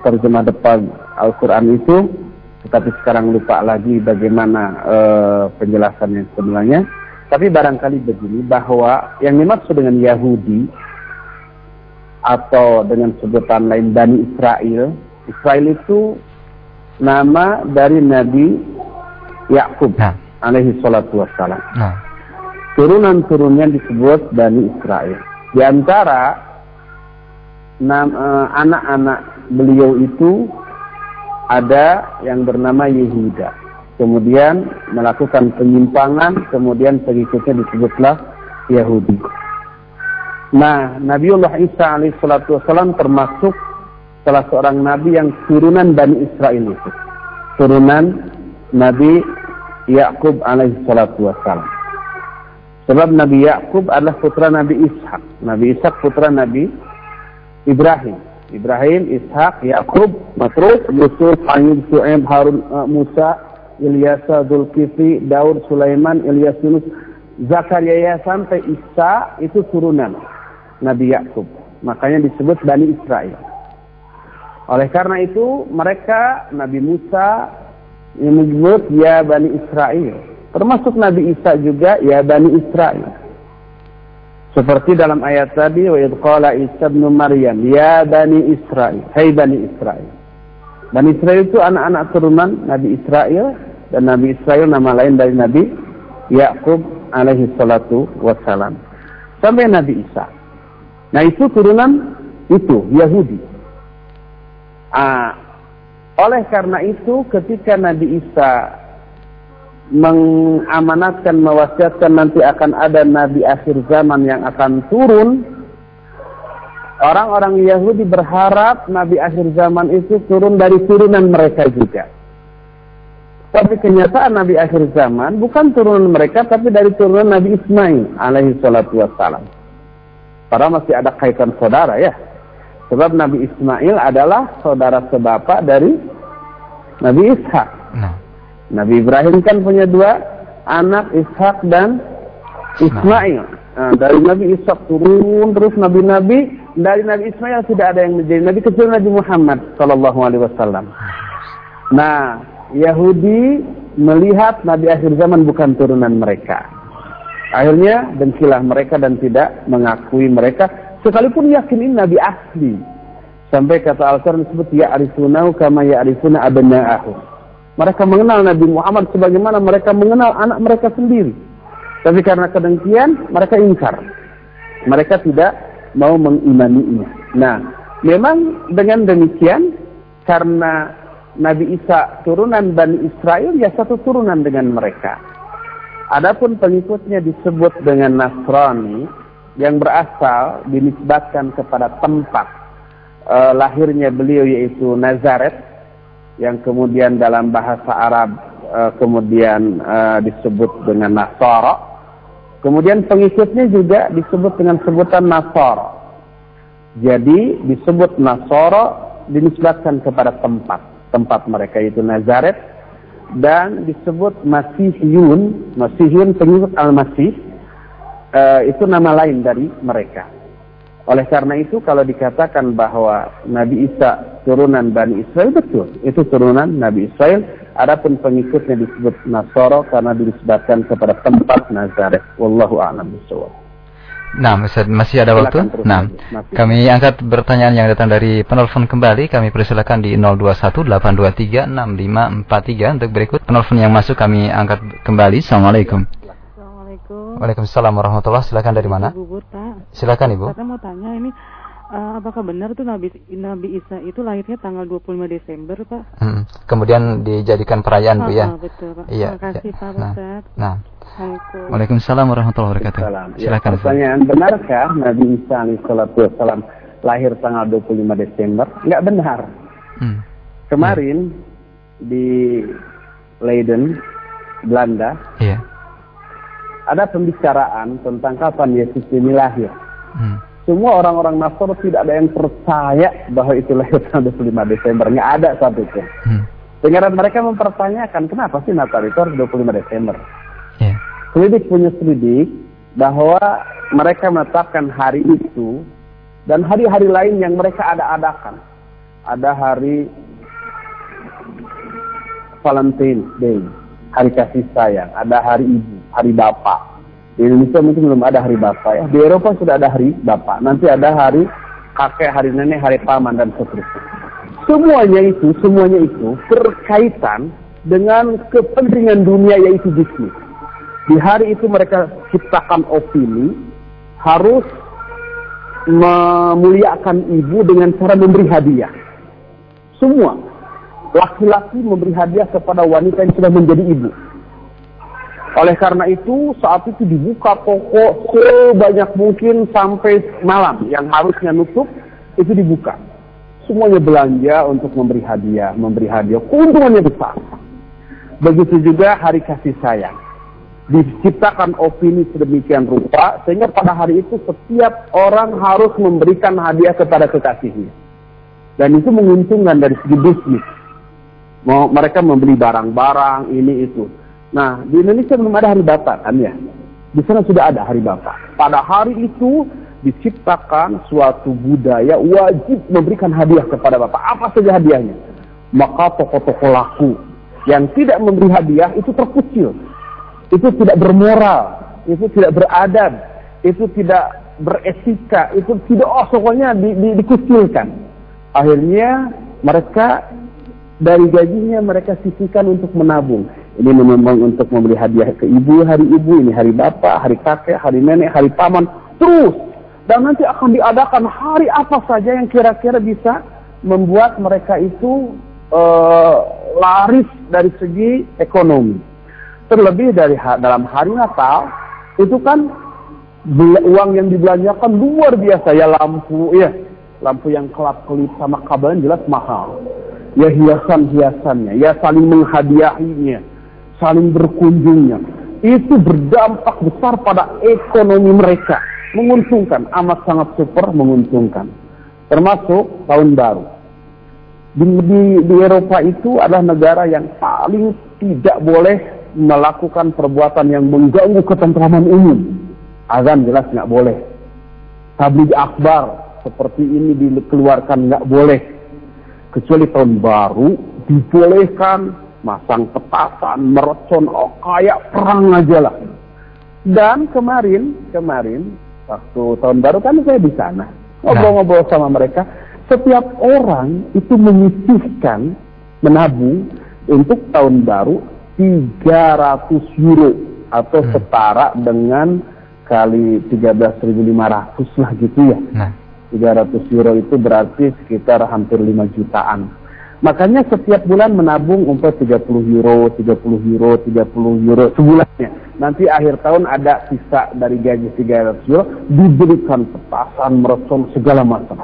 terjemah 0.00 0.42
depan 0.48 0.88
Al-Quran 1.20 1.76
itu 1.76 2.08
tetapi 2.62 2.94
sekarang 3.02 3.34
lupa 3.34 3.58
lagi 3.60 3.98
bagaimana 3.98 4.62
uh, 4.86 5.44
penjelasannya 5.58 6.22
sebenarnya. 6.38 6.86
Tapi 7.26 7.48
barangkali 7.48 7.98
begini 8.04 8.44
bahwa 8.44 9.16
yang 9.24 9.40
dimaksud 9.40 9.72
dengan 9.72 9.98
Yahudi 9.98 10.68
atau 12.22 12.86
dengan 12.86 13.16
sebutan 13.18 13.66
lain 13.66 13.90
Bani 13.90 14.16
Israel, 14.30 14.94
Israel 15.26 15.64
itu 15.74 16.14
nama 17.02 17.64
dari 17.66 17.98
Nabi 17.98 18.60
Yakub 19.48 19.96
nah. 19.96 20.14
alaihi 20.44 20.76
salatu 20.84 21.24
wassalam. 21.24 21.58
Nah. 21.74 22.11
Turunan-turunnya 22.72 23.68
disebut 23.68 24.32
Bani 24.32 24.72
Israel. 24.72 25.20
Di 25.52 25.60
antara 25.60 26.40
eh, 27.84 28.46
anak-anak 28.56 29.18
beliau 29.52 30.00
itu 30.00 30.48
ada 31.52 32.16
yang 32.24 32.48
bernama 32.48 32.88
Yehuda. 32.88 33.52
Kemudian 34.00 34.66
melakukan 34.96 35.52
penyimpangan, 35.60 36.48
kemudian 36.48 37.04
pengikutnya 37.04 37.60
disebutlah 37.60 38.16
Yahudi. 38.72 39.20
Nah, 40.56 40.96
Nabiullah 40.96 41.60
Isa 41.60 42.00
alaihissalatu 42.00 42.56
wassalam 42.56 42.96
termasuk 42.96 43.52
salah 44.24 44.44
seorang 44.48 44.80
nabi 44.80 45.16
yang 45.16 45.28
turunan 45.48 45.92
Bani 45.92 46.24
Israel 46.24 46.72
itu. 46.72 46.90
Turunan 47.60 48.32
Nabi 48.72 49.20
Yakub 49.92 50.40
alaihissalatu 50.40 51.28
wassalam. 51.28 51.81
Sebab 52.92 53.08
Nabi 53.08 53.48
Yakub 53.48 53.88
adalah 53.88 54.20
putra 54.20 54.52
Nabi 54.52 54.84
Ishak. 54.84 55.40
Nabi 55.40 55.72
Ishak 55.72 56.04
putra 56.04 56.28
Nabi 56.28 56.68
Ibrahim. 57.64 58.20
Ibrahim, 58.52 59.08
Ishak, 59.08 59.64
Yakub, 59.64 60.12
Masruf, 60.36 60.84
Yusuf, 60.92 61.40
Ayub, 61.48 61.88
Su'aib, 61.88 62.20
Harun, 62.28 62.60
uh, 62.68 62.84
Musa, 62.84 63.40
Ilyasa, 63.80 64.44
Zulkifli, 64.44 65.24
Daud, 65.24 65.64
Sulaiman, 65.72 66.20
Ilyas 66.20 66.60
Yunus, 66.60 66.84
Zakaria 67.48 68.20
sampai 68.28 68.60
Isa 68.68 69.40
itu 69.40 69.64
turunan 69.72 70.20
Nabi 70.84 71.16
Yakub. 71.16 71.48
Makanya 71.80 72.28
disebut 72.28 72.60
Bani 72.60 72.92
Israel. 72.92 73.40
Oleh 74.68 74.92
karena 74.92 75.24
itu 75.24 75.64
mereka 75.72 76.52
Nabi 76.52 76.84
Musa 76.84 77.56
menyebut 78.20 78.84
ya 78.92 79.24
Bani 79.24 79.48
Israel. 79.64 80.31
Termasuk 80.52 80.94
Nabi 80.94 81.32
Isa 81.32 81.56
juga 81.56 81.96
ya 82.04 82.20
Bani 82.20 82.60
Israel. 82.60 83.22
Seperti 84.52 84.92
dalam 84.92 85.24
ayat 85.24 85.56
tadi 85.56 85.88
wa 85.88 85.96
qala 86.20 86.52
Isa 86.52 86.92
bin 86.92 87.08
Maryam 87.16 87.56
ya 87.72 88.04
bani 88.04 88.52
Israel 88.52 89.00
hai 89.16 89.32
bani 89.32 89.64
Israel. 89.64 90.04
Bani 90.92 91.16
Israel 91.16 91.48
itu 91.48 91.56
anak-anak 91.56 92.12
turunan 92.12 92.68
Nabi 92.68 93.00
Israel 93.00 93.56
dan 93.88 94.12
Nabi 94.12 94.36
Israel 94.36 94.68
nama 94.68 94.92
lain 94.92 95.16
dari 95.16 95.32
Nabi 95.32 95.72
Yakub 96.28 96.84
alaihi 97.16 97.48
salatu 97.56 98.04
wassalam. 98.20 98.76
Sampai 99.40 99.72
Nabi 99.72 100.04
Isa. 100.04 100.28
Nah 101.16 101.24
itu 101.24 101.48
turunan 101.56 102.12
itu 102.52 102.84
Yahudi. 102.92 103.40
Ah, 104.92 105.32
oleh 106.20 106.44
karena 106.52 106.84
itu 106.84 107.24
ketika 107.32 107.80
Nabi 107.80 108.20
Isa 108.20 108.81
mengamanatkan 109.90 111.42
mewasiatkan 111.42 112.12
nanti 112.14 112.38
akan 112.44 112.76
ada 112.76 113.02
nabi 113.02 113.42
akhir 113.42 113.82
zaman 113.90 114.28
yang 114.28 114.46
akan 114.46 114.84
turun. 114.92 115.42
Orang-orang 117.02 117.66
Yahudi 117.66 118.06
berharap 118.06 118.86
nabi 118.86 119.18
akhir 119.18 119.58
zaman 119.58 119.90
itu 119.90 120.22
turun 120.30 120.54
dari 120.54 120.78
turunan 120.86 121.34
mereka 121.34 121.66
juga. 121.74 122.06
Tapi 123.52 123.74
kenyataan 123.82 124.32
nabi 124.38 124.56
akhir 124.56 124.94
zaman 124.96 125.36
bukan 125.42 125.74
turunan 125.76 126.08
mereka 126.08 126.46
tapi 126.48 126.72
dari 126.72 126.88
turunan 126.96 127.36
Nabi 127.36 127.58
Ismail 127.60 128.16
alaihi 128.16 128.56
salatu 128.64 129.02
wassalam. 129.02 129.44
Padahal 130.48 130.80
masih 130.80 130.96
ada 130.96 131.12
kaitan 131.20 131.52
saudara 131.60 132.00
ya. 132.00 132.16
Sebab 132.88 133.12
Nabi 133.12 133.44
Ismail 133.44 133.96
adalah 133.96 134.56
saudara 134.64 135.04
sebapak 135.08 135.64
dari 135.68 135.96
Nabi 137.00 137.22
Ishak. 137.32 137.68
Nah. 137.96 138.16
Nabi 138.72 139.04
Ibrahim 139.04 139.44
kan 139.44 139.60
punya 139.60 139.84
dua 139.84 140.18
anak 140.64 141.12
Ishak 141.12 141.62
dan 141.68 142.00
Ismail. 142.80 143.44
Nah, 143.72 143.92
dari 143.96 144.20
Nabi 144.20 144.56
Ishak 144.56 144.88
turun 144.88 145.52
terus 145.56 145.72
nabi-nabi 145.76 146.60
dari 146.76 147.04
Nabi 147.04 147.32
Ismail 147.32 147.64
tidak 147.68 147.96
ada 147.96 148.04
yang 148.04 148.20
menjadi 148.20 148.42
nabi 148.44 148.60
kecuali 148.64 148.90
Nabi 148.96 149.10
Muhammad 149.12 149.58
Shallallahu 149.76 150.18
Alaihi 150.24 150.42
Wasallam. 150.48 150.84
Nah, 151.92 152.40
Yahudi 152.72 153.60
melihat 154.00 154.64
Nabi 154.64 154.88
akhir 154.88 155.16
zaman 155.20 155.44
bukan 155.44 155.76
turunan 155.76 156.16
mereka. 156.16 156.64
Akhirnya 157.52 158.08
dengkilah 158.16 158.64
mereka 158.64 158.96
dan 158.96 159.20
tidak 159.20 159.52
mengakui 159.68 160.24
mereka 160.24 160.72
Sekalipun 161.02 161.50
yakin 161.50 161.82
ini 161.82 161.94
Nabi 161.98 162.16
asli. 162.22 162.78
Sampai 163.50 163.82
kata 163.82 164.06
Al-Quran 164.06 164.46
disebut 164.46 164.70
ya'rifunahu 164.70 165.50
kama 165.58 165.82
ya'rifuna 165.82 166.46
abna'ahu. 166.46 167.12
Mereka 167.80 168.04
mengenal 168.04 168.44
Nabi 168.44 168.66
Muhammad 168.68 169.08
sebagaimana 169.16 169.56
mereka 169.56 169.96
mengenal 169.96 170.36
anak 170.36 170.58
mereka 170.60 170.88
sendiri. 170.92 171.32
Tapi 172.02 172.20
karena 172.20 172.50
kedengkian, 172.52 173.32
mereka 173.32 173.56
ingkar. 173.56 173.96
Mereka 174.84 175.22
tidak 175.24 175.56
mau 175.96 176.18
mengimaninya. 176.18 177.08
Nah, 177.38 177.56
memang 178.04 178.68
dengan 178.74 179.06
demikian, 179.08 179.72
karena 180.28 180.92
Nabi 181.38 181.78
Isa 181.80 182.20
turunan 182.28 182.76
Bani 182.76 183.08
Israel, 183.08 183.56
ya 183.56 183.72
satu 183.72 183.96
turunan 184.04 184.44
dengan 184.44 184.76
mereka. 184.76 185.16
Adapun 186.12 186.60
pengikutnya 186.60 187.24
disebut 187.24 187.72
dengan 187.88 188.20
Nasrani, 188.20 189.08
yang 189.60 189.80
berasal 189.80 190.64
dinisbatkan 190.68 191.52
kepada 191.52 191.92
tempat 192.00 192.48
uh, 193.28 193.52
lahirnya 193.52 194.08
beliau 194.08 194.48
yaitu 194.48 194.96
Nazaret 194.96 195.52
yang 196.40 196.60
kemudian 196.64 197.20
dalam 197.20 197.52
bahasa 197.52 197.92
Arab 197.92 198.30
uh, 198.72 198.90
kemudian 198.96 199.80
uh, 199.84 200.18
disebut 200.24 200.88
dengan 200.88 201.12
Nasara. 201.16 201.92
Kemudian 202.62 203.04
pengikutnya 203.10 203.66
juga 203.68 204.06
disebut 204.14 204.54
dengan 204.56 204.78
sebutan 204.86 205.26
Nasara. 205.26 205.98
Jadi 207.02 207.58
disebut 207.66 208.16
Nasara 208.16 208.84
dinisbatkan 209.28 210.00
kepada 210.00 210.38
tempat. 210.40 210.80
Tempat 211.12 211.44
mereka 211.44 211.76
itu 211.80 212.00
Nazaret 212.00 212.56
dan 213.36 213.88
disebut 213.88 214.44
Masihiyun, 214.44 215.72
Masihiyun 215.76 216.36
pengikut 216.36 216.72
Al-Masih 216.76 217.32
uh, 218.32 218.60
itu 218.64 218.84
nama 218.88 219.24
lain 219.24 219.44
dari 219.44 219.68
mereka. 219.80 220.41
Oleh 221.02 221.26
karena 221.26 221.58
itu 221.58 221.82
kalau 221.82 222.06
dikatakan 222.06 222.78
bahwa 222.78 223.42
Nabi 223.42 223.90
Isa 223.90 224.38
turunan 224.46 224.94
Bani 224.94 225.26
Israel 225.26 225.50
betul, 225.50 225.90
itu 226.06 226.22
turunan 226.30 226.78
Nabi 226.78 227.10
Israel. 227.10 227.42
Adapun 227.72 228.20
pengikutnya 228.20 228.76
disebut 228.76 229.16
Nasoro 229.24 229.88
karena 229.88 230.12
disebutkan 230.12 230.84
kepada 230.86 231.16
tempat 231.24 231.72
Nazaret. 231.72 232.20
Wallahu 232.36 232.84
a'lam 232.84 233.16
bishawab. 233.16 233.62
Nah, 234.32 234.56
Ustaz, 234.64 234.88
masih 234.88 235.28
ada 235.28 235.36
waktu? 235.36 235.60
Nah, 235.84 236.08
masih. 236.08 236.56
kami 236.56 236.88
angkat 236.88 237.20
pertanyaan 237.20 237.76
yang 237.76 237.84
datang 237.92 238.08
dari 238.08 238.40
penelpon 238.40 238.88
kembali. 238.88 239.28
Kami 239.28 239.52
persilakan 239.52 240.00
di 240.00 240.16
0218236543 240.16 242.96
untuk 242.96 243.12
berikut 243.12 243.44
penelpon 243.44 243.76
yang 243.76 243.92
masuk 243.92 244.16
kami 244.16 244.48
angkat 244.48 244.80
kembali. 245.04 245.44
Assalamualaikum. 245.44 246.08
Waalaikumsalam 247.38 247.92
warahmatullahi 247.94 248.44
Silakan 248.46 248.74
dari 248.76 248.88
mana? 248.90 249.08
Bubur, 249.12 249.42
Pak. 249.48 249.94
Silakan 249.94 250.34
Ibu. 250.36 250.46
Saya 250.54 250.66
mau 250.66 250.78
tanya 250.80 251.10
ini 251.16 251.30
uh, 251.92 252.18
apakah 252.18 252.42
benar 252.42 252.72
tuh 252.72 252.86
Nabi 252.88 253.12
Nabi 253.32 253.78
Isa 253.78 254.00
itu 254.02 254.24
lahirnya 254.24 254.56
tanggal 254.58 254.84
25 254.88 255.28
Desember, 255.28 255.76
Pak? 255.84 256.02
Hmm. 256.18 256.40
Kemudian 256.64 257.26
dijadikan 257.26 257.84
perayaan, 257.84 258.24
Bu 258.24 258.32
ya? 258.32 258.46
Ah, 258.52 258.58
betul, 258.58 258.90
Pak. 258.96 259.06
Iya. 259.12 259.28
Terima 259.36 259.42
kasih, 259.52 259.70
ya. 259.70 259.78
Pak 259.78 259.90
nah, 259.92 260.12
Ustaz. 260.12 260.42
Nah. 260.56 260.74
Waalaikumsalam 261.68 262.26
warahmatullahi 262.30 262.72
wabarakatuh. 262.78 263.00
Silakan. 263.36 263.70
Ya, 263.72 263.78
pertanyaan 263.82 264.20
benarkah 264.24 264.88
Nabi 264.96 265.24
Isa 265.36 265.56
alaihissalam 265.60 266.60
lahir 267.04 267.32
tanggal 267.42 267.64
25 267.68 268.22
Desember? 268.22 268.66
Enggak 268.86 269.02
benar. 269.04 269.38
Hmm. 270.00 270.18
Kemarin 270.72 271.18
hmm. 271.28 272.08
di 272.08 272.26
Leiden, 273.42 273.98
Belanda, 274.62 275.18
iya 275.42 275.71
ada 276.92 277.08
pembicaraan 277.08 277.96
tentang 278.04 278.36
kapan 278.36 278.76
Yesus 278.76 279.00
ini 279.08 279.32
lahir. 279.32 279.72
Hmm. 280.12 280.36
Semua 280.68 281.00
orang-orang 281.00 281.40
Nasr 281.40 281.72
tidak 281.80 282.04
ada 282.06 282.14
yang 282.20 282.28
percaya 282.30 283.08
bahwa 283.32 283.56
itu 283.56 283.72
lahir 283.72 283.98
tanggal 284.12 284.30
25 284.36 284.72
Desember. 284.76 285.06
Nggak 285.08 285.30
ada 285.40 285.48
satu 285.56 285.82
pun. 285.88 286.04
Hmm. 286.28 286.42
Sehingga 286.84 287.08
mereka 287.08 287.40
mempertanyakan 287.40 288.28
kenapa 288.28 288.60
sih 288.68 288.76
Natal 288.76 289.02
itu 289.08 289.16
harus 289.16 289.34
25 289.38 289.80
Desember. 289.80 290.14
Yeah. 290.82 290.98
Selidik 291.32 291.70
punya 291.70 291.88
selidik 291.96 292.50
bahwa 292.98 293.40
mereka 293.94 294.28
menetapkan 294.28 294.92
hari 294.92 295.24
itu 295.24 295.80
dan 296.44 296.66
hari-hari 296.66 297.06
lain 297.06 297.38
yang 297.38 297.54
mereka 297.56 297.96
ada-adakan. 297.96 298.58
Ada 299.22 299.54
hari 299.54 300.10
Valentine 302.66 303.22
Day, 303.38 303.62
hari 304.10 304.30
kasih 304.34 304.66
sayang, 304.74 305.10
ada 305.14 305.38
hari 305.38 305.62
ibu, 305.62 306.01
hari 306.12 306.32
bapak. 306.32 306.80
Di 307.36 307.48
Indonesia 307.48 307.80
mungkin 307.80 308.12
belum 308.12 308.22
ada 308.22 308.44
hari 308.44 308.60
bapak 308.60 308.92
ya. 308.92 309.04
Di 309.08 309.18
Eropa 309.24 309.56
sudah 309.56 309.80
ada 309.80 309.88
hari 309.88 310.12
bapak. 310.20 310.60
Nanti 310.60 310.84
ada 310.88 311.16
hari 311.16 311.48
kakek, 311.96 312.32
hari 312.32 312.52
nenek, 312.52 312.80
hari 312.80 313.00
paman 313.02 313.40
dan 313.40 313.52
seterusnya. 313.56 314.02
Semuanya 314.68 315.20
itu, 315.26 315.50
semuanya 315.58 316.00
itu 316.06 316.38
berkaitan 316.46 317.50
dengan 317.88 318.38
kepentingan 318.52 319.26
dunia 319.26 319.58
yaitu 319.58 319.90
bisnis. 319.90 320.34
Di 321.10 321.18
hari 321.18 321.56
itu 321.56 321.66
mereka 321.66 322.06
ciptakan 322.30 322.86
opini 322.86 323.58
harus 324.22 324.62
memuliakan 325.90 327.26
ibu 327.26 327.66
dengan 327.66 327.90
cara 327.98 328.14
memberi 328.14 328.46
hadiah. 328.46 328.92
Semua 329.98 330.38
laki-laki 331.10 331.82
memberi 331.82 332.14
hadiah 332.14 332.46
kepada 332.48 332.86
wanita 332.86 333.26
yang 333.26 333.34
sudah 333.34 333.50
menjadi 333.50 333.82
ibu. 333.82 334.10
Oleh 335.52 335.76
karena 335.76 336.08
itu 336.08 336.56
saat 336.64 336.88
itu 336.88 337.04
dibuka 337.04 337.52
toko 337.60 338.24
sebanyak 338.32 339.12
mungkin 339.20 339.68
sampai 339.68 340.24
malam 340.40 340.88
yang 340.88 341.04
harusnya 341.12 341.52
nutup 341.52 341.84
itu 342.40 342.56
dibuka. 342.56 342.96
Semuanya 343.68 344.00
belanja 344.00 344.64
untuk 344.64 344.96
memberi 344.96 345.20
hadiah, 345.20 345.76
memberi 345.76 346.08
hadiah. 346.08 346.40
Keuntungannya 346.48 347.04
besar. 347.04 347.36
Begitu 348.40 348.80
juga 348.80 349.20
hari 349.20 349.44
kasih 349.44 349.76
sayang. 349.84 350.16
Diciptakan 350.88 351.76
opini 351.76 352.24
sedemikian 352.32 352.88
rupa 352.88 353.44
sehingga 353.44 353.68
pada 353.68 353.92
hari 353.92 354.24
itu 354.24 354.40
setiap 354.48 355.12
orang 355.12 355.52
harus 355.60 355.92
memberikan 356.00 356.56
hadiah 356.56 356.96
kepada 356.96 357.28
kekasihnya. 357.28 357.92
Dan 358.80 358.96
itu 358.96 359.12
menguntungkan 359.12 359.84
dari 359.84 359.94
segi 360.00 360.16
bisnis. 360.16 360.64
Mereka 361.68 362.24
membeli 362.24 362.56
barang-barang 362.56 363.52
ini 363.52 363.86
itu 363.86 364.21
Nah, 364.52 364.84
di 364.84 365.00
Indonesia 365.00 365.34
belum 365.34 365.56
ada 365.56 365.72
hari 365.72 365.80
Bapak 365.80 366.28
kan 366.28 366.36
ya. 366.36 366.52
Di 367.12 367.20
sana 367.24 367.40
sudah 367.44 367.72
ada 367.72 367.88
hari 367.88 368.04
Bapak. 368.04 368.56
Pada 368.60 368.84
hari 368.84 369.16
itu 369.28 369.64
diciptakan 370.04 371.00
suatu 371.08 371.56
budaya 371.56 372.20
wajib 372.20 372.84
memberikan 372.92 373.32
hadiah 373.32 373.64
kepada 373.64 373.96
Bapak. 373.96 374.20
Apa 374.20 374.52
saja 374.52 374.76
hadiahnya? 374.76 375.16
Maka 375.72 376.12
toko-toko 376.20 376.68
laku 376.68 377.16
yang 377.64 377.88
tidak 377.96 378.20
memberi 378.20 378.52
hadiah 378.52 378.92
itu 378.92 379.08
terkucil. 379.16 379.72
Itu 380.52 380.68
tidak 380.76 381.00
bermoral, 381.00 381.80
itu 382.04 382.28
tidak 382.36 382.52
beradab, 382.52 383.12
itu 383.64 383.88
tidak 383.96 384.36
beretika, 384.60 385.48
itu 385.56 385.80
tidak 385.88 386.04
oh 386.04 386.28
pokoknya 386.28 386.76
di, 386.76 386.92
di, 386.92 387.08
dikucilkan. 387.24 387.88
Akhirnya 388.52 389.32
mereka 389.64 390.28
dari 391.00 391.24
gajinya 391.32 391.80
mereka 391.80 392.20
sisihkan 392.20 392.68
untuk 392.68 392.92
menabung. 392.92 393.48
Ini 393.72 393.88
memang 393.88 394.52
untuk 394.52 394.68
membeli 394.68 394.92
hadiah 394.92 395.32
ke 395.32 395.48
ibu, 395.48 395.80
hari 395.88 396.04
ibu, 396.04 396.44
ini 396.44 396.52
hari 396.52 396.76
bapak, 396.76 397.24
hari 397.24 397.40
kakek, 397.40 397.80
hari 397.80 398.04
nenek, 398.04 398.28
hari 398.28 398.52
paman, 398.52 398.84
terus. 399.16 399.56
Dan 400.04 400.28
nanti 400.28 400.44
akan 400.44 400.76
diadakan 400.76 401.24
hari 401.24 401.72
apa 401.72 402.04
saja 402.04 402.36
yang 402.36 402.52
kira-kira 402.52 403.00
bisa 403.00 403.40
membuat 403.80 404.36
mereka 404.36 404.76
itu 404.76 405.32
uh, 405.72 406.36
laris 406.76 407.24
dari 407.48 407.72
segi 407.80 408.28
ekonomi. 408.36 409.00
Terlebih 409.72 410.12
dari 410.12 410.36
dalam 410.36 410.84
hari 410.84 411.16
Natal, 411.16 411.72
itu 412.20 412.36
kan 412.44 412.68
uang 413.88 414.10
yang 414.12 414.28
dibelanjakan 414.28 415.00
luar 415.00 415.32
biasa 415.32 415.72
ya 415.72 415.88
lampu, 415.96 416.52
ya 416.60 416.68
lampu 417.24 417.48
yang 417.48 417.72
kelap-kelip 417.72 418.28
sama 418.36 418.60
kabel 418.68 419.00
jelas 419.00 419.22
mahal. 419.32 419.80
Ya 420.36 420.52
hiasan-hiasannya, 420.52 421.80
ya 421.80 421.96
saling 422.04 422.28
menghadiahinya 422.28 423.51
saling 424.02 424.34
berkunjungnya. 424.34 425.22
Itu 425.62 425.94
berdampak 425.94 426.82
besar 426.82 427.22
pada 427.22 427.54
ekonomi 427.62 428.34
mereka. 428.34 428.82
Menguntungkan, 429.14 429.86
amat 429.94 430.26
sangat 430.26 430.48
super 430.58 430.90
menguntungkan. 430.90 431.70
Termasuk 432.26 433.06
tahun 433.06 433.38
baru. 433.38 433.64
Di, 434.72 434.84
di, 434.88 435.20
di 435.46 435.56
Eropa 435.62 436.02
itu 436.02 436.40
adalah 436.42 436.64
negara 436.64 437.04
yang 437.06 437.28
paling 437.38 437.92
tidak 438.18 438.58
boleh 438.64 438.96
melakukan 439.36 440.16
perbuatan 440.16 440.66
yang 440.72 440.88
mengganggu 440.88 441.44
ketentraman 441.44 442.08
umum. 442.08 442.38
Azan 443.06 443.44
jelas 443.44 443.68
nggak 443.68 443.86
boleh. 443.86 444.16
Tabligh 445.20 445.52
akbar 445.52 446.34
seperti 446.40 446.82
ini 446.82 447.12
dikeluarkan 447.14 448.08
nggak 448.08 448.24
boleh. 448.26 448.60
Kecuali 449.52 449.84
tahun 449.92 450.24
baru 450.24 450.68
dibolehkan 451.04 452.21
masang 452.42 452.90
petasan, 452.90 453.74
mercon, 453.74 454.26
oh 454.26 454.50
kayak 454.60 454.98
perang 455.14 455.54
aja 455.54 455.88
lah. 455.88 455.94
Dan 456.82 457.30
kemarin, 457.30 457.94
kemarin 458.10 458.74
waktu 459.06 459.42
tahun 459.62 459.78
baru 459.78 459.98
kan 460.02 460.18
saya 460.26 460.38
di 460.42 460.52
sana 460.58 460.86
ngobrol-ngobrol 461.22 461.86
sama 461.86 462.10
mereka. 462.10 462.42
Setiap 462.90 463.38
orang 463.38 464.10
itu 464.12 464.34
menyisihkan 464.34 465.54
menabung 466.02 466.66
untuk 467.06 467.38
tahun 467.54 467.86
baru 467.86 468.18
300 468.58 469.86
euro 470.02 470.34
atau 470.68 471.00
Hmm. 471.00 471.12
setara 471.14 471.66
dengan 471.78 472.42
kali 472.84 473.40
13.500 473.48 474.90
lah 474.98 475.10
gitu 475.16 475.40
ya. 475.54 475.58
Nah, 475.72 475.90
300 476.34 476.82
euro 476.90 477.14
itu 477.14 477.34
berarti 477.38 477.94
sekitar 478.02 478.42
hampir 478.50 478.82
5 478.82 479.06
jutaan. 479.14 479.70
Makanya 480.22 480.62
setiap 480.70 481.02
bulan 481.02 481.34
menabung 481.34 481.82
umpet 481.90 482.14
30 482.22 482.46
euro, 482.78 483.10
30 483.10 483.42
euro, 483.74 483.98
30 484.06 484.70
euro 484.70 484.84
sebulannya. 484.94 485.50
Nanti 485.82 486.06
akhir 486.06 486.38
tahun 486.46 486.62
ada 486.62 487.10
sisa 487.10 487.50
dari 487.58 487.74
gaji 487.82 488.14
300 488.14 488.70
euro 488.70 488.86
diberikan 489.10 489.82
petasan, 489.82 490.62
mercon, 490.62 491.10
segala 491.10 491.42
macam. 491.42 491.74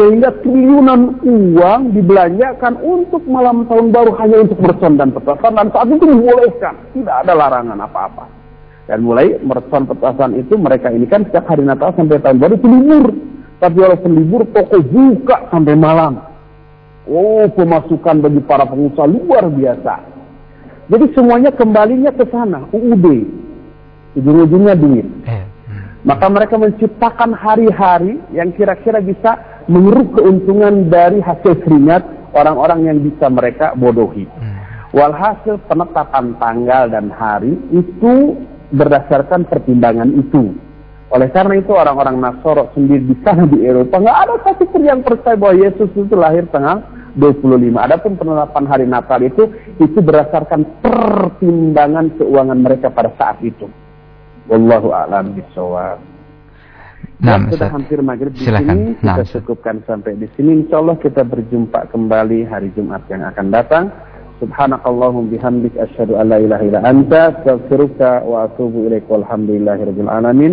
Sehingga 0.00 0.32
triliunan 0.40 1.20
uang 1.20 1.92
dibelanjakan 1.92 2.80
untuk 2.80 3.20
malam 3.28 3.68
tahun 3.68 3.92
baru 3.92 4.16
hanya 4.16 4.48
untuk 4.48 4.56
mercon 4.56 4.96
dan 4.96 5.12
petasan 5.12 5.52
dan 5.52 5.68
saat 5.76 5.92
itu 5.92 6.08
dibolehkan. 6.08 6.74
Tidak 6.96 7.16
ada 7.20 7.36
larangan 7.36 7.84
apa-apa. 7.84 8.32
Dan 8.88 9.04
mulai 9.04 9.36
mercon 9.44 9.84
petasan 9.84 10.40
itu 10.40 10.56
mereka 10.56 10.88
ini 10.88 11.04
kan 11.04 11.28
setiap 11.28 11.52
hari 11.52 11.68
Natal 11.68 11.92
sampai 11.92 12.16
tahun 12.16 12.40
baru 12.40 12.56
itu 12.56 12.64
libur. 12.64 13.12
Tapi 13.60 13.76
walaupun 13.76 14.10
libur 14.16 14.48
toko 14.56 14.80
buka 14.80 15.52
sampai 15.52 15.76
malam. 15.76 16.31
Oh 17.06 17.50
pemasukan 17.50 18.22
bagi 18.22 18.40
para 18.46 18.62
pengusaha 18.62 19.10
luar 19.10 19.50
biasa. 19.50 19.94
Jadi 20.86 21.06
semuanya 21.16 21.50
kembalinya 21.50 22.14
ke 22.14 22.26
sana, 22.30 22.68
UUD. 22.70 23.06
Ujung-ujungnya 24.18 24.74
duit. 24.76 25.08
eh, 25.24 25.44
Maka 26.02 26.26
mereka 26.26 26.58
menciptakan 26.58 27.32
hari-hari 27.32 28.18
yang 28.34 28.50
kira-kira 28.52 28.98
bisa 28.98 29.38
mengeruk 29.70 30.18
keuntungan 30.18 30.90
dari 30.90 31.22
hasil 31.22 31.62
keringat 31.62 32.02
orang-orang 32.34 32.90
yang 32.90 32.98
bisa 32.98 33.30
mereka 33.30 33.72
bodohi. 33.78 34.26
hmm. 34.26 34.58
Walhasil 34.92 35.56
penetapan 35.70 36.36
tanggal 36.36 36.92
dan 36.92 37.08
hari 37.08 37.56
itu 37.72 38.36
berdasarkan 38.76 39.48
pertimbangan 39.48 40.12
itu. 40.12 40.52
Oleh 41.12 41.28
karena 41.28 41.60
itu 41.60 41.72
orang-orang 41.76 42.16
Nasoro 42.16 42.72
sendiri 42.72 43.04
di 43.04 43.16
sana 43.20 43.44
di 43.44 43.60
Eropa 43.60 44.00
nggak 44.00 44.18
ada 44.24 44.34
satu 44.48 44.64
pun 44.64 44.80
yang 44.80 45.04
percaya 45.04 45.36
bahwa 45.36 45.60
Yesus 45.60 45.92
itu 45.92 46.14
lahir 46.16 46.48
tanggal 46.48 46.80
25. 47.20 47.76
Adapun 47.76 48.16
penetapan 48.16 48.64
hari 48.64 48.88
Natal 48.88 49.20
itu 49.20 49.44
itu 49.76 49.98
berdasarkan 50.00 50.64
pertimbangan 50.80 52.16
keuangan 52.16 52.58
mereka 52.64 52.88
pada 52.88 53.12
saat 53.20 53.36
itu. 53.44 53.68
Wallahu 54.48 54.88
a'lam 54.96 55.36
bishawab. 55.36 56.00
Nah, 57.22 57.38
Ya, 57.38 57.54
sudah 57.54 57.70
hampir 57.70 57.98
maghrib 58.02 58.34
di 58.34 58.42
Silakan. 58.42 58.74
sini. 58.74 58.84
Nah, 59.04 59.22
Kita 59.22 59.38
cukupkan 59.38 59.84
sampai 59.86 60.18
di 60.18 60.26
sini. 60.34 60.64
Insya 60.66 60.82
Allah 60.82 60.98
kita 60.98 61.22
berjumpa 61.22 61.92
kembali 61.94 62.50
hari 62.50 62.74
Jumat 62.74 63.06
yang 63.06 63.22
akan 63.22 63.46
datang. 63.54 63.84
Subhanakallahum 64.42 65.30
bihamdik 65.30 65.70
asyhadu 65.78 66.18
an 66.18 66.34
la 66.34 66.42
ilaha 66.42 66.66
illa 66.66 66.82
anta 66.82 67.30
astaghfiruka 67.30 68.26
wa 68.26 68.50
atubu 68.50 68.90
ilaik 68.90 69.06
walhamdulillahi 69.06 69.86
rabbil 69.86 70.10
alamin. 70.10 70.52